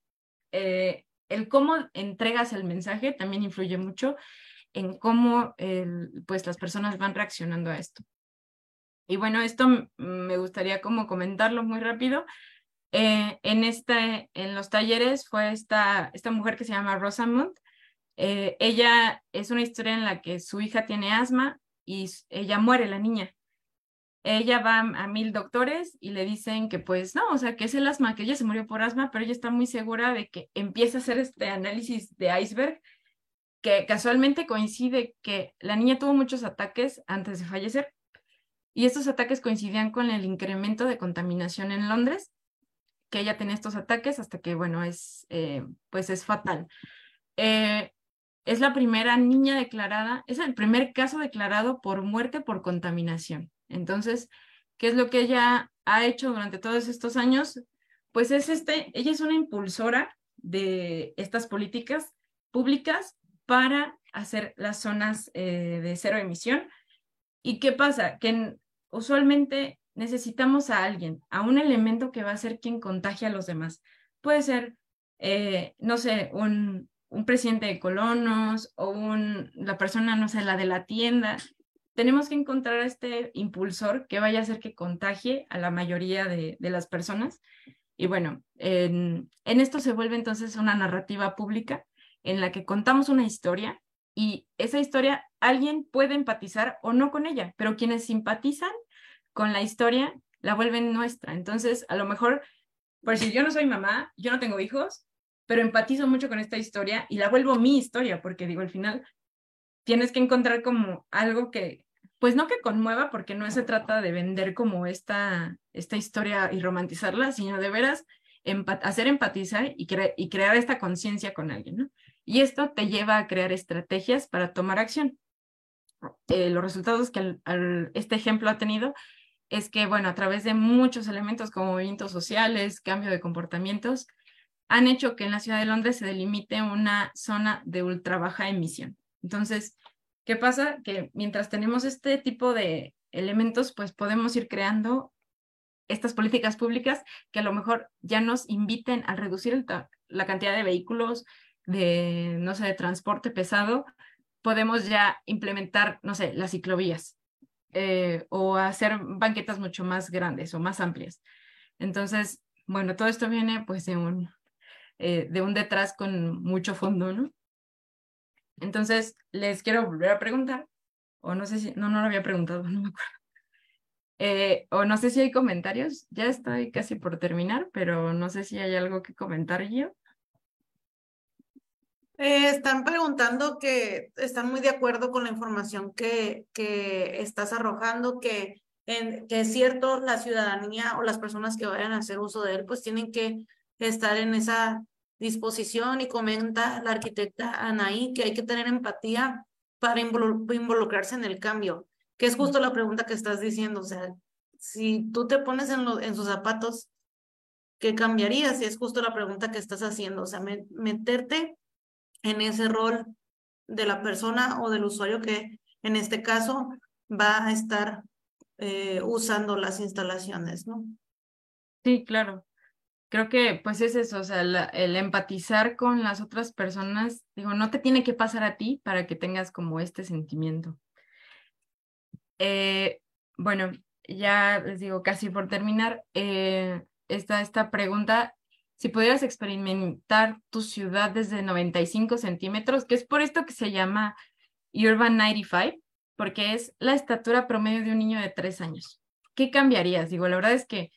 Eh, 0.53 1.05
el 1.29 1.49
cómo 1.49 1.77
entregas 1.95 2.53
el 2.53 2.65
mensaje 2.65 3.13
también 3.13 3.43
influye 3.43 3.79
mucho 3.79 4.15
en 4.75 4.99
cómo 4.99 5.55
pues 6.27 6.47
las 6.47 6.57
personas 6.57 6.99
van 6.99 7.15
reaccionando 7.15 7.71
a 7.71 7.79
esto. 7.79 8.03
Y 9.07 9.17
bueno, 9.17 9.41
esto 9.43 9.89
me 9.97 10.37
gustaría 10.37 10.81
como 10.81 11.07
comentarlo 11.07 11.63
muy 11.63 11.81
rápido. 11.81 12.25
Eh, 12.93 13.39
en, 13.43 13.65
este, 13.65 14.31
en 14.35 14.55
los 14.55 14.71
talleres 14.71 15.29
fue 15.29 15.51
esta, 15.53 16.11
esta 16.15 16.31
mujer 16.31 16.57
que 16.57 16.65
se 16.65 16.73
llama 16.73 16.97
Rosamund, 16.97 17.53
eh, 18.17 18.57
ella 18.61 19.23
es 19.33 19.51
una 19.51 19.63
historia 19.63 19.95
en 19.95 20.05
la 20.05 20.23
que 20.23 20.39
su 20.41 20.61
hija 20.61 20.87
tiene 20.87 21.13
asma 21.13 21.59
y 21.85 22.09
ella 22.29 22.59
muere, 22.59 22.87
la 22.87 22.99
niña. 22.99 23.35
Ella 24.23 24.61
va 24.61 24.79
a 24.81 25.07
mil 25.07 25.33
doctores 25.33 25.99
y 26.01 26.11
le 26.11 26.25
dicen 26.25 26.69
que 26.71 26.79
pues 26.79 27.15
no, 27.15 27.29
o 27.31 27.37
sea, 27.39 27.57
que 27.57 27.65
es 27.65 27.75
el 27.75 27.87
asma, 27.87 28.15
que 28.15 28.23
ella 28.23 28.37
se 28.37 28.45
murió 28.45 28.67
por 28.67 28.83
asma, 28.83 29.11
pero 29.11 29.25
ella 29.25 29.33
está 29.33 29.51
muy 29.51 29.67
segura 29.67 30.15
de 30.15 30.29
que 30.29 30.49
empieza 30.55 30.99
a 30.99 31.01
hacer 31.03 31.19
este 31.19 31.49
análisis 31.49 32.17
de 32.17 32.41
iceberg, 32.41 32.81
que 33.61 33.85
casualmente 33.87 34.47
coincide 34.47 35.15
que 35.21 35.55
la 35.59 35.77
niña 35.77 35.99
tuvo 35.99 36.15
muchos 36.15 36.45
ataques 36.45 37.03
antes 37.07 37.41
de 37.41 37.47
fallecer 37.47 37.93
y 38.75 38.87
estos 38.87 39.07
ataques 39.07 39.41
coincidían 39.41 39.93
con 39.93 40.11
el 40.11 40.25
incremento 40.25 40.85
de 40.85 40.99
contaminación 40.99 41.71
en 41.71 41.89
Londres, 41.89 42.33
que 43.09 43.21
ella 43.21 43.39
tenía 43.39 43.55
estos 43.55 43.77
ataques 43.77 44.19
hasta 44.19 44.39
que, 44.39 44.57
bueno, 44.57 44.83
es, 44.83 45.27
eh, 45.31 45.65
pues 45.91 46.11
es 46.11 46.25
fatal. 46.25 46.67
Eh, 47.37 47.93
es 48.45 48.61
la 48.61 48.75
primera 48.75 49.17
niña 49.17 49.57
declarada, 49.57 50.25
es 50.27 50.41
el 50.41 50.55
primer 50.55 50.93
caso 50.93 51.19
declarado 51.19 51.81
por 51.81 52.03
muerte 52.03 52.41
por 52.41 52.63
contaminación. 52.63 53.51
Entonces, 53.69 54.29
¿qué 54.77 54.89
es 54.89 54.95
lo 54.95 55.09
que 55.09 55.21
ella 55.21 55.71
ha 55.85 56.05
hecho 56.05 56.31
durante 56.31 56.59
todos 56.59 56.89
estos 56.89 57.17
años? 57.17 57.61
Pues 58.11 58.33
es 58.33 58.49
este, 58.49 58.91
ella 58.93 59.13
es 59.13 59.21
una 59.21 59.35
impulsora 59.35 60.17
de 60.37 61.15
estas 61.17 61.47
políticas 61.47 62.13
públicas 62.51 63.17
para 63.47 63.97
hacer 64.13 64.53
las 64.57 64.81
zonas 64.81 65.31
eh, 65.35 65.81
de 65.83 65.97
cero 65.97 66.19
emisión. 66.19 66.69
¿Y 67.43 67.61
qué 67.61 67.73
pasa? 67.73 68.19
Que 68.19 68.57
usualmente 68.95 69.79
necesitamos 69.95 70.71
a 70.71 70.85
alguien, 70.85 71.21
a 71.31 71.43
un 71.43 71.59
elemento 71.59 72.13
que 72.13 72.23
va 72.23 72.31
a 72.33 72.37
ser 72.37 72.61
quien 72.61 72.81
contagie 72.81 73.27
a 73.27 73.31
los 73.31 73.47
demás. 73.47 73.83
Puede 74.21 74.43
ser, 74.43 74.77
eh, 75.19 75.75
no 75.79 75.99
sé, 75.99 76.31
un, 76.33 76.89
presidente 77.27 77.67
de 77.67 77.79
colonos 77.79 78.73
o 78.75 78.89
un, 78.91 79.51
la 79.55 79.79
persona, 79.79 80.17
no 80.17 80.29
sé, 80.29 80.43
la 80.43 80.57
de 80.57 80.67
la 80.67 80.85
tienda. 80.85 81.37
Tenemos 81.95 82.29
que 82.29 82.35
encontrar 82.35 82.81
este 82.81 83.31
impulsor 83.35 84.09
que 84.09 84.19
vaya 84.19 84.41
a 84.41 84.43
hacer 84.43 84.59
que 84.59 84.75
contagie 84.75 85.47
a 85.49 85.59
la 85.59 85.71
mayoría 85.71 86.25
de, 86.25 86.57
las 86.59 86.89
personas. 86.89 87.41
Y 87.97 88.07
bueno, 88.09 88.43
en, 88.57 89.31
en 89.45 89.61
esto 89.61 89.79
se 89.79 89.93
vuelve 89.93 90.17
entonces 90.17 90.57
una 90.57 90.75
narrativa 90.75 91.37
pública 91.37 91.85
en 92.25 92.41
la 92.41 92.51
que 92.51 92.65
contamos 92.65 93.09
una 93.09 93.25
historia 93.25 93.81
y 94.17 94.49
esa 94.59 94.81
historia 94.81 95.25
alguien 95.39 95.87
puede 95.91 96.15
empatizar 96.15 96.79
o 96.83 96.93
no 96.93 97.13
con 97.13 97.27
ella, 97.27 97.55
pero 97.57 97.77
quienes 97.77 98.07
simpatizan 98.07 98.73
con 99.35 99.53
la 99.53 99.61
historia 99.61 100.15
la 100.41 100.55
vuelven 100.55 100.93
nuestra. 100.95 101.35
Entonces, 101.35 101.85
a 101.89 101.97
lo 101.97 102.07
mejor, 102.07 102.43
por 103.03 103.19
si 103.19 103.33
yo 103.33 103.43
no 103.43 103.51
soy 103.51 103.67
mamá, 103.67 104.13
yo 104.17 104.31
no 104.31 104.41
tengo 104.41 104.59
hijos, 104.61 105.07
pero 105.47 105.61
empatizo 105.61 106.07
mucho 106.07 106.29
con 106.29 106.39
esta 106.39 106.57
historia 106.57 107.07
y 107.11 107.19
la 107.19 107.29
vuelvo 107.29 107.57
mi 107.57 107.77
historia, 107.77 108.23
porque 108.23 108.47
digo, 108.47 108.63
al 108.63 108.71
final 108.71 109.07
tienes 109.85 110.13
que 110.13 110.21
encontrar 110.21 110.63
como 110.63 111.07
algo 111.11 111.51
que, 111.51 111.85
pues 112.19 112.37
no 112.37 112.47
que 112.47 112.61
conmueva, 112.63 113.11
porque 113.11 113.35
no 113.35 113.51
se 113.51 113.63
trata 113.63 114.01
de 114.01 114.13
vender 114.13 114.55
como 114.55 114.87
esta, 114.87 115.59
esta 115.75 115.97
historia 115.97 116.51
y 116.53 116.61
romantizarla, 116.61 117.33
sino 117.33 117.59
de 117.59 117.71
veras 117.71 118.07
hacer 118.83 119.07
empatizar 119.07 119.75
y, 119.77 119.87
crear 119.87 120.57
esta 120.57 120.79
conciencia 120.79 121.33
con 121.33 121.51
alguien, 121.51 121.77
¿no? 121.77 121.89
Y 122.25 122.41
esto 122.41 122.71
te 122.71 122.89
lleva 122.89 123.19
a 123.19 123.27
crear 123.27 123.53
estrategias 123.53 124.29
para 124.29 124.53
tomar 124.53 124.79
acción. 124.79 125.19
Eh, 126.29 126.51
los 126.51 126.63
resultados 126.63 127.11
que 127.11 127.39
este 127.95 128.15
ejemplo 128.15 128.51
ha 128.51 128.59
tenido 128.59 128.95
es 129.55 129.71
que, 129.71 129.87
bueno, 129.87 130.09
a 130.09 130.17
través 130.17 130.43
de 130.43 130.53
muchos 130.53 131.07
elementos 131.07 131.53
como 131.53 131.73
movimientos 131.73 132.11
sociales, 132.11 132.81
cambio 132.81 133.09
de 133.09 133.21
comportamientos, 133.21 134.09
han 134.69 134.89
hecho 134.89 135.15
que 135.15 135.25
en 135.25 135.31
la 135.31 135.39
ciudad 135.39 135.61
de 135.61 135.67
Londres 135.67 135.99
se 135.99 136.07
delimite 136.07 136.61
una 136.61 137.13
zona 137.15 137.63
de 137.65 137.85
ultra 137.85 138.19
baja 138.19 138.49
emisión. 138.49 138.97
Entonces, 139.23 139.77
¿qué 140.25 140.35
pasa? 140.35 140.79
Que 140.83 141.13
mientras 141.15 141.51
tenemos 141.51 141.85
este 141.85 142.19
tipo 142.19 142.53
de 142.53 142.95
elementos, 143.13 143.73
pues 143.73 143.93
podemos 143.93 144.35
ir 144.35 144.49
creando 144.49 145.13
estas 145.87 146.15
políticas 146.15 146.57
públicas 146.57 147.05
que 147.31 147.39
a 147.39 147.45
lo 147.45 147.53
mejor 147.53 147.91
ya 148.01 148.21
nos 148.21 148.49
inviten 148.51 149.05
a 149.07 149.15
reducir 149.15 149.65
la 150.09 150.27
cantidad 150.27 150.57
de 150.57 150.65
vehículos, 150.65 151.25
de, 151.65 152.39
no 152.41 152.57
sé, 152.57 152.65
de 152.65 152.75
transporte 152.75 153.31
pesado, 153.31 153.85
podemos 154.43 154.89
ya 154.89 155.23
implementar, 155.27 156.01
no 156.03 156.17
sé, 156.17 156.33
las 156.35 156.51
ciclovías 156.51 157.17
eh, 157.75 158.27
o 158.31 158.57
hacer 158.57 158.99
banquetas 159.03 159.59
mucho 159.59 159.85
más 159.85 160.11
grandes 160.11 160.55
o 160.55 160.61
más 160.61 160.81
amplias. 160.81 161.21
Entonces, 161.79 162.43
bueno, 162.67 162.97
todo 162.97 163.09
esto 163.09 163.29
viene 163.29 163.65
pues 163.67 163.85
de 163.87 163.97
un, 163.97 164.31
eh, 164.99 165.29
de 165.31 165.43
un 165.43 165.55
detrás 165.55 165.95
con 165.97 166.43
mucho 166.43 166.75
fondo, 166.75 167.13
¿no? 167.13 167.31
Entonces, 168.61 169.17
les 169.33 169.63
quiero 169.63 169.85
volver 169.87 170.11
a 170.11 170.19
preguntar, 170.19 170.67
o 171.21 171.35
no 171.35 171.47
sé 171.47 171.59
si, 171.59 171.73
no, 171.73 171.89
no 171.89 172.01
lo 172.01 172.07
había 172.07 172.23
preguntado, 172.23 172.63
no 172.69 172.83
me 172.83 172.89
acuerdo. 172.89 173.11
Eh, 174.19 174.67
o 174.71 174.85
no 174.85 174.97
sé 174.97 175.11
si 175.11 175.21
hay 175.21 175.33
comentarios, 175.33 176.07
ya 176.11 176.27
estoy 176.27 176.71
casi 176.71 176.95
por 176.95 177.19
terminar, 177.19 177.69
pero 177.73 178.13
no 178.13 178.31
sé 178.31 178.45
si 178.45 178.59
hay 178.59 178.75
algo 178.77 179.03
que 179.03 179.15
comentar 179.15 179.69
yo. 179.69 179.93
Eh, 182.17 182.49
están 182.49 182.85
preguntando 182.85 183.59
que 183.59 184.13
están 184.17 184.51
muy 184.51 184.61
de 184.61 184.69
acuerdo 184.69 185.11
con 185.11 185.25
la 185.25 185.31
información 185.31 185.93
que, 185.93 186.47
que 186.53 187.21
estás 187.21 187.53
arrojando, 187.53 188.21
que, 188.21 188.63
en, 188.87 189.27
que 189.27 189.41
es 189.41 189.53
cierto, 189.53 189.99
la 189.99 190.19
ciudadanía 190.19 190.97
o 190.97 191.03
las 191.03 191.19
personas 191.19 191.57
que 191.57 191.67
vayan 191.67 191.93
a 191.93 191.99
hacer 191.99 192.21
uso 192.21 192.43
de 192.43 192.55
él, 192.55 192.65
pues 192.67 192.83
tienen 192.83 193.11
que 193.11 193.45
estar 193.81 194.17
en 194.17 194.35
esa 194.35 194.85
disposición 195.19 196.01
y 196.01 196.09
comenta 196.09 196.83
la 196.83 196.93
arquitecta 196.93 197.51
Anaí 197.51 198.13
que 198.15 198.25
hay 198.25 198.35
que 198.35 198.43
tener 198.43 198.69
empatía 198.69 199.47
para 199.81 200.01
involucrarse 200.01 201.17
en 201.17 201.25
el 201.25 201.41
cambio, 201.41 201.87
que 202.17 202.27
es 202.27 202.37
justo 202.37 202.61
la 202.61 202.73
pregunta 202.73 203.07
que 203.07 203.15
estás 203.15 203.41
diciendo, 203.41 203.81
o 203.81 203.85
sea, 203.85 204.15
si 204.59 205.11
tú 205.13 205.27
te 205.27 205.41
pones 205.41 205.69
en, 205.69 205.87
en 206.01 206.15
sus 206.15 206.27
zapatos, 206.27 206.89
¿qué 207.79 207.95
cambiarías? 207.95 208.61
Y 208.61 208.65
es 208.65 208.79
justo 208.79 209.03
la 209.03 209.13
pregunta 209.13 209.51
que 209.51 209.59
estás 209.59 209.83
haciendo, 209.83 210.23
o 210.23 210.27
sea, 210.27 210.41
meterte 210.71 211.59
en 212.25 212.41
ese 212.41 212.69
rol 212.69 213.07
de 213.69 213.87
la 213.87 214.03
persona 214.03 214.61
o 214.61 214.71
del 214.71 214.85
usuario 214.85 215.21
que 215.21 215.61
en 215.83 215.97
este 215.97 216.23
caso 216.23 216.71
va 217.09 217.47
a 217.47 217.53
estar 217.53 218.03
eh, 218.59 219.01
usando 219.03 219.57
las 219.57 219.79
instalaciones, 219.79 220.67
¿no? 220.67 220.85
Sí, 221.85 222.05
claro. 222.05 222.45
Creo 223.11 223.29
que 223.29 223.61
pues 223.63 223.81
es 223.81 223.95
eso, 223.95 224.19
o 224.19 224.25
sea, 224.25 224.41
el 224.41 224.97
empatizar 224.97 225.77
con 225.77 226.03
las 226.03 226.21
otras 226.21 226.53
personas, 226.53 227.23
digo, 227.37 227.55
no 227.55 227.71
te 227.71 227.79
tiene 227.79 228.03
que 228.03 228.15
pasar 228.15 228.43
a 228.43 228.57
ti 228.57 228.81
para 228.83 229.07
que 229.07 229.15
tengas 229.15 229.53
como 229.53 229.79
este 229.79 230.03
sentimiento. 230.03 230.77
Eh, 232.41 233.01
bueno, 233.37 233.71
ya 234.09 234.59
les 234.61 234.81
digo, 234.81 235.03
casi 235.03 235.31
por 235.31 235.47
terminar, 235.47 236.05
eh, 236.15 236.83
esta, 237.07 237.41
esta 237.41 237.71
pregunta, 237.71 238.34
si 238.85 238.91
pudieras 238.91 239.23
experimentar 239.23 240.37
tu 240.51 240.61
ciudad 240.61 241.11
desde 241.11 241.41
95 241.41 242.19
centímetros, 242.19 242.85
que 242.85 242.95
es 242.95 243.07
por 243.07 243.23
esto 243.23 243.47
que 243.47 243.55
se 243.55 243.71
llama 243.71 244.15
Urban 244.75 245.17
95, 245.17 245.83
porque 246.17 246.53
es 246.53 246.75
la 246.81 246.93
estatura 246.93 247.47
promedio 247.47 247.83
de 247.83 247.93
un 247.93 247.99
niño 247.99 248.21
de 248.21 248.29
tres 248.29 248.61
años. 248.61 249.01
¿Qué 249.35 249.51
cambiarías? 249.51 250.11
Digo, 250.11 250.29
la 250.29 250.37
verdad 250.37 250.53
es 250.53 250.67
que 250.67 250.91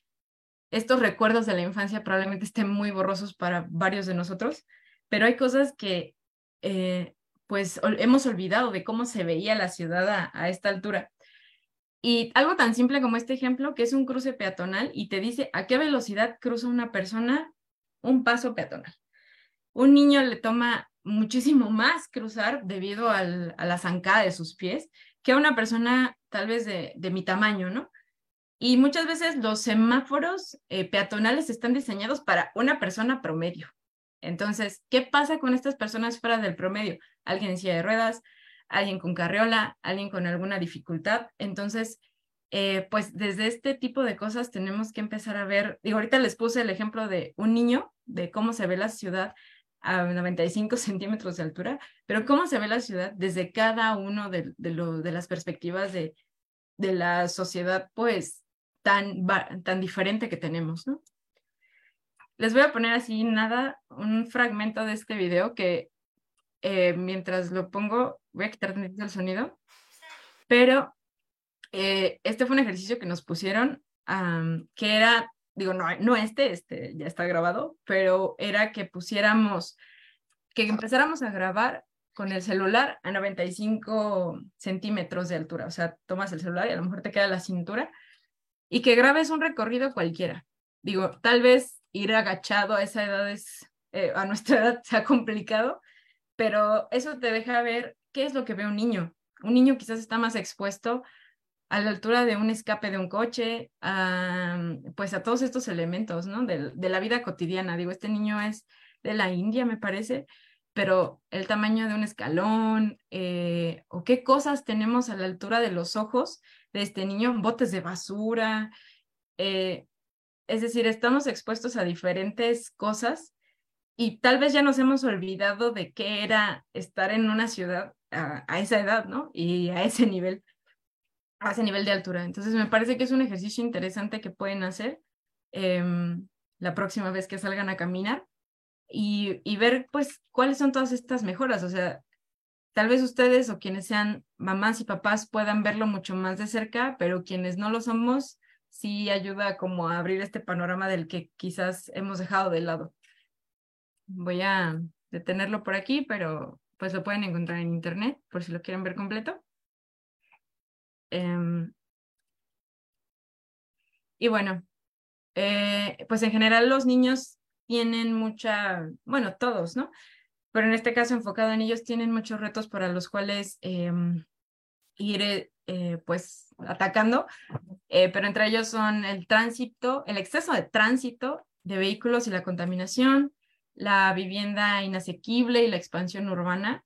estos 0.70 1.00
recuerdos 1.00 1.46
de 1.46 1.54
la 1.54 1.62
infancia 1.62 2.04
probablemente 2.04 2.44
estén 2.44 2.68
muy 2.68 2.92
borrosos 2.92 3.34
para 3.34 3.66
varios 3.70 4.06
de 4.06 4.16
nosotros, 4.16 4.66
pero 5.08 5.26
hay 5.26 5.38
cosas 5.38 5.74
que 5.78 6.14
eh, 6.64 7.14
pues 7.48 7.80
hemos 8.00 8.26
olvidado 8.26 8.72
de 8.72 8.84
cómo 8.84 9.06
se 9.06 9.24
veía 9.24 9.56
la 9.56 9.70
ciudad 9.70 10.30
a, 10.34 10.50
esta 10.50 10.68
altura. 10.68 11.10
Y 12.02 12.34
algo 12.36 12.58
tan 12.58 12.76
simple 12.76 13.02
como 13.02 13.16
este 13.16 13.32
ejemplo, 13.32 13.76
que 13.76 13.84
es 13.84 13.94
un 13.94 14.06
cruce 14.06 14.34
peatonal 14.34 14.92
y 14.94 15.08
te 15.08 15.22
dice 15.22 15.50
a 15.54 15.68
qué 15.68 15.78
velocidad 15.78 16.38
cruza 16.42 16.68
una 16.68 16.92
persona 16.92 17.54
un 18.02 18.24
paso 18.24 18.56
peatonal. 18.56 18.94
Un 19.74 19.94
niño 19.94 20.22
le 20.22 20.38
toma 20.38 20.90
muchísimo 21.04 21.70
más 21.70 22.08
cruzar 22.08 22.64
debido 22.66 23.10
a 23.10 23.24
la 23.24 23.78
zancada 23.78 24.24
de 24.24 24.32
sus 24.32 24.56
pies 24.56 24.90
que 25.24 25.32
a 25.34 25.38
una 25.38 25.56
persona 25.56 26.18
tal 26.30 26.48
vez 26.48 26.66
de, 26.66 26.94
mi 27.12 27.24
tamaño, 27.24 27.70
¿no? 27.70 27.92
Y 28.60 28.78
muchas 28.78 29.06
veces 29.06 29.36
los 29.36 29.62
semáforos 29.62 30.58
eh, 30.70 30.90
peatonales 30.90 31.50
están 31.50 31.74
diseñados 31.74 32.22
para 32.22 32.52
una 32.56 32.80
persona 32.80 33.22
promedio. 33.22 33.70
Entonces, 34.22 34.84
¿qué 34.90 35.02
pasa 35.02 35.38
con 35.38 35.54
estas 35.54 35.76
personas 35.76 36.20
fuera 36.20 36.38
del 36.40 36.56
promedio? 36.56 36.98
Alguien 37.24 37.52
en 37.52 37.58
silla 37.58 37.76
de 37.76 37.84
ruedas, 37.84 38.22
alguien 38.68 39.00
con 39.00 39.14
carriola, 39.14 39.78
alguien 39.82 40.10
con 40.10 40.26
alguna 40.26 40.60
dificultad. 40.60 41.28
Entonces, 41.38 42.00
eh, 42.52 42.88
pues 42.90 43.16
desde 43.16 43.48
este 43.48 43.74
tipo 43.74 44.04
de 44.04 44.16
cosas 44.16 44.52
tenemos 44.52 44.94
que 44.94 45.02
empezar 45.02 45.36
a 45.36 45.46
ver, 45.46 45.80
digo, 45.84 45.98
ahorita 45.98 46.20
les 46.20 46.36
puse 46.36 46.62
el 46.62 46.70
ejemplo 46.70 47.08
de 47.08 47.34
un 47.36 47.54
niño, 47.54 47.94
de 48.06 48.32
cómo 48.32 48.54
se 48.54 48.68
ve 48.68 48.78
la 48.78 48.90
ciudad 48.90 49.36
a 49.82 50.04
95 50.04 50.78
centímetros 50.78 51.38
de 51.38 51.44
altura, 51.44 51.80
pero 52.06 52.26
cómo 52.26 52.48
se 52.48 52.60
ve 52.60 52.68
la 52.68 52.80
ciudad 52.80 53.12
desde 53.16 53.52
cada 53.52 53.98
uno 53.98 54.30
de, 54.30 54.54
de, 54.58 55.12
las 55.12 55.28
perspectivas 55.28 55.92
de, 55.92 56.16
de 56.78 56.94
la 56.94 57.28
sociedad, 57.28 57.90
pues 57.94 58.44
tan, 58.82 59.26
tan 59.64 59.82
diferente 59.82 60.30
que 60.30 60.38
tenemos, 60.38 60.88
¿no? 60.88 61.02
Les 62.38 62.54
voy 62.54 62.62
a 62.62 62.72
poner 62.72 62.94
así 62.94 63.24
nada, 63.24 63.82
un 63.90 64.28
fragmento 64.28 64.86
de 64.86 64.94
este 64.94 65.16
video 65.16 65.56
que 65.56 65.90
eh, 66.62 66.94
mientras 66.94 67.52
lo 67.52 67.72
pongo, 67.72 68.22
voy 68.32 68.46
a 68.46 68.52
quitar 68.52 68.76
el 68.78 69.10
sonido, 69.10 69.60
pero 70.48 70.96
eh, 71.72 72.20
este 72.24 72.46
fue 72.46 72.56
un 72.56 72.62
ejercicio 72.62 73.00
que 73.00 73.06
nos 73.06 73.24
pusieron, 73.24 73.84
que 74.76 74.96
era 74.96 75.30
digo, 75.58 75.74
no, 75.74 75.86
no 76.00 76.16
este, 76.16 76.52
este 76.52 76.94
ya 76.96 77.08
está 77.08 77.26
grabado, 77.26 77.78
pero 77.84 78.36
era 78.38 78.72
que 78.72 78.86
pusiéramos, 78.86 79.76
que 80.54 80.68
empezáramos 80.68 81.24
a 81.24 81.32
grabar 81.32 81.84
con 82.14 82.32
el 82.32 82.44
celular 82.44 83.00
a 83.02 83.12
95 83.12 84.40
centímetros 84.56 85.30
de 85.30 85.36
altura. 85.36 85.66
O 85.66 85.72
sea, 85.72 85.98
tomas 86.06 86.32
el 86.32 86.42
celular 86.42 86.68
y 86.68 86.74
a 86.74 86.76
lo 86.76 86.84
mejor 86.84 87.02
te 87.02 87.10
queda 87.10 87.28
la 87.28 87.40
cintura 87.40 87.92
y 88.70 88.84
que 88.84 88.96
grabes 88.96 89.32
un 89.32 89.42
recorrido 89.42 89.94
cualquiera. 89.94 90.46
Digo, 90.84 91.20
tal 91.22 91.42
vez 91.42 91.82
ir 91.92 92.14
agachado 92.14 92.76
a 92.76 92.84
esa 92.84 93.04
edad 93.04 93.30
es, 93.30 93.68
eh, 93.94 94.12
a 94.16 94.26
nuestra 94.26 94.58
edad 94.62 94.82
sea 94.84 95.04
complicado, 95.04 95.82
pero 96.36 96.88
eso 96.92 97.18
te 97.18 97.32
deja 97.32 97.64
ver 97.64 97.98
qué 98.12 98.26
es 98.26 98.36
lo 98.36 98.46
que 98.46 98.54
ve 98.54 98.68
un 98.68 98.76
niño. 98.76 99.16
Un 99.42 99.56
niño 99.56 99.78
quizás 99.80 99.98
está 99.98 100.20
más 100.20 100.36
expuesto 100.36 101.02
a 101.70 101.82
la 101.82 101.90
altura 101.90 102.26
de 102.26 102.38
un 102.38 102.50
escape 102.50 102.92
de 102.92 102.98
un 102.98 103.10
coche, 103.10 103.72
pues 104.96 105.14
a 105.14 105.24
todos 105.24 105.42
estos 105.42 105.68
elementos, 105.68 106.26
¿no? 106.26 106.46
De, 106.46 106.72
la 106.90 107.00
vida 107.00 107.24
cotidiana. 107.24 107.78
Digo, 107.78 107.92
este 107.92 108.10
niño 108.10 108.40
es 108.42 108.66
de 109.04 109.14
la 109.14 109.32
India, 109.32 109.66
me 109.66 109.78
parece, 109.78 110.26
pero 110.74 111.22
el 111.30 111.48
tamaño 111.48 111.88
de 111.88 111.96
un 111.96 112.04
escalón, 112.04 112.98
eh, 113.12 113.84
o 113.90 114.04
qué 114.04 114.24
cosas 114.24 114.64
tenemos 114.64 115.10
a 115.10 115.16
la 115.16 115.26
altura 115.26 115.60
de 115.60 115.72
los 115.72 115.96
ojos 115.96 116.42
de 116.74 116.82
este 116.84 117.06
niño, 117.06 117.36
botes 117.42 117.72
de 117.72 117.82
basura. 117.82 118.72
Eh, 119.38 119.88
es 120.48 120.62
decir, 120.62 120.88
estamos 120.88 121.28
expuestos 121.28 121.76
a 121.76 121.84
diferentes 121.84 122.72
cosas 122.72 123.34
y 123.98 124.20
tal 124.20 124.40
vez 124.40 124.54
ya 124.54 124.62
nos 124.62 124.80
hemos 124.80 125.04
olvidado 125.04 125.72
de 125.72 125.92
qué 125.92 126.24
era 126.24 126.66
estar 126.74 127.12
en 127.12 127.30
una 127.30 127.50
ciudad 127.50 127.94
a 128.12 128.60
esa 128.60 128.80
edad, 128.80 129.06
¿no? 129.06 129.32
Y 129.34 129.70
a 129.70 129.84
ese 129.84 130.06
nivel 130.06 130.44
a 131.40 131.52
ese 131.52 131.64
nivel 131.64 131.86
de 131.86 131.92
altura. 131.92 132.24
Entonces 132.24 132.54
me 132.54 132.66
parece 132.66 132.98
que 132.98 133.04
es 133.04 133.12
un 133.12 133.22
ejercicio 133.22 133.64
interesante 133.64 134.22
que 134.22 134.32
pueden 134.32 134.64
hacer 134.64 135.02
em, 135.52 136.28
la 136.60 136.74
próxima 136.74 137.12
vez 137.12 137.28
que 137.28 137.38
salgan 137.38 137.70
a 137.70 137.78
caminar 137.78 138.26
y, 138.90 139.42
y, 139.44 139.58
ver 139.58 139.88
pues 139.92 140.22
cuáles 140.32 140.58
son 140.58 140.72
todas 140.72 140.92
estas 140.92 141.24
mejoras. 141.24 141.64
O 141.64 141.70
sea, 141.70 142.02
tal 142.74 142.88
vez 142.88 143.02
ustedes 143.02 143.50
o 143.50 143.60
quienes 143.60 143.88
sean 143.88 144.24
mamás 144.38 144.80
y 144.82 144.86
papás 144.86 145.30
puedan 145.30 145.64
verlo 145.64 145.88
mucho 145.88 146.16
más 146.16 146.38
de 146.38 146.48
cerca, 146.48 146.96
pero 146.98 147.24
quienes 147.24 147.58
no 147.58 147.70
lo 147.70 147.82
somos, 147.82 148.40
sí 148.70 149.10
ayuda 149.10 149.58
como 149.58 149.90
a 149.90 149.98
abrir 149.98 150.22
este 150.22 150.40
panorama 150.40 150.88
del 150.88 151.08
que 151.08 151.32
quizás 151.38 151.92
hemos 151.96 152.20
dejado 152.20 152.50
de 152.50 152.62
lado. 152.62 152.94
Voy 154.08 154.42
a 154.42 154.80
detenerlo 155.12 155.64
por 155.64 155.76
aquí, 155.76 156.06
pero 156.08 156.60
pues 156.78 156.94
lo 156.94 157.04
pueden 157.04 157.24
encontrar 157.24 157.60
en 157.60 157.74
internet 157.74 158.20
por 158.30 158.44
si 158.44 158.52
lo 158.52 158.62
quieren 158.62 158.84
ver 158.84 158.96
completo. 158.96 159.44
Em, 161.10 161.74
y 164.20 164.28
bueno, 164.28 164.64
eh, 165.36 166.06
pues 166.10 166.24
en 166.24 166.32
general 166.32 166.70
los 166.70 166.86
niños 166.86 167.38
tienen 167.68 168.14
mucha, 168.14 168.90
bueno, 169.06 169.36
todos, 169.36 169.76
¿no? 169.76 169.92
Pero 170.52 170.68
en 170.68 170.74
este 170.74 170.94
caso 170.94 171.14
enfocado 171.14 171.52
en 171.52 171.62
ellos, 171.62 171.84
tienen 171.84 172.12
muchos 172.12 172.40
retos 172.40 172.68
para 172.68 172.88
los 172.88 173.10
cuales 173.10 173.58
em, 173.62 174.26
ir 174.98 175.52
eh, 175.68 175.98
pues 176.06 176.56
atacando, 176.60 177.28
eh, 177.90 178.10
pero 178.10 178.26
entre 178.26 178.48
ellos 178.48 178.70
son 178.70 179.06
el 179.06 179.28
tránsito, 179.28 180.04
el 180.08 180.18
exceso 180.18 180.54
de 180.54 180.64
tránsito 180.64 181.46
de 181.64 181.78
vehículos 181.78 182.26
y 182.28 182.32
la 182.32 182.44
contaminación, 182.44 183.34
la 183.76 184.14
vivienda 184.14 184.84
inasequible 184.84 185.64
y 185.64 185.68
la 185.68 185.78
expansión 185.78 186.30
urbana. 186.30 186.84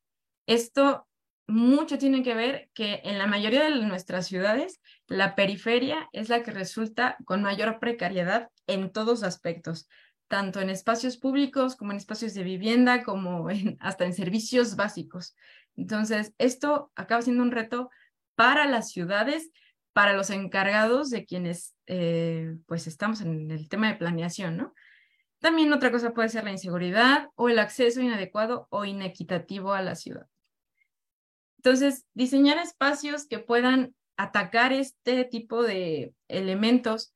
Esto 0.47 1.07
mucho 1.47 1.97
tiene 1.97 2.23
que 2.23 2.33
ver 2.33 2.69
que 2.73 3.01
en 3.03 3.17
la 3.17 3.27
mayoría 3.27 3.63
de 3.63 3.85
nuestras 3.85 4.27
ciudades 4.27 4.79
la 5.07 5.35
periferia 5.35 6.07
es 6.13 6.29
la 6.29 6.43
que 6.43 6.51
resulta 6.51 7.17
con 7.25 7.41
mayor 7.41 7.79
precariedad 7.79 8.49
en 8.67 8.91
todos 8.91 9.23
aspectos, 9.23 9.89
tanto 10.27 10.61
en 10.61 10.69
espacios 10.69 11.17
públicos 11.17 11.75
como 11.75 11.91
en 11.91 11.97
espacios 11.97 12.33
de 12.33 12.43
vivienda, 12.43 13.03
como 13.03 13.47
hasta 13.79 14.05
en 14.05 14.13
servicios 14.13 14.75
básicos. 14.75 15.35
Entonces, 15.75 16.33
esto 16.37 16.91
acaba 16.95 17.21
siendo 17.21 17.43
un 17.43 17.51
reto 17.51 17.89
para 18.35 18.65
las 18.65 18.91
ciudades, 18.91 19.51
para 19.93 20.13
los 20.13 20.29
encargados 20.29 21.09
de 21.09 21.25
quienes 21.25 21.75
eh, 21.87 22.55
pues 22.65 22.87
estamos 22.87 23.21
en 23.21 23.51
el 23.51 23.67
tema 23.67 23.89
de 23.89 23.95
planeación, 23.97 24.57
¿no? 24.57 24.73
También 25.39 25.73
otra 25.73 25.91
cosa 25.91 26.13
puede 26.13 26.29
ser 26.29 26.43
la 26.43 26.51
inseguridad 26.51 27.29
o 27.35 27.49
el 27.49 27.59
acceso 27.59 27.99
inadecuado 27.99 28.67
o 28.69 28.85
inequitativo 28.85 29.73
a 29.73 29.81
la 29.81 29.95
ciudad. 29.95 30.27
Entonces, 31.63 32.07
diseñar 32.15 32.57
espacios 32.57 33.27
que 33.27 33.37
puedan 33.37 33.93
atacar 34.17 34.73
este 34.73 35.25
tipo 35.25 35.61
de 35.61 36.15
elementos 36.27 37.13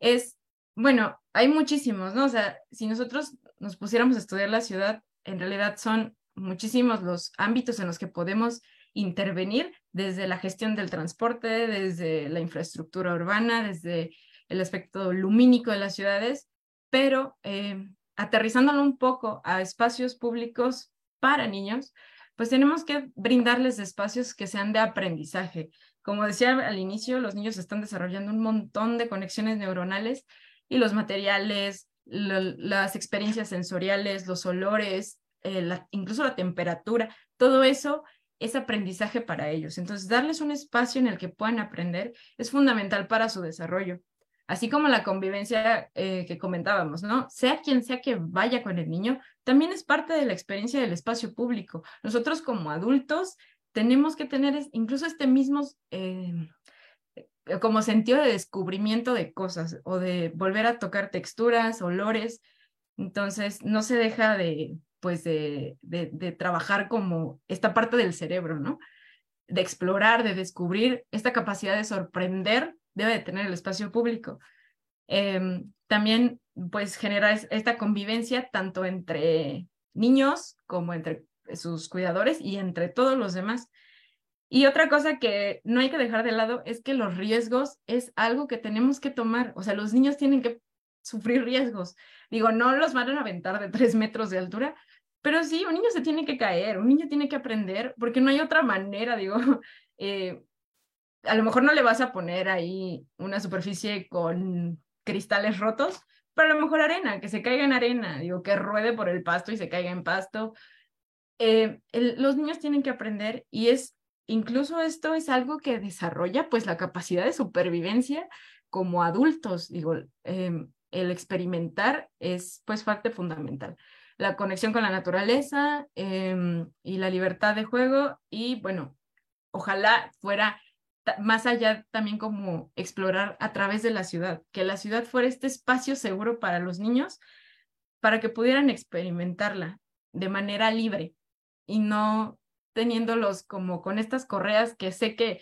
es, 0.00 0.36
bueno, 0.74 1.20
hay 1.32 1.46
muchísimos, 1.46 2.12
¿no? 2.12 2.24
O 2.24 2.28
sea, 2.28 2.58
si 2.72 2.88
nosotros 2.88 3.36
nos 3.60 3.76
pusiéramos 3.76 4.16
a 4.16 4.18
estudiar 4.18 4.48
la 4.48 4.60
ciudad, 4.60 5.04
en 5.22 5.38
realidad 5.38 5.76
son 5.76 6.16
muchísimos 6.34 7.04
los 7.04 7.30
ámbitos 7.38 7.78
en 7.78 7.86
los 7.86 8.00
que 8.00 8.08
podemos 8.08 8.60
intervenir 8.92 9.72
desde 9.92 10.26
la 10.26 10.38
gestión 10.38 10.74
del 10.74 10.90
transporte, 10.90 11.46
desde 11.68 12.28
la 12.28 12.40
infraestructura 12.40 13.14
urbana, 13.14 13.62
desde 13.62 14.16
el 14.48 14.60
aspecto 14.60 15.12
lumínico 15.12 15.70
de 15.70 15.78
las 15.78 15.94
ciudades, 15.94 16.48
pero 16.90 17.38
eh, 17.44 17.88
aterrizándolo 18.16 18.82
un 18.82 18.98
poco 18.98 19.42
a 19.44 19.60
espacios 19.60 20.16
públicos 20.16 20.92
para 21.20 21.46
niños, 21.46 21.94
pues 22.36 22.50
tenemos 22.50 22.84
que 22.84 23.08
brindarles 23.14 23.78
espacios 23.78 24.34
que 24.34 24.46
sean 24.46 24.72
de 24.72 24.78
aprendizaje. 24.78 25.70
Como 26.02 26.24
decía 26.24 26.56
al 26.66 26.78
inicio, 26.78 27.18
los 27.18 27.34
niños 27.34 27.58
están 27.58 27.80
desarrollando 27.80 28.30
un 28.30 28.40
montón 28.40 28.98
de 28.98 29.08
conexiones 29.08 29.58
neuronales 29.58 30.24
y 30.68 30.78
los 30.78 30.92
materiales, 30.92 31.88
las 32.04 32.94
experiencias 32.94 33.48
sensoriales, 33.48 34.26
los 34.26 34.46
olores, 34.46 35.20
eh, 35.42 35.80
incluso 35.90 36.22
la 36.22 36.36
temperatura, 36.36 37.14
todo 37.36 37.64
eso 37.64 38.04
es 38.38 38.54
aprendizaje 38.54 39.20
para 39.20 39.50
ellos. 39.50 39.78
Entonces, 39.78 40.08
darles 40.08 40.40
un 40.40 40.50
espacio 40.50 41.00
en 41.00 41.06
el 41.06 41.18
que 41.18 41.28
puedan 41.28 41.58
aprender 41.58 42.12
es 42.36 42.50
fundamental 42.50 43.06
para 43.06 43.28
su 43.28 43.40
desarrollo. 43.40 44.00
Así 44.46 44.68
como 44.68 44.88
la 44.88 45.02
convivencia 45.02 45.90
eh, 45.94 46.24
que 46.26 46.38
comentábamos, 46.38 47.02
¿no? 47.02 47.28
Sea 47.30 47.60
quien 47.62 47.82
sea 47.82 48.00
que 48.00 48.16
vaya 48.20 48.62
con 48.62 48.78
el 48.78 48.88
niño, 48.88 49.20
también 49.44 49.72
es 49.72 49.82
parte 49.82 50.12
de 50.12 50.24
la 50.24 50.32
experiencia 50.32 50.80
del 50.80 50.92
espacio 50.92 51.34
público. 51.34 51.82
Nosotros 52.02 52.42
como 52.42 52.70
adultos 52.70 53.36
tenemos 53.72 54.14
que 54.14 54.24
tener 54.24 54.58
incluso 54.72 55.04
este 55.04 55.26
mismo 55.26 55.68
eh, 55.90 56.48
como 57.60 57.82
sentido 57.82 58.22
de 58.22 58.32
descubrimiento 58.32 59.14
de 59.14 59.32
cosas 59.32 59.80
o 59.84 59.98
de 59.98 60.32
volver 60.34 60.66
a 60.66 60.78
tocar 60.78 61.10
texturas, 61.10 61.82
olores. 61.82 62.40
Entonces, 62.96 63.62
no 63.64 63.82
se 63.82 63.96
deja 63.96 64.36
de, 64.36 64.78
pues, 65.00 65.22
de, 65.24 65.76
de, 65.82 66.32
trabajar 66.32 66.88
como 66.88 67.40
esta 67.48 67.74
parte 67.74 67.96
del 67.96 68.14
cerebro, 68.14 68.58
¿no? 68.58 68.78
De 69.48 69.60
explorar, 69.60 70.24
de 70.24 70.34
descubrir, 70.34 71.04
esta 71.10 71.32
capacidad 71.32 71.76
de 71.76 71.84
sorprender 71.84 72.74
debe 72.96 73.12
de 73.12 73.20
tener 73.20 73.46
el 73.46 73.52
espacio 73.52 73.92
público. 73.92 74.40
Em, 75.06 75.72
también, 75.86 76.40
pues, 76.72 76.96
genera 76.96 77.32
esta 77.32 77.78
convivencia 77.78 78.48
tanto 78.50 78.84
entre 78.84 79.68
niños 79.94 80.56
como 80.66 80.92
entre 80.94 81.24
sus 81.54 81.88
cuidadores 81.88 82.40
y 82.40 82.56
entre 82.56 82.88
todos 82.88 83.16
los 83.16 83.34
demás. 83.34 83.68
Y 84.48 84.66
otra 84.66 84.88
cosa 84.88 85.18
que 85.18 85.60
no 85.64 85.80
hay 85.80 85.90
que 85.90 85.98
dejar 85.98 86.24
de 86.24 86.32
lado 86.32 86.62
es 86.64 86.82
que 86.82 86.94
los 86.94 87.16
riesgos 87.16 87.78
es 87.86 88.12
algo 88.16 88.48
que 88.48 88.58
tenemos 88.58 88.98
que 88.98 89.10
tomar. 89.10 89.52
O 89.56 89.62
sea, 89.62 89.74
los 89.74 89.92
niños 89.92 90.16
tienen 90.16 90.42
que 90.42 90.60
sufrir 91.02 91.44
riesgos. 91.44 91.96
Digo, 92.30 92.50
no 92.50 92.74
los 92.76 92.94
van 92.94 93.10
a 93.10 93.20
aventar 93.20 93.60
de 93.60 93.68
tres 93.68 93.94
metros 93.94 94.30
de 94.30 94.38
altura, 94.38 94.74
pero 95.22 95.42
sí, 95.44 95.64
un 95.64 95.74
niño 95.74 95.90
se 95.92 96.00
tiene 96.00 96.24
que 96.24 96.38
caer, 96.38 96.78
un 96.78 96.88
niño 96.88 97.08
tiene 97.08 97.28
que 97.28 97.36
aprender, 97.36 97.94
porque 97.98 98.20
no 98.20 98.30
hay 98.30 98.40
otra 98.40 98.62
manera, 98.62 99.16
digo. 99.16 99.36
Eh, 99.98 100.42
a 101.22 101.34
lo 101.34 101.42
mejor 101.42 101.62
no 101.62 101.72
le 101.72 101.82
vas 101.82 102.00
a 102.00 102.12
poner 102.12 102.48
ahí 102.48 103.06
una 103.18 103.40
superficie 103.40 104.08
con 104.08 104.82
cristales 105.04 105.58
rotos, 105.58 106.00
pero 106.34 106.50
a 106.50 106.54
lo 106.54 106.60
mejor 106.60 106.80
arena, 106.80 107.20
que 107.20 107.28
se 107.28 107.42
caiga 107.42 107.64
en 107.64 107.72
arena, 107.72 108.18
digo, 108.18 108.42
que 108.42 108.56
ruede 108.56 108.92
por 108.92 109.08
el 109.08 109.22
pasto 109.22 109.52
y 109.52 109.56
se 109.56 109.68
caiga 109.68 109.90
en 109.90 110.04
pasto. 110.04 110.52
Eh, 111.38 111.80
los 111.92 112.36
niños 112.36 112.58
tienen 112.58 112.82
que 112.82 112.90
aprender 112.90 113.46
y 113.50 113.68
es 113.68 113.96
incluso 114.26 114.80
esto 114.80 115.14
es 115.14 115.28
algo 115.28 115.58
que 115.58 115.78
desarrolla 115.78 116.48
pues 116.48 116.66
la 116.66 116.76
capacidad 116.76 117.24
de 117.24 117.32
supervivencia 117.32 118.28
como 118.68 119.02
adultos. 119.02 119.68
Digo, 119.68 119.94
em, 120.24 120.70
el 120.90 121.10
experimentar 121.10 122.10
es 122.18 122.62
pues 122.64 122.82
parte 122.82 123.10
fundamental. 123.10 123.76
La 124.18 124.36
conexión 124.36 124.72
con 124.72 124.82
la 124.82 124.90
naturaleza 124.90 125.86
em, 125.94 126.70
y 126.82 126.98
la 126.98 127.10
libertad 127.10 127.54
de 127.54 127.64
juego 127.64 128.18
y 128.30 128.60
bueno, 128.60 128.96
ojalá 129.52 130.10
fuera 130.20 130.60
más 131.18 131.46
allá 131.46 131.86
también 131.90 132.18
como 132.18 132.72
explorar 132.76 133.36
a 133.40 133.52
través 133.52 133.82
de 133.82 133.90
la 133.90 134.04
ciudad, 134.04 134.42
que 134.52 134.64
la 134.64 134.76
ciudad 134.76 135.04
fuera 135.04 135.28
este 135.28 135.46
espacio 135.46 135.96
seguro 135.96 136.40
para 136.40 136.58
los 136.58 136.78
niños, 136.78 137.20
para 138.00 138.20
que 138.20 138.28
pudieran 138.28 138.70
experimentarla 138.70 139.78
de 140.12 140.28
manera 140.28 140.70
libre 140.70 141.14
y 141.66 141.78
no 141.78 142.38
teniéndolos 142.72 143.42
como 143.42 143.82
con 143.82 143.98
estas 143.98 144.26
correas 144.26 144.76
que 144.76 144.92
sé 144.92 145.16
que 145.16 145.40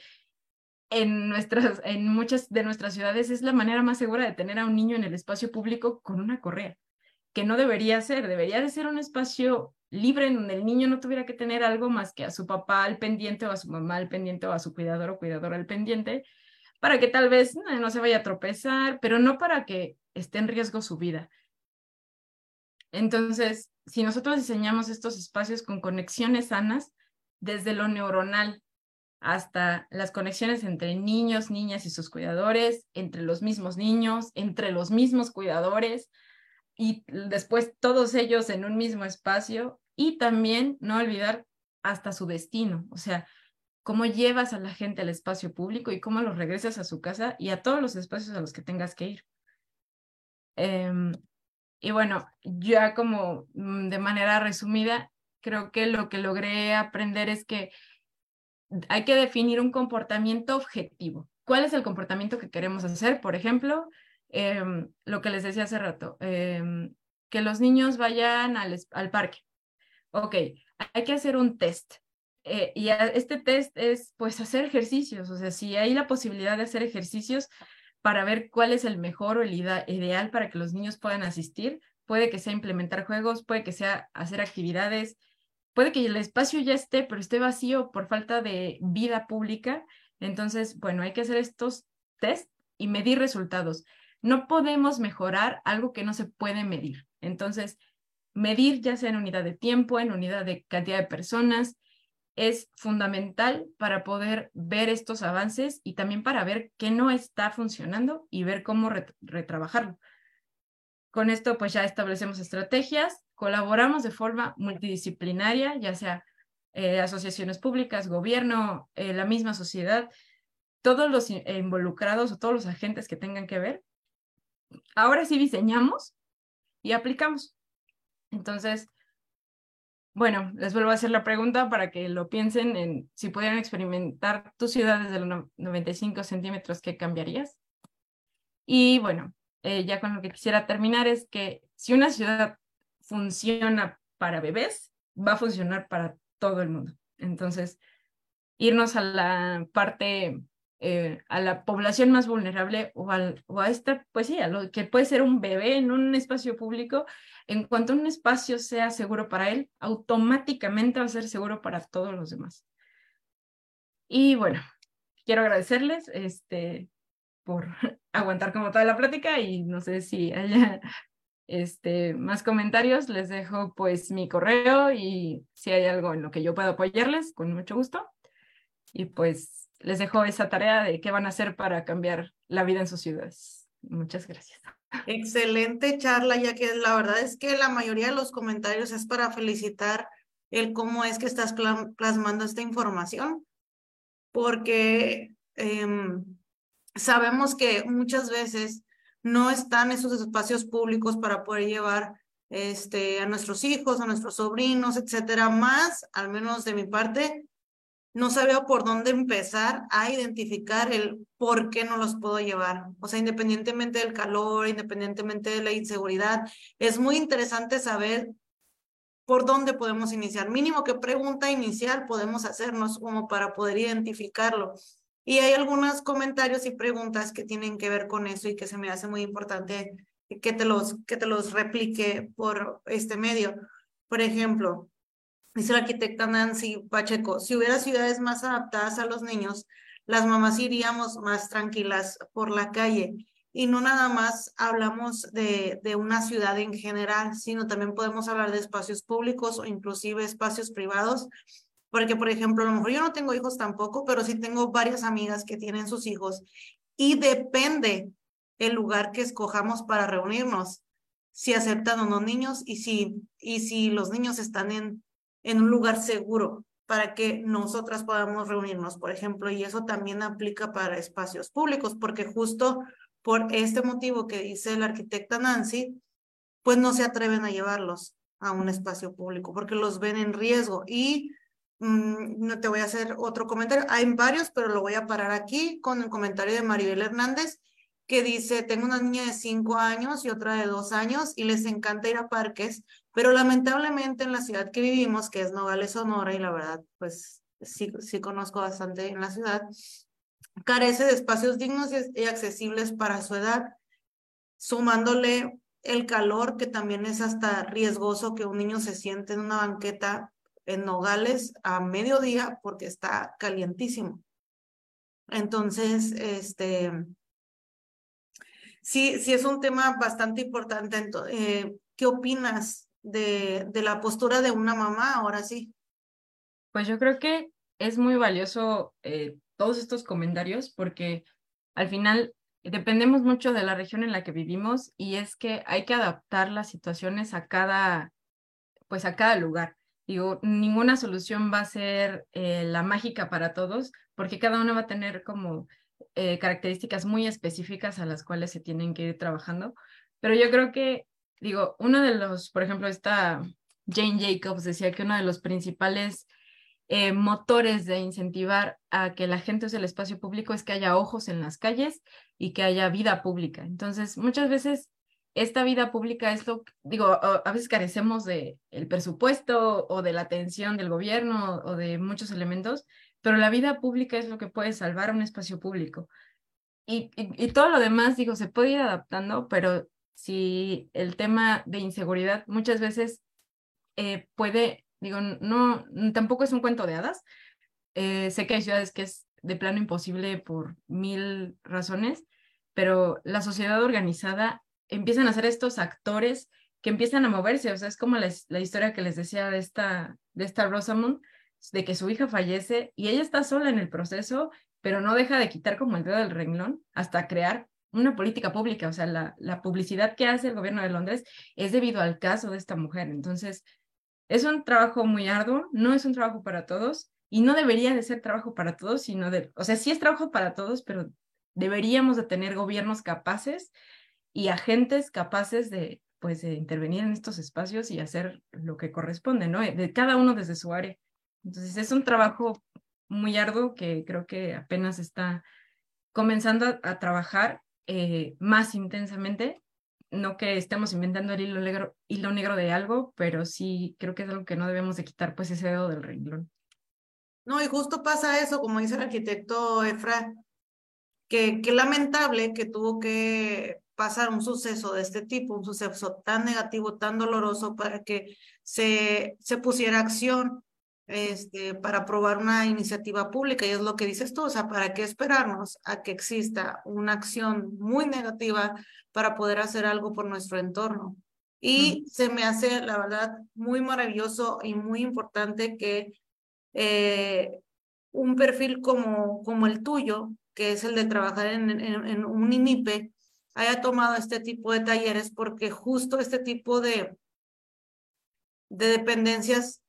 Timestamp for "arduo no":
415.28-415.94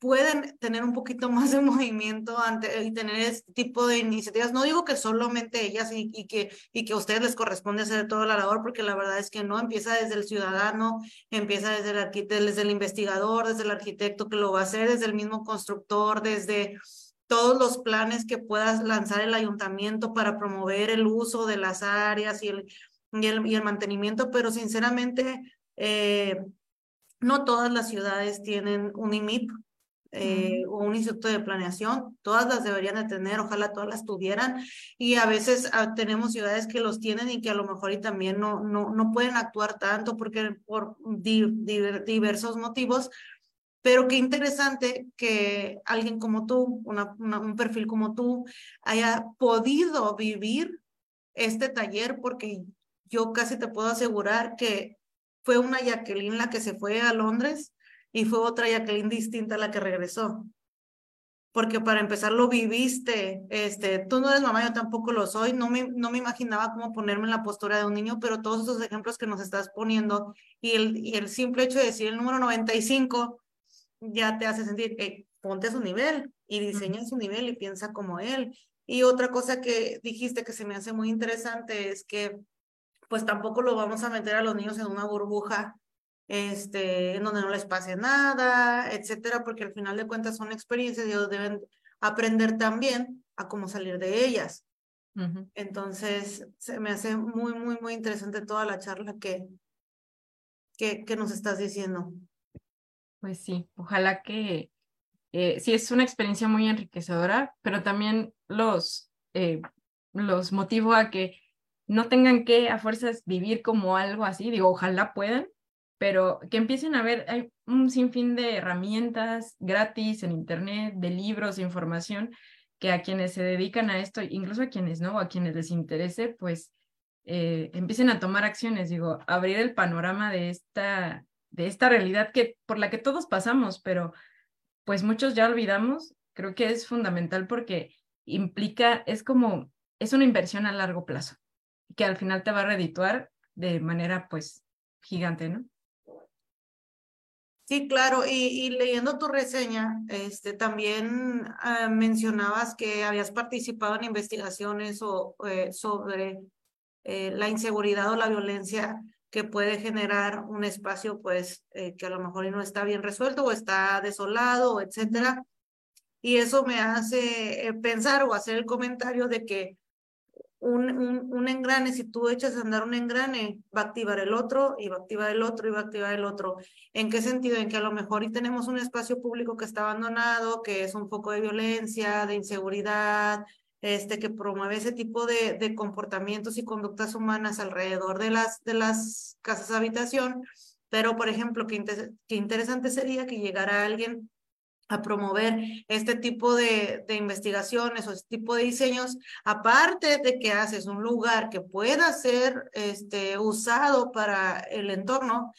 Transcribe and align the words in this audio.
pueden 0.00 0.56
tener 0.58 0.82
un 0.82 0.94
poquito 0.94 1.30
más 1.30 1.52
de 1.52 1.60
movimiento 1.60 2.38
ante, 2.38 2.82
y 2.82 2.92
tener 2.92 3.16
este 3.16 3.52
tipo 3.52 3.86
de 3.86 3.98
iniciativas. 3.98 4.52
No 4.52 4.64
digo 4.64 4.84
que 4.84 4.96
solamente 4.96 5.64
ellas 5.64 5.92
y, 5.92 6.10
y, 6.12 6.26
que, 6.26 6.50
y 6.72 6.84
que 6.84 6.94
a 6.94 6.96
ustedes 6.96 7.22
les 7.22 7.36
corresponde 7.36 7.82
hacer 7.82 8.08
toda 8.08 8.26
la 8.26 8.36
labor, 8.36 8.62
porque 8.62 8.82
la 8.82 8.96
verdad 8.96 9.18
es 9.18 9.30
que 9.30 9.44
no, 9.44 9.60
empieza 9.60 9.94
desde 9.94 10.14
el 10.14 10.24
ciudadano, 10.24 11.00
empieza 11.30 11.70
desde 11.70 11.90
el 11.90 11.98
arquitecto, 11.98 12.44
desde 12.44 12.62
el 12.62 12.70
investigador, 12.70 13.46
desde 13.46 13.62
el 13.62 13.70
arquitecto 13.70 14.28
que 14.28 14.36
lo 14.36 14.52
va 14.52 14.60
a 14.60 14.64
hacer, 14.64 14.88
desde 14.88 15.06
el 15.06 15.14
mismo 15.14 15.44
constructor, 15.44 16.22
desde 16.22 16.78
todos 17.26 17.58
los 17.58 17.78
planes 17.78 18.26
que 18.26 18.38
puedas 18.38 18.82
lanzar 18.82 19.20
el 19.20 19.34
ayuntamiento 19.34 20.14
para 20.14 20.38
promover 20.38 20.90
el 20.90 21.06
uso 21.06 21.46
de 21.46 21.58
las 21.58 21.82
áreas 21.82 22.42
y 22.42 22.48
el, 22.48 22.66
y 23.12 23.26
el, 23.26 23.46
y 23.46 23.54
el 23.54 23.62
mantenimiento, 23.62 24.30
pero 24.30 24.50
sinceramente, 24.50 25.40
eh, 25.76 26.38
no 27.20 27.44
todas 27.44 27.70
las 27.70 27.88
ciudades 27.88 28.42
tienen 28.42 28.92
un 28.94 29.12
IMIP, 29.12 29.50
eh, 30.12 30.64
o 30.68 30.78
un 30.78 30.96
instituto 30.96 31.28
de 31.28 31.38
planeación, 31.38 32.18
todas 32.22 32.46
las 32.46 32.64
deberían 32.64 32.96
de 32.96 33.04
tener, 33.04 33.38
ojalá 33.38 33.72
todas 33.72 33.88
las 33.88 34.04
tuvieran, 34.04 34.64
y 34.98 35.14
a 35.14 35.26
veces 35.26 35.70
ah, 35.72 35.94
tenemos 35.94 36.32
ciudades 36.32 36.66
que 36.66 36.80
los 36.80 36.98
tienen 36.98 37.30
y 37.30 37.40
que 37.40 37.50
a 37.50 37.54
lo 37.54 37.64
mejor 37.64 37.92
y 37.92 38.00
también 38.00 38.40
no, 38.40 38.60
no, 38.60 38.90
no 38.90 39.12
pueden 39.12 39.36
actuar 39.36 39.78
tanto 39.78 40.16
porque 40.16 40.56
por 40.66 40.96
diversos 41.04 42.56
motivos, 42.56 43.10
pero 43.82 44.08
qué 44.08 44.16
interesante 44.16 45.06
que 45.16 45.80
alguien 45.84 46.18
como 46.18 46.44
tú, 46.44 46.82
una, 46.84 47.14
un 47.18 47.54
perfil 47.54 47.86
como 47.86 48.14
tú, 48.14 48.46
haya 48.82 49.26
podido 49.38 50.16
vivir 50.16 50.80
este 51.34 51.68
taller, 51.68 52.18
porque 52.20 52.64
yo 53.04 53.32
casi 53.32 53.58
te 53.58 53.68
puedo 53.68 53.88
asegurar 53.88 54.56
que 54.56 54.98
fue 55.44 55.58
una 55.58 55.80
Jacqueline 55.80 56.36
la 56.36 56.50
que 56.50 56.60
se 56.60 56.74
fue 56.74 57.00
a 57.00 57.12
Londres 57.14 57.72
y 58.12 58.24
fue 58.24 58.40
otra 58.40 58.68
Jacqueline 58.68 59.08
distinta 59.08 59.56
la 59.56 59.70
que 59.70 59.80
regresó. 59.80 60.44
Porque 61.52 61.80
para 61.80 62.00
empezar 62.00 62.30
lo 62.30 62.48
viviste, 62.48 63.42
este, 63.50 63.98
tú 63.98 64.20
no 64.20 64.30
eres 64.30 64.42
mamá, 64.42 64.64
yo 64.64 64.72
tampoco 64.72 65.10
lo 65.10 65.26
soy, 65.26 65.52
no 65.52 65.68
me, 65.68 65.88
no 65.88 66.10
me 66.12 66.18
imaginaba 66.18 66.72
cómo 66.72 66.92
ponerme 66.92 67.24
en 67.24 67.30
la 67.30 67.42
postura 67.42 67.78
de 67.78 67.84
un 67.84 67.94
niño, 67.94 68.20
pero 68.20 68.40
todos 68.40 68.62
esos 68.62 68.80
ejemplos 68.82 69.18
que 69.18 69.26
nos 69.26 69.40
estás 69.40 69.68
poniendo 69.74 70.32
y 70.60 70.72
el, 70.72 70.96
y 70.96 71.14
el 71.14 71.28
simple 71.28 71.64
hecho 71.64 71.78
de 71.80 71.86
decir 71.86 72.06
el 72.06 72.16
número 72.16 72.38
95 72.38 73.40
ya 74.00 74.38
te 74.38 74.46
hace 74.46 74.64
sentir, 74.64 74.96
que 74.96 75.26
ponte 75.40 75.68
a 75.68 75.72
su 75.72 75.80
nivel 75.80 76.32
y 76.46 76.60
diseña 76.60 77.04
su 77.04 77.16
nivel 77.16 77.48
y 77.48 77.56
piensa 77.56 77.92
como 77.92 78.20
él. 78.20 78.56
Y 78.86 79.02
otra 79.02 79.30
cosa 79.30 79.60
que 79.60 80.00
dijiste 80.02 80.44
que 80.44 80.52
se 80.52 80.64
me 80.64 80.76
hace 80.76 80.92
muy 80.92 81.08
interesante 81.08 81.90
es 81.90 82.04
que 82.04 82.38
pues 83.08 83.26
tampoco 83.26 83.60
lo 83.60 83.74
vamos 83.74 84.04
a 84.04 84.10
meter 84.10 84.36
a 84.36 84.42
los 84.42 84.54
niños 84.54 84.78
en 84.78 84.86
una 84.86 85.04
burbuja 85.04 85.74
este, 86.30 87.16
en 87.16 87.24
donde 87.24 87.40
no 87.40 87.50
les 87.50 87.64
pase 87.64 87.96
nada, 87.96 88.92
etcétera, 88.92 89.42
porque 89.42 89.64
al 89.64 89.72
final 89.72 89.96
de 89.96 90.06
cuentas 90.06 90.36
son 90.36 90.52
experiencias 90.52 91.04
y 91.04 91.10
ellos 91.10 91.28
deben 91.28 91.60
aprender 92.00 92.56
también 92.56 93.24
a 93.34 93.48
cómo 93.48 93.66
salir 93.66 93.98
de 93.98 94.24
ellas. 94.26 94.64
Entonces, 95.54 96.46
se 96.56 96.78
me 96.78 96.90
hace 96.90 97.16
muy, 97.16 97.52
muy, 97.52 97.78
muy 97.80 97.94
interesante 97.94 98.46
toda 98.46 98.64
la 98.64 98.78
charla 98.78 99.16
que, 99.20 99.44
que, 100.78 101.04
que 101.04 101.16
nos 101.16 101.32
estás 101.32 101.58
diciendo. 101.58 102.12
Pues 103.18 103.42
sí, 103.42 103.68
ojalá 103.74 104.22
que 104.22 104.70
eh, 105.32 105.58
sí 105.58 105.74
es 105.74 105.90
una 105.90 106.04
experiencia 106.04 106.46
muy 106.46 106.68
enriquecedora, 106.68 107.56
pero 107.60 107.82
también 107.82 108.32
los, 108.46 109.10
eh, 109.34 109.60
los 110.12 110.52
motivo 110.52 110.94
a 110.94 111.10
que 111.10 111.40
no 111.88 112.08
tengan 112.08 112.44
que 112.44 112.68
a 112.68 112.78
fuerzas 112.78 113.24
vivir 113.26 113.62
como 113.62 113.96
algo 113.96 114.24
así, 114.24 114.48
digo, 114.48 114.68
ojalá 114.68 115.12
puedan, 115.12 115.48
pero 116.00 116.40
que 116.50 116.56
empiecen 116.56 116.94
a 116.94 117.02
ver, 117.02 117.26
hay 117.28 117.52
un 117.66 117.90
sinfín 117.90 118.34
de 118.34 118.56
herramientas 118.56 119.56
gratis 119.58 120.22
en 120.22 120.32
Internet, 120.32 120.94
de 120.96 121.10
libros, 121.10 121.56
de 121.56 121.62
información, 121.62 122.30
que 122.78 122.90
a 122.90 123.02
quienes 123.02 123.34
se 123.34 123.42
dedican 123.42 123.90
a 123.90 123.98
esto, 123.98 124.22
incluso 124.22 124.62
a 124.62 124.70
quienes 124.70 125.02
no, 125.02 125.20
a 125.20 125.28
quienes 125.28 125.54
les 125.54 125.70
interese, 125.70 126.30
pues 126.30 126.72
eh, 127.26 127.70
empiecen 127.74 128.08
a 128.08 128.18
tomar 128.18 128.44
acciones, 128.44 128.88
digo, 128.88 129.18
abrir 129.26 129.58
el 129.58 129.74
panorama 129.74 130.32
de 130.32 130.48
esta, 130.48 131.26
de 131.50 131.66
esta 131.66 131.90
realidad 131.90 132.30
que, 132.32 132.56
por 132.64 132.78
la 132.78 132.88
que 132.88 132.96
todos 132.96 133.26
pasamos, 133.26 133.78
pero 133.82 134.14
pues 134.84 135.02
muchos 135.02 135.34
ya 135.34 135.46
olvidamos, 135.46 136.14
creo 136.32 136.54
que 136.54 136.70
es 136.70 136.86
fundamental 136.86 137.46
porque 137.46 137.94
implica, 138.24 139.02
es 139.04 139.22
como, 139.22 139.70
es 139.98 140.14
una 140.14 140.24
inversión 140.24 140.64
a 140.64 140.72
largo 140.72 141.04
plazo, 141.04 141.36
que 141.94 142.06
al 142.06 142.16
final 142.16 142.42
te 142.42 142.52
va 142.52 142.62
a 142.62 142.66
redituar 142.66 143.30
de 143.54 143.80
manera 143.80 144.28
pues 144.30 144.64
gigante, 145.02 145.50
¿no? 145.50 145.66
Sí, 147.70 147.86
claro, 147.86 148.26
y, 148.26 148.68
leyendo 148.70 149.16
tu 149.16 149.28
reseña, 149.28 150.02
este, 150.08 150.54
también 150.54 151.44
ah, 151.60 151.88
mencionabas 151.88 152.74
que 152.74 153.04
habías 153.04 153.30
participado 153.30 153.94
en 153.94 154.02
investigaciones 154.02 155.02
o, 155.02 155.36
eh, 155.46 155.72
sobre 155.72 156.40
eh, 157.04 157.30
la 157.30 157.48
inseguridad 157.48 158.10
o 158.10 158.16
la 158.16 158.28
violencia 158.28 159.00
que 159.30 159.44
puede 159.44 159.78
generar 159.78 160.42
un 160.48 160.64
espacio, 160.64 161.20
pues, 161.22 161.64
eh, 161.70 161.94
que 161.96 162.06
a 162.06 162.10
lo 162.10 162.18
mejor 162.18 162.50
no 162.50 162.60
está 162.60 162.82
bien 162.82 163.04
resuelto 163.04 163.44
o 163.44 163.52
está 163.52 164.00
desolado, 164.00 164.80
etcétera. 164.80 165.44
Y 166.22 166.38
eso 166.38 166.64
me 166.64 166.80
hace 166.80 167.72
pensar 167.82 168.24
o 168.24 168.34
hacer 168.34 168.56
el 168.56 168.66
comentario 168.66 169.28
de 169.28 169.46
que 169.46 169.76
un, 170.60 170.90
un, 170.90 171.32
un, 171.32 171.48
engrane, 171.48 171.92
si 171.92 172.04
tú 172.04 172.28
echas 172.28 172.56
a 172.56 172.60
andar 172.60 172.84
un 172.84 172.94
engrane, 172.94 173.58
va 173.76 173.80
a 173.80 173.84
activar 173.84 174.20
el 174.20 174.34
otro 174.34 174.76
y 174.78 174.88
va 174.88 174.96
a 174.96 174.98
activar 175.00 175.30
el 175.30 175.42
otro 175.42 175.68
y 175.68 175.70
va 175.70 175.78
a 175.78 175.82
activar 175.82 176.14
el 176.14 176.24
otro. 176.24 176.56
¿En 176.92 177.10
qué 177.10 177.22
sentido? 177.22 177.56
En 177.56 177.68
que 177.68 177.78
a 177.78 177.80
lo 177.80 177.92
mejor 177.92 178.22
y 178.22 178.30
tenemos 178.30 178.68
un 178.68 178.78
espacio 178.78 179.20
público 179.22 179.56
que 179.56 179.64
está 179.64 179.82
abandonado, 179.82 180.62
que 180.62 180.84
es 180.84 180.94
un 180.94 181.08
foco 181.08 181.32
de 181.32 181.40
violencia, 181.40 182.26
de 182.26 182.34
inseguridad, 182.34 183.44
este, 183.80 184.18
que 184.18 184.28
promueve 184.28 184.76
ese 184.76 184.92
tipo 184.92 185.26
de, 185.26 185.54
de 185.58 185.74
comportamientos 185.74 186.58
y 186.58 186.64
conductas 186.64 187.14
humanas 187.14 187.58
alrededor 187.58 188.18
de 188.18 188.30
las, 188.30 188.62
de 188.64 188.74
las 188.74 189.38
casas 189.40 189.68
de 189.68 189.76
habitación. 189.76 190.42
Pero, 190.90 191.16
por 191.16 191.28
ejemplo, 191.28 191.66
qué, 191.66 191.82
qué 192.28 192.36
interesante 192.36 192.90
sería 192.90 193.26
que 193.26 193.38
llegara 193.38 193.86
alguien 193.86 194.28
a 194.90 195.02
promover 195.02 195.60
este 195.88 196.16
tipo 196.16 196.54
de, 196.54 197.04
de, 197.06 197.14
investigaciones 197.14 198.06
o 198.06 198.12
este 198.12 198.36
tipo 198.36 198.56
de 198.56 198.64
diseños, 198.64 199.16
aparte 199.44 200.18
de 200.18 200.38
que 200.40 200.52
haces 200.52 200.86
un 200.86 201.00
lugar 201.00 201.48
que 201.48 201.60
pueda 201.60 202.12
ser 202.12 202.70
este, 202.72 203.38
usado 203.38 204.10
para 204.10 204.58
el 204.58 204.90
entorno, 204.90 205.52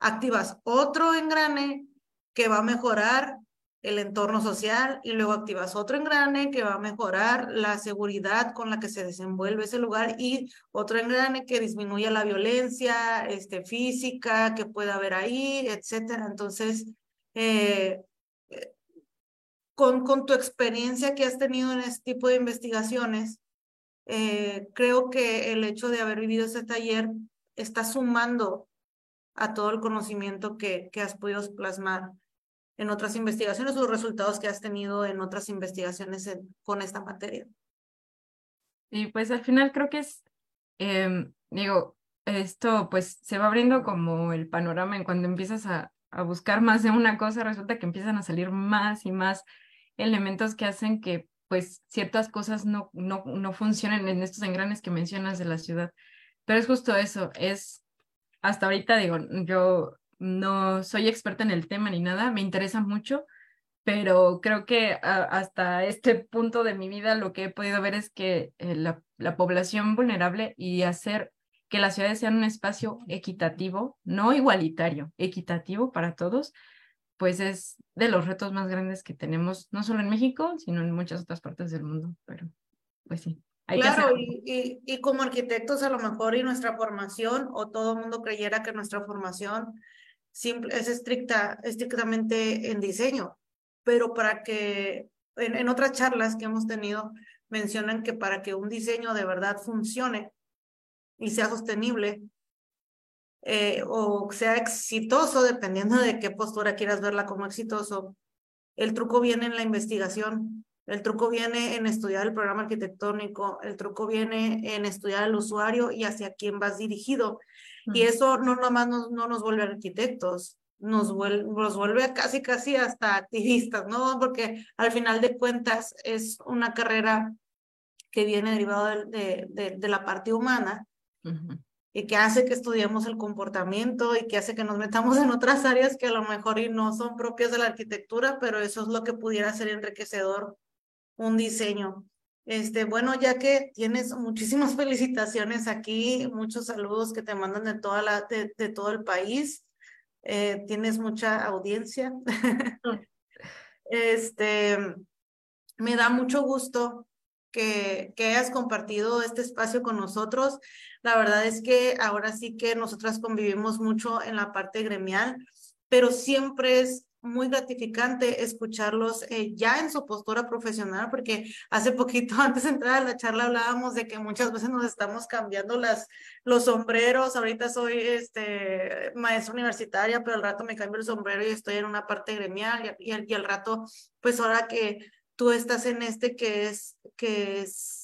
activas 0.00 0.56
otro 0.64 1.14
engrane 1.14 1.86
que 2.34 2.48
va 2.48 2.58
a 2.58 2.62
mejorar 2.62 3.36
el 3.82 3.98
entorno 3.98 4.40
social 4.40 5.00
y 5.02 5.12
luego 5.12 5.32
activas 5.32 5.74
otro 5.74 5.96
engrane 5.96 6.50
que 6.50 6.62
va 6.62 6.74
a 6.74 6.78
mejorar 6.78 7.48
la 7.50 7.78
seguridad 7.78 8.54
con 8.54 8.70
la 8.70 8.78
que 8.78 8.88
se 8.88 9.04
desenvuelve 9.04 9.64
ese 9.64 9.78
lugar 9.78 10.14
y 10.18 10.50
otro 10.70 10.98
engrane 10.98 11.44
que 11.44 11.60
disminuya 11.60 12.10
la 12.10 12.24
violencia 12.24 13.26
este, 13.26 13.64
física 13.64 14.54
que 14.54 14.66
pueda 14.66 14.94
haber 14.94 15.14
ahí, 15.14 15.66
etcétera. 15.66 16.26
Entonces, 16.30 16.86
eh, 17.34 18.00
con, 19.82 20.26
tu 20.26 20.32
experiencia 20.32 21.16
que 21.16 21.24
has 21.24 21.38
tenido 21.38 21.72
en 21.72 21.80
este 21.80 22.12
tipo 22.12 22.28
de 22.28 22.36
investigaciones, 22.36 23.40
eh, 24.06 24.68
creo 24.74 25.10
que 25.10 25.52
el 25.52 25.64
hecho 25.64 25.88
de 25.88 26.00
haber 26.00 26.20
vivido 26.20 26.44
ese 26.44 26.64
taller 26.64 27.10
está 27.56 27.82
sumando 27.84 28.68
a 29.34 29.54
todo 29.54 29.70
el 29.70 29.80
conocimiento 29.80 30.56
que, 30.56 30.90
has 31.02 31.16
podido 31.16 31.42
plasmar 31.56 32.12
en 32.76 32.90
otras 32.90 33.16
investigaciones 33.16 33.74
los 33.74 33.88
resultados 33.88 34.38
que 34.38 34.46
has 34.46 34.60
tenido 34.60 35.04
en 35.04 35.20
otras 35.20 35.48
investigaciones 35.48 36.30
con 36.62 36.80
esta 36.80 37.00
materia. 37.02 37.46
Y 38.90 39.06
pues 39.06 39.32
al 39.32 39.42
final 39.42 39.72
creo 39.72 39.88
que 39.88 39.98
es, 39.98 40.22
em, 40.78 41.32
digo, 41.50 41.96
esto 42.24 42.88
pues 42.88 43.18
se 43.22 43.38
va 43.38 43.46
abriendo 43.46 43.82
como 43.82 44.32
el 44.32 44.48
panorama 44.48 44.96
en 44.96 45.02
cuando 45.02 45.26
empiezas 45.26 45.66
a 45.66 45.92
buscar 46.24 46.60
más 46.60 46.84
de 46.84 46.90
una 46.90 47.18
cosa, 47.18 47.42
resulta 47.42 47.78
que 47.78 47.86
empiezan 47.86 48.16
a 48.16 48.22
salir 48.22 48.50
más 48.52 49.06
y 49.06 49.12
más 49.12 49.44
elementos 49.96 50.54
que 50.54 50.64
hacen 50.64 51.00
que 51.00 51.28
pues 51.48 51.82
ciertas 51.86 52.30
cosas 52.30 52.64
no, 52.64 52.88
no, 52.94 53.24
no 53.26 53.52
funcionen 53.52 54.08
en 54.08 54.22
estos 54.22 54.42
engranes 54.42 54.80
que 54.80 54.90
mencionas 54.90 55.38
de 55.38 55.44
la 55.44 55.58
ciudad. 55.58 55.92
Pero 56.46 56.58
es 56.58 56.66
justo 56.66 56.96
eso, 56.96 57.30
es, 57.34 57.84
hasta 58.40 58.66
ahorita 58.66 58.96
digo, 58.96 59.18
yo 59.44 59.96
no 60.18 60.82
soy 60.82 61.08
experta 61.08 61.44
en 61.44 61.50
el 61.50 61.68
tema 61.68 61.90
ni 61.90 62.00
nada, 62.00 62.30
me 62.30 62.40
interesa 62.40 62.80
mucho, 62.80 63.26
pero 63.84 64.40
creo 64.40 64.64
que 64.64 64.94
hasta 65.02 65.84
este 65.84 66.14
punto 66.14 66.64
de 66.64 66.74
mi 66.74 66.88
vida 66.88 67.16
lo 67.16 67.32
que 67.32 67.44
he 67.44 67.50
podido 67.50 67.82
ver 67.82 67.94
es 67.94 68.10
que 68.10 68.52
eh, 68.58 68.74
la, 68.74 69.02
la 69.18 69.36
población 69.36 69.96
vulnerable 69.96 70.54
y 70.56 70.82
hacer 70.82 71.32
que 71.68 71.78
las 71.78 71.94
ciudades 71.94 72.20
sean 72.20 72.36
un 72.36 72.44
espacio 72.44 73.00
equitativo, 73.08 73.98
no 74.04 74.32
igualitario, 74.32 75.12
equitativo 75.18 75.90
para 75.90 76.14
todos, 76.14 76.52
pues 77.22 77.38
es 77.38 77.76
de 77.94 78.08
los 78.08 78.26
retos 78.26 78.52
más 78.52 78.66
grandes 78.66 79.04
que 79.04 79.14
tenemos, 79.14 79.68
no 79.70 79.84
solo 79.84 80.00
en 80.00 80.08
México, 80.08 80.58
sino 80.58 80.80
en 80.80 80.90
muchas 80.90 81.22
otras 81.22 81.40
partes 81.40 81.70
del 81.70 81.84
mundo, 81.84 82.16
pero 82.24 82.48
pues 83.06 83.20
sí. 83.20 83.40
Hay 83.68 83.78
claro, 83.78 84.16
y, 84.16 84.42
y, 84.44 84.80
y, 84.84 85.00
como 85.00 85.22
arquitectos 85.22 85.84
a 85.84 85.88
lo 85.88 86.00
mejor 86.00 86.34
y 86.34 86.42
nuestra 86.42 86.76
formación, 86.76 87.48
o 87.52 87.70
todo 87.70 87.92
el 87.92 88.00
mundo 88.00 88.22
creyera 88.22 88.64
que 88.64 88.72
nuestra 88.72 89.04
formación 89.04 89.80
simple, 90.32 90.76
es 90.76 90.88
estricta, 90.88 91.60
estrictamente 91.62 92.72
en 92.72 92.80
diseño, 92.80 93.38
pero 93.84 94.14
para 94.14 94.42
que 94.42 95.08
en, 95.36 95.54
en 95.54 95.68
otras 95.68 95.92
charlas 95.92 96.34
que 96.34 96.46
hemos 96.46 96.66
tenido 96.66 97.12
mencionan 97.50 98.02
que 98.02 98.14
para 98.14 98.42
que 98.42 98.56
un 98.56 98.68
diseño 98.68 99.14
de 99.14 99.24
verdad 99.24 99.58
funcione, 99.58 100.32
y 101.18 101.30
sea 101.30 101.48
sostenible 101.48 102.20
eh, 103.42 103.82
o 103.86 104.30
sea 104.32 104.56
exitoso, 104.56 105.42
dependiendo 105.42 105.96
de 105.96 106.18
qué 106.18 106.30
postura 106.30 106.76
quieras 106.76 107.00
verla 107.00 107.26
como 107.26 107.46
exitoso. 107.46 108.16
El 108.76 108.94
truco 108.94 109.20
viene 109.20 109.46
en 109.46 109.56
la 109.56 109.62
investigación, 109.62 110.64
el 110.86 111.02
truco 111.02 111.28
viene 111.28 111.76
en 111.76 111.86
estudiar 111.86 112.26
el 112.26 112.34
programa 112.34 112.62
arquitectónico, 112.62 113.60
el 113.62 113.76
truco 113.76 114.06
viene 114.06 114.74
en 114.74 114.84
estudiar 114.84 115.24
al 115.24 115.34
usuario 115.34 115.90
y 115.90 116.04
hacia 116.04 116.34
quién 116.34 116.58
vas 116.58 116.78
dirigido. 116.78 117.40
Y 117.86 118.02
eso 118.02 118.38
no 118.38 118.54
nomás 118.54 118.88
no, 118.88 119.10
no 119.10 119.26
nos 119.26 119.42
vuelve 119.42 119.64
arquitectos, 119.64 120.56
nos 120.78 121.12
vuelve, 121.12 121.44
nos 121.44 121.76
vuelve 121.76 122.12
casi, 122.12 122.42
casi 122.42 122.76
hasta 122.76 123.16
activistas, 123.16 123.86
¿no? 123.88 124.18
Porque 124.20 124.64
al 124.76 124.92
final 124.92 125.20
de 125.20 125.36
cuentas 125.36 125.94
es 126.04 126.38
una 126.46 126.74
carrera 126.74 127.32
que 128.10 128.24
viene 128.24 128.52
derivado 128.52 129.06
de, 129.06 129.46
de, 129.48 129.76
de 129.78 129.88
la 129.88 130.04
parte 130.04 130.32
humana 130.32 130.86
y 131.92 132.06
que 132.06 132.16
hace 132.16 132.44
que 132.44 132.54
estudiemos 132.54 133.06
el 133.06 133.16
comportamiento 133.16 134.16
y 134.16 134.26
que 134.26 134.38
hace 134.38 134.54
que 134.54 134.64
nos 134.64 134.78
metamos 134.78 135.18
en 135.18 135.30
otras 135.30 135.64
áreas 135.64 135.96
que 135.96 136.06
a 136.06 136.12
lo 136.12 136.22
mejor 136.24 136.58
y 136.58 136.68
no 136.68 136.92
son 136.94 137.16
propias 137.16 137.50
de 137.50 137.58
la 137.58 137.66
arquitectura, 137.66 138.38
pero 138.40 138.60
eso 138.60 138.82
es 138.82 138.88
lo 138.88 139.04
que 139.04 139.12
pudiera 139.12 139.52
ser 139.52 139.68
enriquecedor 139.68 140.56
un 141.16 141.36
diseño. 141.36 142.04
Este, 142.44 142.84
bueno, 142.84 143.18
ya 143.20 143.38
que 143.38 143.70
tienes 143.74 144.12
muchísimas 144.14 144.74
felicitaciones 144.76 145.68
aquí, 145.68 146.28
muchos 146.32 146.66
saludos 146.66 147.12
que 147.12 147.22
te 147.22 147.34
mandan 147.34 147.64
de 147.64 147.74
toda 147.74 148.02
la, 148.02 148.22
de, 148.22 148.52
de 148.56 148.68
todo 148.70 148.90
el 148.90 149.04
país. 149.04 149.64
Eh, 150.22 150.64
tienes 150.66 150.98
mucha 150.98 151.44
audiencia. 151.44 152.12
este, 153.84 154.78
me 155.78 155.96
da 155.96 156.08
mucho 156.08 156.42
gusto 156.42 157.06
que, 157.50 158.12
que 158.16 158.26
hayas 158.26 158.50
compartido 158.50 159.22
este 159.22 159.42
espacio 159.42 159.82
con 159.82 159.96
nosotros. 159.96 160.58
La 161.02 161.16
verdad 161.16 161.46
es 161.46 161.62
que 161.62 161.96
ahora 162.00 162.32
sí 162.32 162.56
que 162.56 162.74
nosotras 162.76 163.18
convivimos 163.18 163.80
mucho 163.80 164.22
en 164.22 164.36
la 164.36 164.52
parte 164.52 164.82
gremial, 164.82 165.36
pero 165.88 166.10
siempre 166.10 166.80
es 166.80 167.06
muy 167.22 167.48
gratificante 167.48 168.42
escucharlos 168.42 169.24
eh, 169.30 169.52
ya 169.54 169.78
en 169.78 169.90
su 169.90 170.04
postura 170.04 170.48
profesional, 170.48 171.08
porque 171.10 171.54
hace 171.70 171.92
poquito 171.92 172.34
antes 172.40 172.64
de 172.64 172.70
entrar 172.70 173.02
a 173.02 173.04
la 173.04 173.16
charla 173.16 173.44
hablábamos 173.44 173.94
de 173.94 174.06
que 174.06 174.18
muchas 174.18 174.52
veces 174.52 174.68
nos 174.70 174.84
estamos 174.84 175.26
cambiando 175.26 175.78
las, 175.78 176.08
los 176.44 176.64
sombreros. 176.64 177.36
Ahorita 177.36 177.68
soy 177.68 177.98
este, 177.98 179.12
maestra 179.14 179.54
universitaria, 179.54 180.22
pero 180.22 180.36
al 180.36 180.42
rato 180.42 180.64
me 180.64 180.76
cambio 180.76 181.00
el 181.00 181.06
sombrero 181.06 181.42
y 181.44 181.50
estoy 181.50 181.76
en 181.76 181.84
una 181.84 182.06
parte 182.06 182.34
gremial 182.34 182.96
y, 182.98 183.12
y, 183.12 183.24
y 183.26 183.34
al 183.34 183.44
rato, 183.44 183.86
pues 184.20 184.40
ahora 184.40 184.66
que 184.66 185.10
tú 185.36 185.52
estás 185.52 185.86
en 185.86 186.02
este 186.02 186.36
que 186.36 186.68
es, 186.68 186.96
que 187.16 187.60
es 187.60 188.01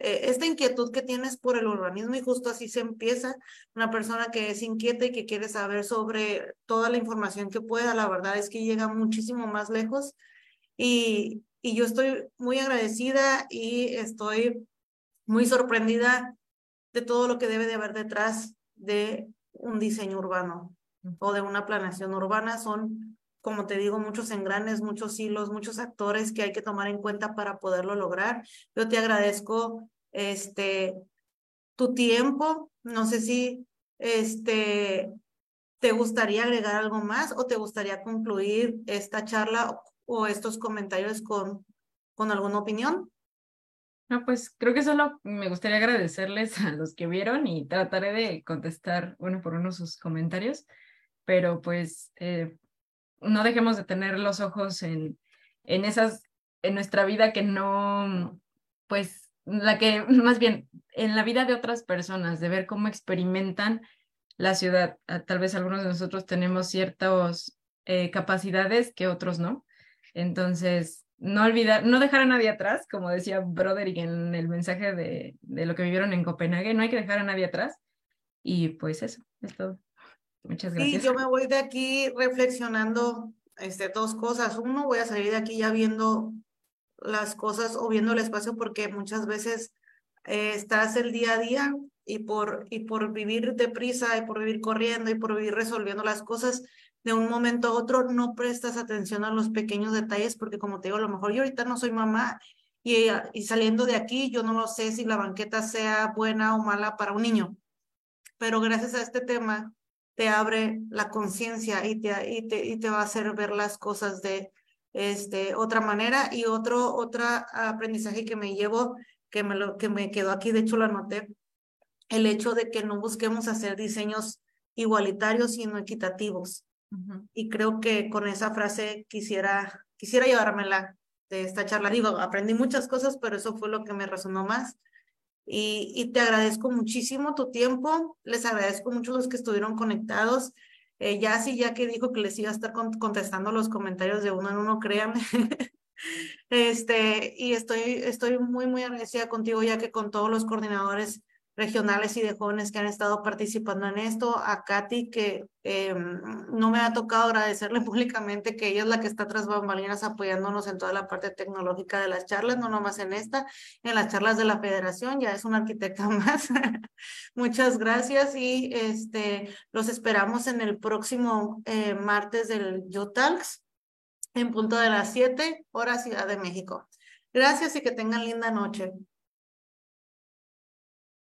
eh, 0.00 0.30
esta 0.30 0.46
inquietud 0.46 0.90
que 0.90 1.02
tienes 1.02 1.36
por 1.36 1.58
el 1.58 1.66
urbanismo 1.66 2.14
y 2.14 2.22
justo 2.22 2.48
así 2.48 2.68
se 2.68 2.80
empieza. 2.80 3.36
Una 3.74 3.90
persona 3.90 4.28
que 4.32 4.50
es 4.50 4.62
inquieta 4.62 5.04
y 5.04 5.12
que 5.12 5.26
quiere 5.26 5.48
saber 5.48 5.84
sobre 5.84 6.54
toda 6.66 6.88
la 6.88 6.96
información 6.96 7.50
que 7.50 7.60
pueda, 7.60 7.94
la 7.94 8.08
verdad 8.08 8.38
es 8.38 8.48
que 8.48 8.64
llega 8.64 8.88
muchísimo 8.88 9.46
más 9.46 9.68
lejos 9.68 10.14
y, 10.76 11.44
y 11.60 11.76
yo 11.76 11.84
estoy 11.84 12.24
muy 12.38 12.58
agradecida 12.58 13.46
y 13.50 13.94
estoy 13.94 14.66
muy 15.26 15.44
sorprendida 15.44 16.34
de 16.94 17.02
todo 17.02 17.28
lo 17.28 17.38
que 17.38 17.46
debe 17.46 17.66
de 17.66 17.74
haber 17.74 17.92
detrás 17.92 18.54
de 18.76 19.28
un 19.52 19.78
diseño 19.78 20.18
urbano 20.18 20.74
o 21.18 21.32
de 21.34 21.42
una 21.42 21.66
planeación 21.66 22.14
urbana. 22.14 22.56
Son 22.58 23.18
como 23.40 23.66
te 23.66 23.78
digo, 23.78 23.98
muchos 23.98 24.30
engranes, 24.30 24.82
muchos 24.82 25.18
hilos, 25.18 25.50
muchos 25.50 25.78
actores 25.78 26.32
que 26.32 26.42
hay 26.42 26.52
que 26.52 26.62
tomar 26.62 26.88
en 26.88 26.98
cuenta 26.98 27.34
para 27.34 27.58
poderlo 27.58 27.94
lograr. 27.94 28.46
Yo 28.74 28.88
te 28.88 28.98
agradezco 28.98 29.88
este 30.12 30.94
tu 31.76 31.94
tiempo. 31.94 32.70
No 32.82 33.06
sé 33.06 33.20
si 33.20 33.66
este 33.98 35.12
te 35.78 35.92
gustaría 35.92 36.44
agregar 36.44 36.76
algo 36.76 37.00
más 37.00 37.32
o 37.36 37.46
te 37.46 37.56
gustaría 37.56 38.02
concluir 38.02 38.76
esta 38.86 39.24
charla 39.24 39.80
o 40.04 40.26
estos 40.26 40.58
comentarios 40.58 41.22
con, 41.22 41.64
con 42.14 42.30
alguna 42.30 42.58
opinión. 42.58 43.10
No, 44.10 44.24
pues 44.24 44.50
creo 44.50 44.74
que 44.74 44.82
solo 44.82 45.20
me 45.22 45.48
gustaría 45.48 45.78
agradecerles 45.78 46.58
a 46.60 46.72
los 46.72 46.94
que 46.94 47.06
vieron 47.06 47.46
y 47.46 47.66
trataré 47.66 48.12
de 48.12 48.42
contestar 48.42 49.16
uno 49.18 49.40
por 49.40 49.54
uno 49.54 49.72
sus 49.72 49.96
comentarios, 49.96 50.66
pero 51.24 51.62
pues 51.62 52.12
eh, 52.16 52.58
no 53.20 53.44
dejemos 53.44 53.76
de 53.76 53.84
tener 53.84 54.18
los 54.18 54.40
ojos 54.40 54.82
en, 54.82 55.18
en 55.64 55.84
esas, 55.84 56.22
en 56.62 56.74
nuestra 56.74 57.04
vida 57.04 57.32
que 57.32 57.42
no, 57.42 58.40
pues, 58.86 59.30
la 59.44 59.78
que, 59.78 60.02
más 60.08 60.38
bien, 60.38 60.68
en 60.92 61.16
la 61.16 61.24
vida 61.24 61.44
de 61.44 61.54
otras 61.54 61.82
personas, 61.82 62.40
de 62.40 62.48
ver 62.48 62.66
cómo 62.66 62.88
experimentan 62.88 63.82
la 64.36 64.54
ciudad. 64.54 64.98
Ah, 65.06 65.20
tal 65.20 65.38
vez 65.38 65.54
algunos 65.54 65.82
de 65.82 65.88
nosotros 65.88 66.26
tenemos 66.26 66.68
ciertas 66.68 67.58
eh, 67.84 68.10
capacidades 68.10 68.92
que 68.94 69.06
otros 69.06 69.38
no. 69.38 69.64
Entonces, 70.14 71.04
no 71.18 71.44
olvidar, 71.44 71.84
no 71.84 72.00
dejar 72.00 72.22
a 72.22 72.26
nadie 72.26 72.48
atrás, 72.48 72.86
como 72.90 73.10
decía 73.10 73.40
Broderick 73.40 73.98
en 73.98 74.34
el 74.34 74.48
mensaje 74.48 74.94
de, 74.94 75.36
de 75.42 75.66
lo 75.66 75.74
que 75.74 75.82
vivieron 75.82 76.12
en 76.12 76.24
Copenhague, 76.24 76.72
no 76.72 76.82
hay 76.82 76.88
que 76.88 76.96
dejar 76.96 77.18
a 77.18 77.24
nadie 77.24 77.44
atrás. 77.44 77.76
Y 78.42 78.70
pues 78.70 79.02
eso, 79.02 79.22
es 79.42 79.54
todo. 79.54 79.78
Muchas 80.42 80.74
gracias. 80.74 81.02
Sí, 81.02 81.06
yo 81.06 81.14
me 81.14 81.26
voy 81.26 81.46
de 81.46 81.56
aquí 81.56 82.08
reflexionando 82.16 83.32
este, 83.56 83.88
dos 83.88 84.14
cosas. 84.14 84.58
Uno, 84.58 84.86
voy 84.86 84.98
a 84.98 85.06
salir 85.06 85.30
de 85.30 85.36
aquí 85.36 85.58
ya 85.58 85.70
viendo 85.70 86.32
las 86.98 87.34
cosas 87.34 87.76
o 87.76 87.88
viendo 87.88 88.12
el 88.12 88.18
espacio 88.18 88.56
porque 88.56 88.88
muchas 88.88 89.26
veces 89.26 89.72
eh, 90.24 90.52
estás 90.54 90.96
el 90.96 91.12
día 91.12 91.34
a 91.34 91.38
día 91.38 91.74
y 92.04 92.20
por, 92.20 92.66
y 92.70 92.80
por 92.80 93.12
vivir 93.12 93.54
deprisa 93.54 94.16
y 94.18 94.26
por 94.26 94.38
vivir 94.38 94.60
corriendo 94.60 95.10
y 95.10 95.14
por 95.14 95.34
vivir 95.34 95.54
resolviendo 95.54 96.02
las 96.02 96.22
cosas 96.22 96.62
de 97.02 97.14
un 97.14 97.30
momento 97.30 97.68
a 97.68 97.72
otro 97.72 98.10
no 98.10 98.34
prestas 98.34 98.76
atención 98.76 99.24
a 99.24 99.30
los 99.30 99.48
pequeños 99.48 99.92
detalles 99.92 100.36
porque 100.36 100.58
como 100.58 100.80
te 100.80 100.88
digo, 100.88 100.98
a 100.98 101.00
lo 101.00 101.08
mejor 101.08 101.32
yo 101.32 101.42
ahorita 101.42 101.64
no 101.64 101.78
soy 101.78 101.92
mamá 101.92 102.38
y, 102.82 103.06
y 103.32 103.42
saliendo 103.44 103.86
de 103.86 103.96
aquí 103.96 104.30
yo 104.30 104.42
no 104.42 104.52
lo 104.52 104.66
sé 104.66 104.92
si 104.92 105.04
la 105.04 105.16
banqueta 105.16 105.62
sea 105.62 106.12
buena 106.14 106.54
o 106.54 106.58
mala 106.58 106.96
para 106.96 107.12
un 107.12 107.22
niño, 107.22 107.56
pero 108.36 108.60
gracias 108.60 108.94
a 108.94 109.02
este 109.02 109.20
tema 109.20 109.72
te 110.20 110.28
abre 110.28 110.82
la 110.90 111.08
conciencia 111.08 111.86
y 111.86 111.98
te, 111.98 112.30
y, 112.30 112.46
te, 112.46 112.62
y 112.66 112.76
te 112.78 112.90
va 112.90 112.98
a 112.98 113.04
hacer 113.04 113.32
ver 113.32 113.52
las 113.52 113.78
cosas 113.78 114.20
de 114.20 114.52
este, 114.92 115.54
otra 115.54 115.80
manera. 115.80 116.28
Y 116.30 116.44
otro, 116.44 116.94
otro 116.94 117.24
aprendizaje 117.54 118.26
que 118.26 118.36
me 118.36 118.54
llevo, 118.54 118.96
que 119.30 119.42
me, 119.42 119.54
lo, 119.54 119.78
que 119.78 119.88
me 119.88 120.10
quedó 120.10 120.30
aquí, 120.30 120.52
de 120.52 120.58
hecho 120.58 120.76
lo 120.76 120.84
anoté, 120.84 121.34
el 122.10 122.26
hecho 122.26 122.52
de 122.52 122.70
que 122.70 122.84
no 122.84 123.00
busquemos 123.00 123.48
hacer 123.48 123.76
diseños 123.76 124.42
igualitarios, 124.74 125.54
sino 125.54 125.78
equitativos. 125.78 126.66
Y 127.32 127.48
creo 127.48 127.80
que 127.80 128.10
con 128.10 128.28
esa 128.28 128.52
frase 128.52 129.06
quisiera, 129.08 129.86
quisiera 129.96 130.26
llevármela 130.26 130.98
de 131.30 131.44
esta 131.44 131.64
charla. 131.64 131.88
Digo, 131.88 132.08
aprendí 132.08 132.52
muchas 132.52 132.88
cosas, 132.88 133.16
pero 133.16 133.36
eso 133.36 133.56
fue 133.56 133.70
lo 133.70 133.84
que 133.84 133.94
me 133.94 134.04
resonó 134.04 134.44
más. 134.44 134.76
Y, 135.46 136.10
te 136.12 136.20
agradezco 136.20 136.70
muchísimo 136.70 137.34
tu 137.34 137.50
tiempo, 137.50 138.16
les 138.22 138.46
agradezco 138.46 138.92
mucho 138.92 139.12
los 139.12 139.28
que 139.28 139.36
estuvieron 139.36 139.76
conectados. 139.76 140.52
Eh, 140.98 141.18
ya 141.18 141.40
sí, 141.42 141.56
ya 141.56 141.74
que 141.74 141.86
dijo 141.86 142.12
que 142.12 142.20
les 142.20 142.38
iba 142.38 142.50
a 142.50 142.52
estar 142.52 142.72
contestando 142.72 143.50
los 143.50 143.68
comentarios 143.68 144.22
de 144.22 144.30
uno 144.30 144.50
en 144.50 144.56
uno, 144.58 144.78
créanme. 144.78 145.20
este, 146.50 147.34
y 147.36 147.54
estoy, 147.54 147.80
estoy 147.80 148.38
muy, 148.38 148.66
muy 148.66 148.82
agradecida 148.82 149.28
contigo, 149.28 149.62
ya 149.62 149.78
que 149.78 149.90
con 149.90 150.10
todos 150.10 150.30
los 150.30 150.44
coordinadores 150.44 151.22
regionales 151.60 152.16
y 152.16 152.22
de 152.22 152.34
jóvenes 152.34 152.72
que 152.72 152.78
han 152.78 152.86
estado 152.86 153.22
participando 153.22 153.86
en 153.86 153.98
esto, 153.98 154.38
a 154.38 154.64
Katy, 154.64 155.10
que 155.10 155.44
eh, 155.62 155.94
no 155.94 156.70
me 156.70 156.80
ha 156.80 156.94
tocado 156.94 157.24
agradecerle 157.24 157.80
públicamente 157.82 158.56
que 158.56 158.68
ella 158.68 158.82
es 158.82 158.88
la 158.88 158.98
que 158.98 159.06
está 159.06 159.28
tras 159.28 159.46
bambalinas 159.46 160.02
apoyándonos 160.02 160.66
en 160.66 160.78
toda 160.78 160.94
la 160.94 161.06
parte 161.06 161.30
tecnológica 161.30 162.00
de 162.00 162.08
las 162.08 162.24
charlas, 162.24 162.56
no 162.56 162.70
nomás 162.70 162.98
en 162.98 163.12
esta, 163.12 163.46
en 163.82 163.94
las 163.94 164.10
charlas 164.10 164.38
de 164.38 164.44
la 164.44 164.58
federación, 164.58 165.20
ya 165.20 165.32
es 165.32 165.44
una 165.44 165.58
arquitecta 165.58 166.08
más. 166.08 166.48
Muchas 167.34 167.78
gracias 167.78 168.34
y 168.34 168.70
este, 168.72 169.54
los 169.70 169.88
esperamos 169.88 170.46
en 170.46 170.62
el 170.62 170.78
próximo 170.78 171.62
eh, 171.66 171.94
martes 171.94 172.48
del 172.48 172.84
YoTalks 172.88 173.62
en 174.32 174.50
punto 174.50 174.76
de 174.76 174.88
las 174.88 175.12
7 175.12 175.66
horas 175.72 176.04
Ciudad 176.04 176.26
de 176.26 176.38
México. 176.38 176.88
Gracias 177.34 177.76
y 177.76 177.82
que 177.82 177.92
tengan 177.92 178.24
linda 178.24 178.50
noche. 178.50 178.92